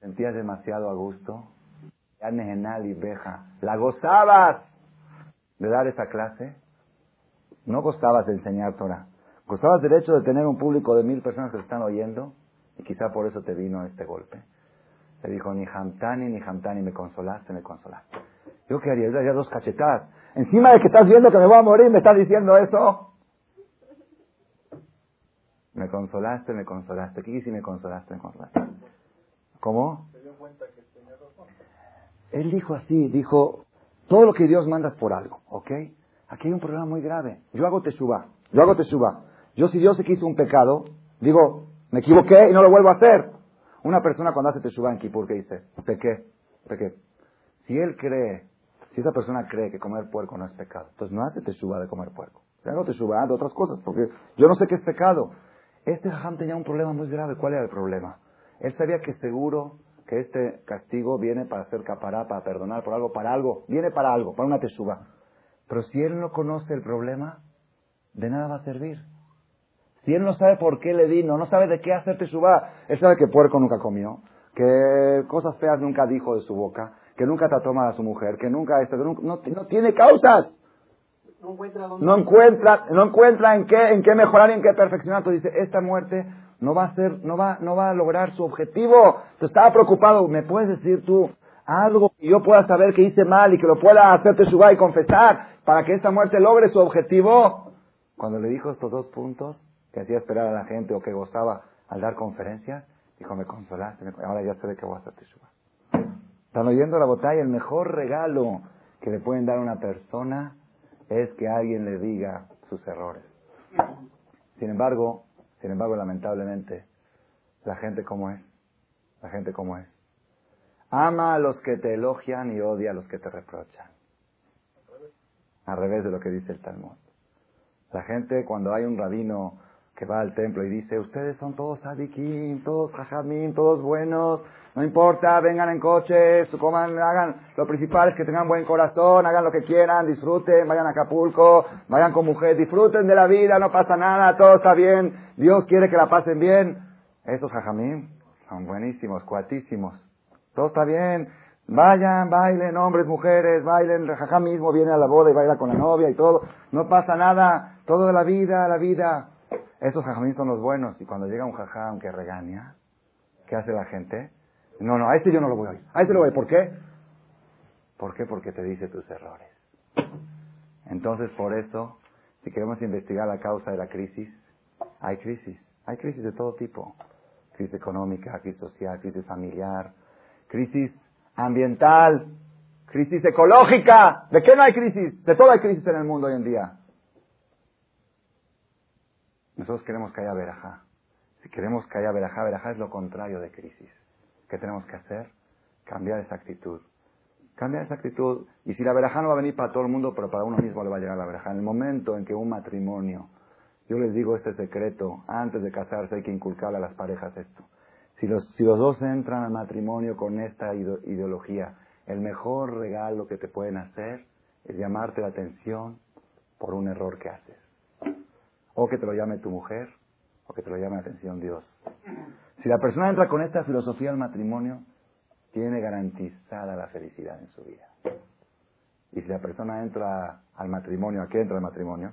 [0.00, 1.48] sentías demasiado a gusto,
[2.20, 4.62] ya y beja, la gozabas
[5.58, 6.54] de dar esa clase,
[7.66, 9.06] no gozabas de enseñar Torah,
[9.46, 12.32] gozabas del hecho de tener un público de mil personas que están oyendo,
[12.78, 14.40] y quizá por eso te vino este golpe.
[15.22, 18.33] Le dijo, ni Hamtani, ni Hamtani, me consolaste, me consolaste.
[18.68, 20.08] Yo qué haría, yo daría dos cachetadas.
[20.34, 23.10] Encima de que estás viendo que me voy a morir, me estás diciendo eso.
[25.74, 27.22] Me consolaste, me consolaste.
[27.22, 28.60] ¿Qué si me consolaste, me consolaste?
[29.60, 30.08] ¿Cómo?
[32.32, 33.64] Él dijo así, dijo,
[34.08, 35.70] todo lo que Dios manda es por algo, ¿ok?
[36.28, 37.42] Aquí hay un problema muy grave.
[37.52, 39.24] Yo hago teshuva, yo hago teshuva.
[39.56, 40.84] Yo si Dios se quiso un pecado,
[41.20, 43.30] digo, me equivoqué y no lo vuelvo a hacer.
[43.84, 45.62] Una persona cuando hace teshuva en Kippur, ¿qué dice?
[45.84, 46.24] Pequé,
[46.68, 46.94] pequé.
[47.66, 48.48] Si él cree
[48.94, 51.88] si esa persona cree que comer puerco no es pecado, entonces no hace teshuva de
[51.88, 52.42] comer puerco.
[52.64, 55.32] O no teshuva de otras cosas, porque yo no sé qué es pecado.
[55.84, 57.36] Este jajam tenía un problema muy grave.
[57.36, 58.18] ¿Cuál era el problema?
[58.60, 63.12] Él sabía que seguro que este castigo viene para hacer capará, para perdonar por algo,
[63.12, 63.64] para algo.
[63.68, 65.08] Viene para algo, para una teshuva.
[65.68, 67.42] Pero si él no conoce el problema,
[68.14, 68.98] de nada va a servir.
[70.04, 72.98] Si él no sabe por qué le vino, no sabe de qué hacer teshuva, él
[73.00, 74.20] sabe que puerco nunca comió,
[74.54, 78.36] que cosas feas nunca dijo de su boca, que nunca trató mal a su mujer,
[78.36, 80.52] que nunca esto, que no, tiene causas.
[81.40, 85.18] No encuentra, no encuentra, no encuentra en qué, en qué mejorar y en qué perfeccionar.
[85.18, 86.26] Entonces dice, esta muerte
[86.60, 89.20] no va a ser, no va, no va a lograr su objetivo.
[89.32, 90.26] Entonces estaba preocupado.
[90.26, 91.30] ¿Me puedes decir tú
[91.66, 94.76] algo que yo pueda saber que hice mal y que lo pueda hacerte subir y
[94.76, 97.72] confesar para que esta muerte logre su objetivo?
[98.16, 99.62] Cuando le dijo estos dos puntos
[99.92, 102.84] que hacía esperar a la gente o que gozaba al dar conferencias,
[103.18, 105.53] dijo, me consolaste, ahora ya sé de qué voy a hacerte subir.
[106.54, 107.42] ¿Están oyendo la botella?
[107.42, 108.62] El mejor regalo
[109.00, 110.54] que le pueden dar a una persona
[111.08, 113.24] es que alguien le diga sus errores.
[114.60, 115.24] Sin embargo,
[115.60, 116.84] sin embargo, lamentablemente,
[117.64, 118.40] la gente como es,
[119.20, 119.88] la gente como es.
[120.90, 123.90] Ama a los que te elogian y odia a los que te reprochan.
[125.66, 126.96] Al revés de lo que dice el Talmud.
[127.92, 129.58] La gente cuando hay un rabino
[129.96, 134.40] que va al templo y dice, ustedes son todos sadikim, todos jajamim, todos buenos,
[134.74, 139.44] no importa, vengan en coches, coman, hagan, lo principal es que tengan buen corazón, hagan
[139.44, 143.70] lo que quieran, disfruten, vayan a Acapulco, vayan con mujer, disfruten de la vida, no
[143.70, 146.78] pasa nada, todo está bien, Dios quiere que la pasen bien.
[147.24, 148.08] Esos jajamim
[148.48, 149.94] son buenísimos, cuatísimos.
[150.56, 151.28] Todo está bien,
[151.68, 155.76] vayan, bailen, hombres, mujeres, bailen, jajam mismo viene a la boda y baila con la
[155.76, 156.42] novia y todo,
[156.72, 159.28] no pasa nada, todo la vida, la vida.
[159.80, 162.74] Esos jajamim son los buenos y cuando llega un jajam que regaña,
[163.46, 164.32] ¿qué hace la gente?
[164.80, 165.80] No, no, a este yo no lo voy a oír.
[165.92, 166.32] A este lo voy a.
[166.32, 166.72] ¿Por qué?
[167.96, 168.26] ¿Por qué?
[168.26, 169.48] Porque te dice tus errores.
[170.86, 171.98] Entonces, por eso,
[172.42, 174.28] si queremos investigar la causa de la crisis,
[175.00, 175.58] hay crisis.
[175.86, 176.96] Hay crisis de todo tipo.
[177.56, 179.92] Crisis económica, crisis social, crisis familiar,
[180.48, 180.92] crisis
[181.36, 182.26] ambiental,
[182.86, 184.26] crisis ecológica.
[184.30, 185.24] ¿De qué no hay crisis?
[185.24, 186.78] De todo hay crisis en el mundo hoy en día.
[189.56, 190.82] Nosotros queremos que haya verajá.
[191.42, 194.03] Si queremos que haya verajá, verajá es lo contrario de crisis.
[194.48, 195.28] ¿Qué tenemos que hacer?
[195.84, 196.80] Cambiar esa actitud.
[197.54, 198.46] Cambiar esa actitud.
[198.64, 200.56] Y si la verajá no va a venir para todo el mundo, pero para uno
[200.58, 201.50] mismo le va a llegar la verajá.
[201.50, 203.28] En el momento en que un matrimonio,
[203.88, 207.64] yo les digo este secreto, antes de casarse hay que inculcarle a las parejas esto.
[208.18, 211.76] Si los, si los dos entran al matrimonio con esta ideología,
[212.06, 214.24] el mejor regalo que te pueden hacer
[214.64, 215.98] es llamarte la atención
[216.58, 217.58] por un error que haces.
[218.74, 219.88] O que te lo llame tu mujer,
[220.46, 221.64] o que te lo llame la atención Dios.
[222.62, 224.80] Si la persona entra con esta filosofía al matrimonio,
[225.52, 227.86] tiene garantizada la felicidad en su vida.
[229.12, 232.12] Y si la persona entra al matrimonio, ¿a qué entra al matrimonio?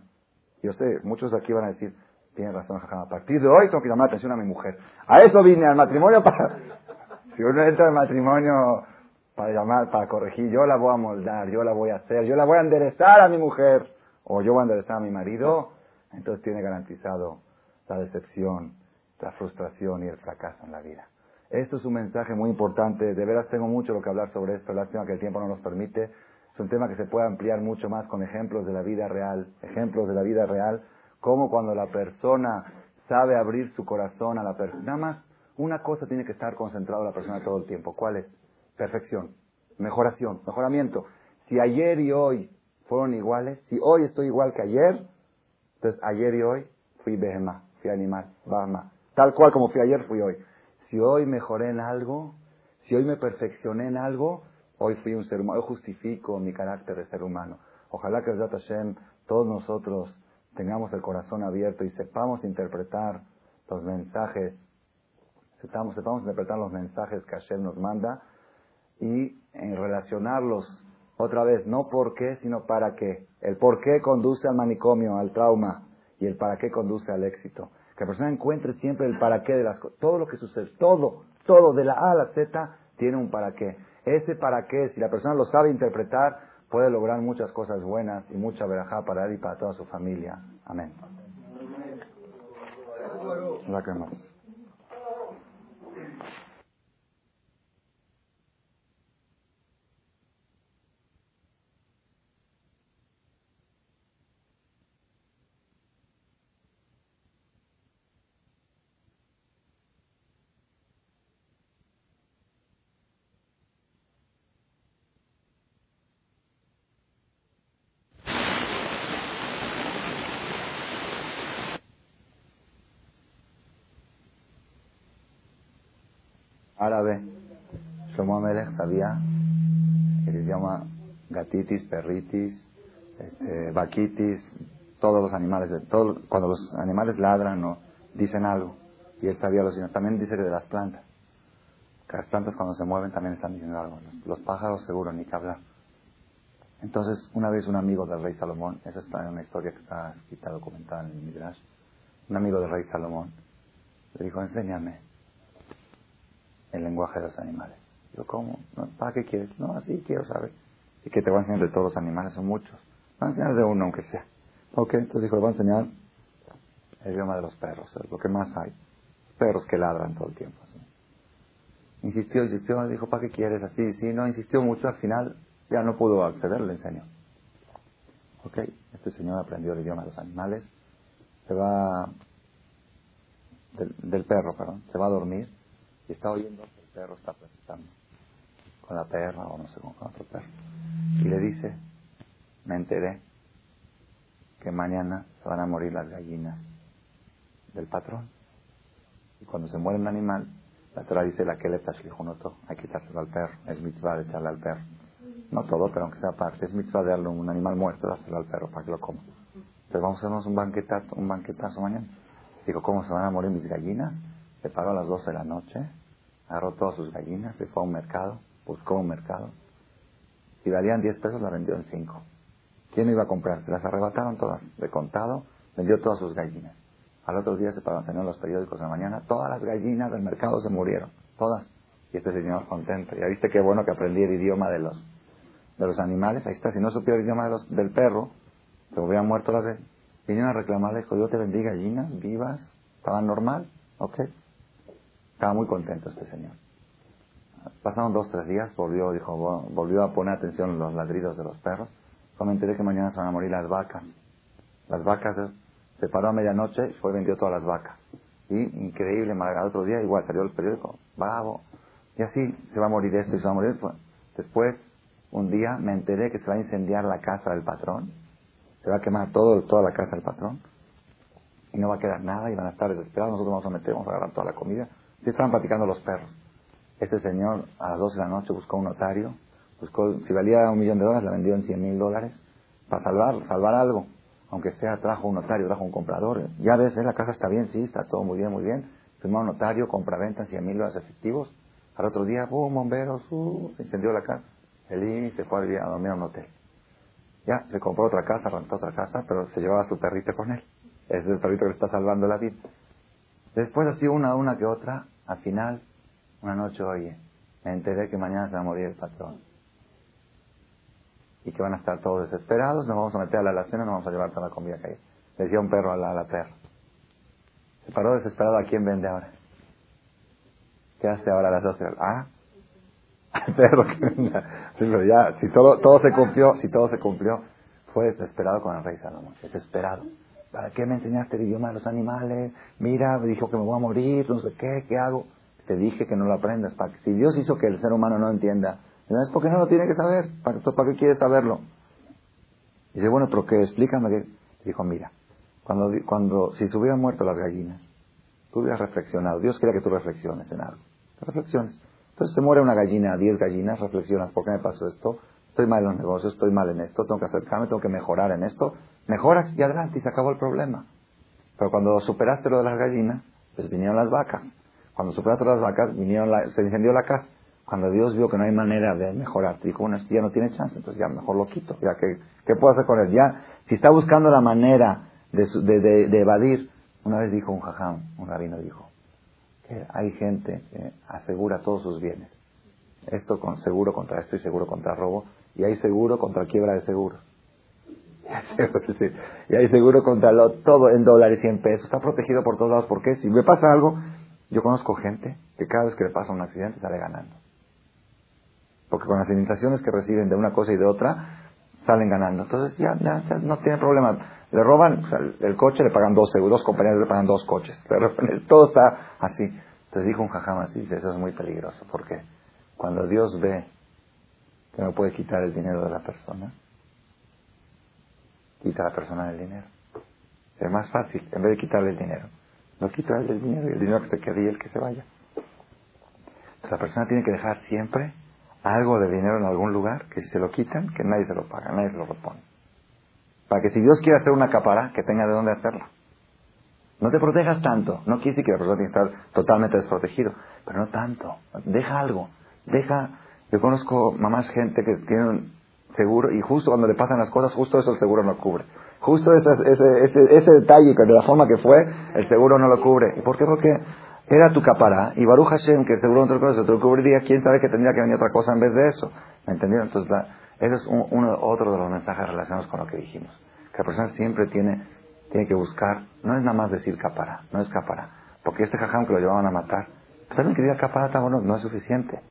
[0.61, 1.95] Yo sé, muchos de aquí van a decir,
[2.35, 4.77] tiene razón, a partir de hoy tengo que llamar la atención a mi mujer.
[5.07, 6.57] A eso vine al matrimonio para...
[7.35, 8.83] Si uno entra al matrimonio
[9.35, 12.35] para llamar, para corregir, yo la voy a moldar, yo la voy a hacer, yo
[12.35, 13.87] la voy a enderezar a mi mujer,
[14.23, 15.71] o yo voy a enderezar a mi marido,
[16.13, 17.39] entonces tiene garantizado
[17.87, 18.73] la decepción,
[19.21, 21.07] la frustración y el fracaso en la vida.
[21.49, 23.13] Esto es un mensaje muy importante.
[23.13, 24.73] De veras tengo mucho lo que hablar sobre esto.
[24.73, 26.05] Lástima que el tiempo no nos permite.
[26.53, 29.47] Es un tema que se puede ampliar mucho más con ejemplos de la vida real.
[29.61, 30.83] Ejemplos de la vida real.
[31.19, 32.63] Como cuando la persona
[33.07, 34.81] sabe abrir su corazón a la persona.
[34.83, 37.95] Nada más, una cosa tiene que estar concentrado la persona todo el tiempo.
[37.95, 38.25] ¿Cuál es?
[38.77, 39.35] Perfección.
[39.77, 40.41] Mejoración.
[40.47, 41.05] Mejoramiento.
[41.47, 42.49] Si ayer y hoy
[42.87, 45.05] fueron iguales, si hoy estoy igual que ayer,
[45.75, 46.65] entonces ayer y hoy
[47.03, 48.91] fui behemá, fui animal, bahma.
[49.21, 50.35] Tal cual como fui ayer, fui hoy.
[50.89, 52.33] Si hoy mejoré en algo,
[52.85, 54.41] si hoy me perfeccioné en algo,
[54.79, 57.59] hoy fui un ser humano, hoy justifico mi carácter de ser humano.
[57.91, 58.95] Ojalá que Hashem,
[59.27, 60.19] todos nosotros
[60.55, 63.21] tengamos el corazón abierto y sepamos interpretar
[63.69, 64.55] los mensajes,
[65.61, 68.23] sepamos, sepamos interpretar los mensajes que Hashem nos manda
[68.99, 70.65] y en relacionarlos
[71.17, 73.27] otra vez, no por qué, sino para qué.
[73.41, 75.87] El por qué conduce al manicomio, al trauma,
[76.17, 77.69] y el para qué conduce al éxito.
[78.01, 79.99] Que la persona encuentre siempre el para qué de las cosas.
[79.99, 83.51] Todo lo que sucede, todo, todo, de la A a la Z, tiene un para
[83.51, 83.77] qué.
[84.05, 86.39] Ese para qué, si la persona lo sabe interpretar,
[86.71, 90.39] puede lograr muchas cosas buenas y mucha verajá para él y para toda su familia.
[90.65, 90.91] Amén.
[93.67, 94.30] La que más.
[126.81, 127.21] Árabe,
[128.07, 129.15] Shlomo Amelech sabía
[130.25, 130.83] el idioma
[131.29, 132.59] gatitis, perritis,
[133.19, 134.41] este, vaquitis,
[134.99, 137.77] todos los animales, todo, cuando los animales ladran o
[138.15, 138.77] dicen algo,
[139.21, 139.93] y él sabía los idiomas.
[139.93, 141.03] También dice que de las plantas,
[142.09, 143.99] que las plantas cuando se mueven también están diciendo algo.
[144.25, 145.59] Los, pájaros seguro, ni que hablar.
[146.81, 150.49] Entonces, una vez un amigo del rey Salomón, esa es una historia que está escrita,
[150.49, 151.59] documentada en el Midrash,
[152.27, 153.31] un amigo del rey Salomón
[154.17, 155.10] le dijo, enséñame
[156.71, 157.77] el lenguaje de los animales.
[158.15, 158.59] Yo, ¿cómo?
[158.97, 159.49] ¿Para qué quieres?
[159.59, 160.51] No, así quiero saber.
[161.05, 162.33] ¿Y que te voy a enseñar de todos los animales?
[162.33, 162.77] Son muchos.
[163.19, 164.25] Voy a enseñar de uno, aunque sea.
[164.73, 165.85] Ok, entonces dijo, le voy a enseñar
[167.05, 168.73] el idioma de los perros, lo que más hay.
[169.37, 170.61] Perros que ladran todo el tiempo.
[172.03, 173.61] Insistió, insistió, dijo, ¿para qué quieres?
[173.61, 175.35] Así, sí, no, insistió mucho, al final
[175.69, 177.03] ya no pudo acceder, le enseñó.
[178.43, 178.57] Ok,
[178.93, 180.67] este señor aprendió el idioma de los animales,
[181.47, 182.11] se va,
[183.73, 185.47] del, del perro, perdón, se va a dormir
[186.07, 187.87] y está oyendo que el perro está platicando
[188.81, 190.47] con la perra o no sé con otro perro.
[191.19, 191.75] Y le dice,
[192.65, 193.21] me enteré
[194.59, 196.59] que mañana se van a morir las gallinas
[197.73, 198.29] del patrón.
[199.39, 200.47] Y cuando se muere un animal,
[200.95, 201.81] la Torah dice la que le
[202.23, 204.81] noto, hay que echárselo al perro, es mitzvah de echarle al perro.
[205.51, 208.45] No todo, pero aunque sea parte, es mitzvah de darle un animal muerto, dárselo al
[208.45, 209.21] perro para que lo coma.
[209.53, 212.07] Entonces vamos a hacernos un banquetazo, un banquetazo mañana.
[212.65, 214.15] Digo, ¿cómo se van a morir mis gallinas?
[214.61, 215.89] Se paró a las 12 de la noche,
[216.47, 219.49] agarró todas sus gallinas, se fue a un mercado, buscó un mercado.
[220.63, 222.21] Si valían 10 pesos, la vendió en 5.
[222.93, 223.63] ¿Quién iba a comprar?
[223.63, 225.43] Se las arrebataron todas, de contado,
[225.75, 226.75] vendió todas sus gallinas.
[227.25, 230.21] Al otro día se paró en los periódicos de la mañana, todas las gallinas del
[230.21, 231.65] mercado se murieron, todas.
[232.11, 233.15] Y este señor contento.
[233.15, 234.97] Ya viste qué bueno que aprendí el idioma de los,
[235.77, 236.45] de los animales.
[236.45, 238.31] Ahí está, si no supiera el idioma de los, del perro,
[238.93, 239.85] se hubieran muerto las veces.
[240.27, 242.61] Vinieron a reclamarle, dijo, yo te vendí gallinas vivas,
[242.97, 244.19] estaban normal, ok.
[245.41, 246.51] Estaba muy contento este señor.
[247.81, 249.35] Pasaron dos, tres días, volvió, dijo,
[249.71, 251.89] volvió a poner atención en los ladridos de los perros.
[252.37, 254.03] Cuando me enteré que mañana se van a morir las vacas.
[254.87, 255.49] Las vacas, eh,
[255.99, 257.97] se paró a medianoche y fue y vendió todas las vacas.
[258.49, 261.61] Y increíble, al otro día igual salió el periódico, bravo.
[262.17, 263.95] Y así se va a morir esto y se va a morir esto.
[264.37, 264.75] Después,
[265.31, 268.11] un día me enteré que se va a incendiar la casa del patrón.
[268.83, 270.59] Se va a quemar toda la casa del patrón.
[271.73, 273.31] Y no va a quedar nada y van a estar desesperados.
[273.31, 274.87] Nosotros vamos a meter, vamos a agarrar toda la comida
[275.23, 276.29] Sí estaban platicando los perros.
[276.99, 279.35] Este señor a las 12 de la noche buscó un notario,
[279.79, 282.33] buscó, si valía un millón de dólares, la vendió en 100 mil dólares
[282.89, 284.05] para salvar, salvar algo.
[284.49, 286.49] Aunque sea, trajo un notario, trajo un comprador.
[286.59, 287.03] Ya ves, ¿eh?
[287.03, 288.91] la casa está bien, sí, está todo muy bien, muy bien.
[289.19, 291.53] Firmó un notario, compra-venta, 100 mil dólares efectivos.
[291.95, 292.73] Al otro día, ¡pum!
[292.73, 294.43] Bomberos, uh, se incendió la casa.
[294.89, 296.47] El se fue a, vivir, a dormir a un hotel.
[297.45, 300.63] Ya, se compró otra casa, rentó otra casa, pero se llevaba su perrito con él.
[301.07, 302.55] Es el perrito que le está salvando la vida.
[303.55, 305.81] Después así una, una que otra, al final,
[306.41, 307.17] una noche, oye,
[307.63, 309.41] me enteré que mañana se va a morir el patrón.
[311.43, 313.93] Y que van a estar todos desesperados, nos vamos a meter a la alacena, nos
[313.93, 314.97] vamos a llevar toda la comida que hay.
[315.37, 316.55] Decía un perro a la, a perra.
[317.85, 319.31] Se paró desesperado, ¿a quién vende ahora?
[320.99, 321.85] ¿Qué hace ahora a las 12?
[321.99, 322.27] Ah,
[323.31, 323.95] al perro que.
[323.95, 327.41] Sí, pero ya, si todo, todo se cumplió, si todo se cumplió,
[327.93, 330.03] fue desesperado con el rey Salomón, desesperado.
[330.51, 332.53] ¿Para qué me enseñaste el idioma de los animales?
[332.79, 335.25] Mira, me dijo que me voy a morir, no sé qué, ¿qué hago?
[335.65, 336.75] Te dije que no lo aprendas.
[337.05, 339.93] Si Dios hizo que el ser humano no entienda, es porque no lo tiene que
[339.93, 340.25] saber.
[340.43, 341.59] ¿Para, ¿para qué quieres saberlo?
[342.93, 344.09] Dice, bueno, pero que explícame.
[344.09, 344.25] Que...
[344.65, 345.11] Dijo, mira,
[345.63, 347.81] cuando, cuando, si se hubieran muerto las gallinas,
[348.51, 349.39] tú hubieras reflexionado.
[349.39, 350.81] Dios quería que tú reflexiones en algo.
[351.21, 351.79] Reflexiones.
[352.11, 355.17] Entonces se muere una gallina, diez gallinas, reflexionas, ¿por qué me pasó esto?
[355.61, 358.31] Estoy mal en los negocios, estoy mal en esto, tengo que acercarme, tengo que mejorar
[358.31, 358.73] en esto.
[359.05, 360.87] Mejoras y adelante y se acabó el problema.
[361.55, 363.23] Pero cuando superaste lo de las gallinas,
[363.55, 364.41] pues vinieron las vacas.
[364.95, 367.27] Cuando superaste las vacas, vinieron se incendió la casa.
[367.63, 370.49] Cuando Dios vio que no hay manera de mejorar, dijo, bueno, esto ya no tiene
[370.49, 371.77] chance, entonces ya mejor lo quito.
[371.79, 372.17] Ya que,
[372.47, 373.11] ¿qué puedo hacer con él?
[373.11, 376.71] Ya, si está buscando la manera de, de, de, evadir,
[377.03, 378.89] una vez dijo un jajam, un rabino dijo,
[379.67, 382.29] que hay gente que asegura todos sus bienes.
[383.05, 385.25] Esto con seguro contra esto y seguro contra robo,
[385.55, 387.17] y hay seguro contra quiebra de seguro.
[389.49, 391.85] Y hay seguro contra lo, todo en dólares y en pesos.
[391.85, 392.85] Está protegido por todos lados.
[392.87, 393.97] porque Si me pasa algo,
[394.49, 397.35] yo conozco gente que cada vez que le pasa un accidente sale ganando.
[398.89, 401.51] Porque con las indemnizaciones que reciben de una cosa y de otra,
[401.85, 402.43] salen ganando.
[402.43, 404.17] Entonces ya, no tiene problema.
[404.51, 405.03] Le roban
[405.39, 407.77] el coche, le pagan dos seguros, dos compañías le pagan dos coches.
[408.47, 409.43] todo está así.
[409.43, 411.85] Entonces dijo un jajam así, dice, eso es muy peligroso.
[411.91, 412.21] porque
[412.77, 413.65] Cuando Dios ve
[414.75, 416.51] que no puede quitar el dinero de la persona,
[418.61, 419.67] quita a la persona del dinero.
[420.59, 422.29] Es más fácil, en vez de quitarle el dinero,
[422.79, 425.03] no quita el dinero y el dinero que se quede y el que se vaya.
[425.35, 428.13] Entonces la persona tiene que dejar siempre
[428.63, 431.47] algo de dinero en algún lugar, que si se lo quitan, que nadie se lo
[431.47, 432.41] paga, nadie se lo repone.
[433.47, 435.89] Para que si Dios quiere hacer una capara, que tenga de dónde hacerla.
[437.01, 438.03] No te protejas tanto.
[438.05, 440.33] No quiere decir que la persona tiene que estar totalmente desprotegido,
[440.63, 441.37] pero no tanto.
[441.65, 442.29] Deja algo.
[442.65, 443.09] Deja.
[443.51, 445.51] Yo conozco mamás gente que tienen
[445.95, 448.65] seguro y justo cuando le pasan las cosas, justo eso el seguro no cubre.
[449.01, 451.77] Justo ese, ese, ese, ese detalle, de la forma que fue,
[452.15, 453.15] el seguro no lo cubre.
[453.17, 453.45] ¿Y por qué?
[453.45, 453.69] Porque
[454.29, 457.59] era tu capara y Baruch Hashem, que seguro otra cosa te lo cubriría, quién sabe
[457.59, 459.11] que tendría que venir otra cosa en vez de eso.
[459.45, 459.87] ¿Me entendieron?
[459.87, 460.11] Entonces,
[460.59, 463.31] ese es uno, otro de los mensajes relacionados con lo que dijimos.
[463.73, 464.87] Que la persona siempre tiene,
[465.31, 468.11] tiene que buscar, no es nada más decir capara, no es capara.
[468.43, 469.87] Porque este jajam que lo llevaban a matar,
[470.27, 472.30] pues también que diga capara, bueno, no es suficiente.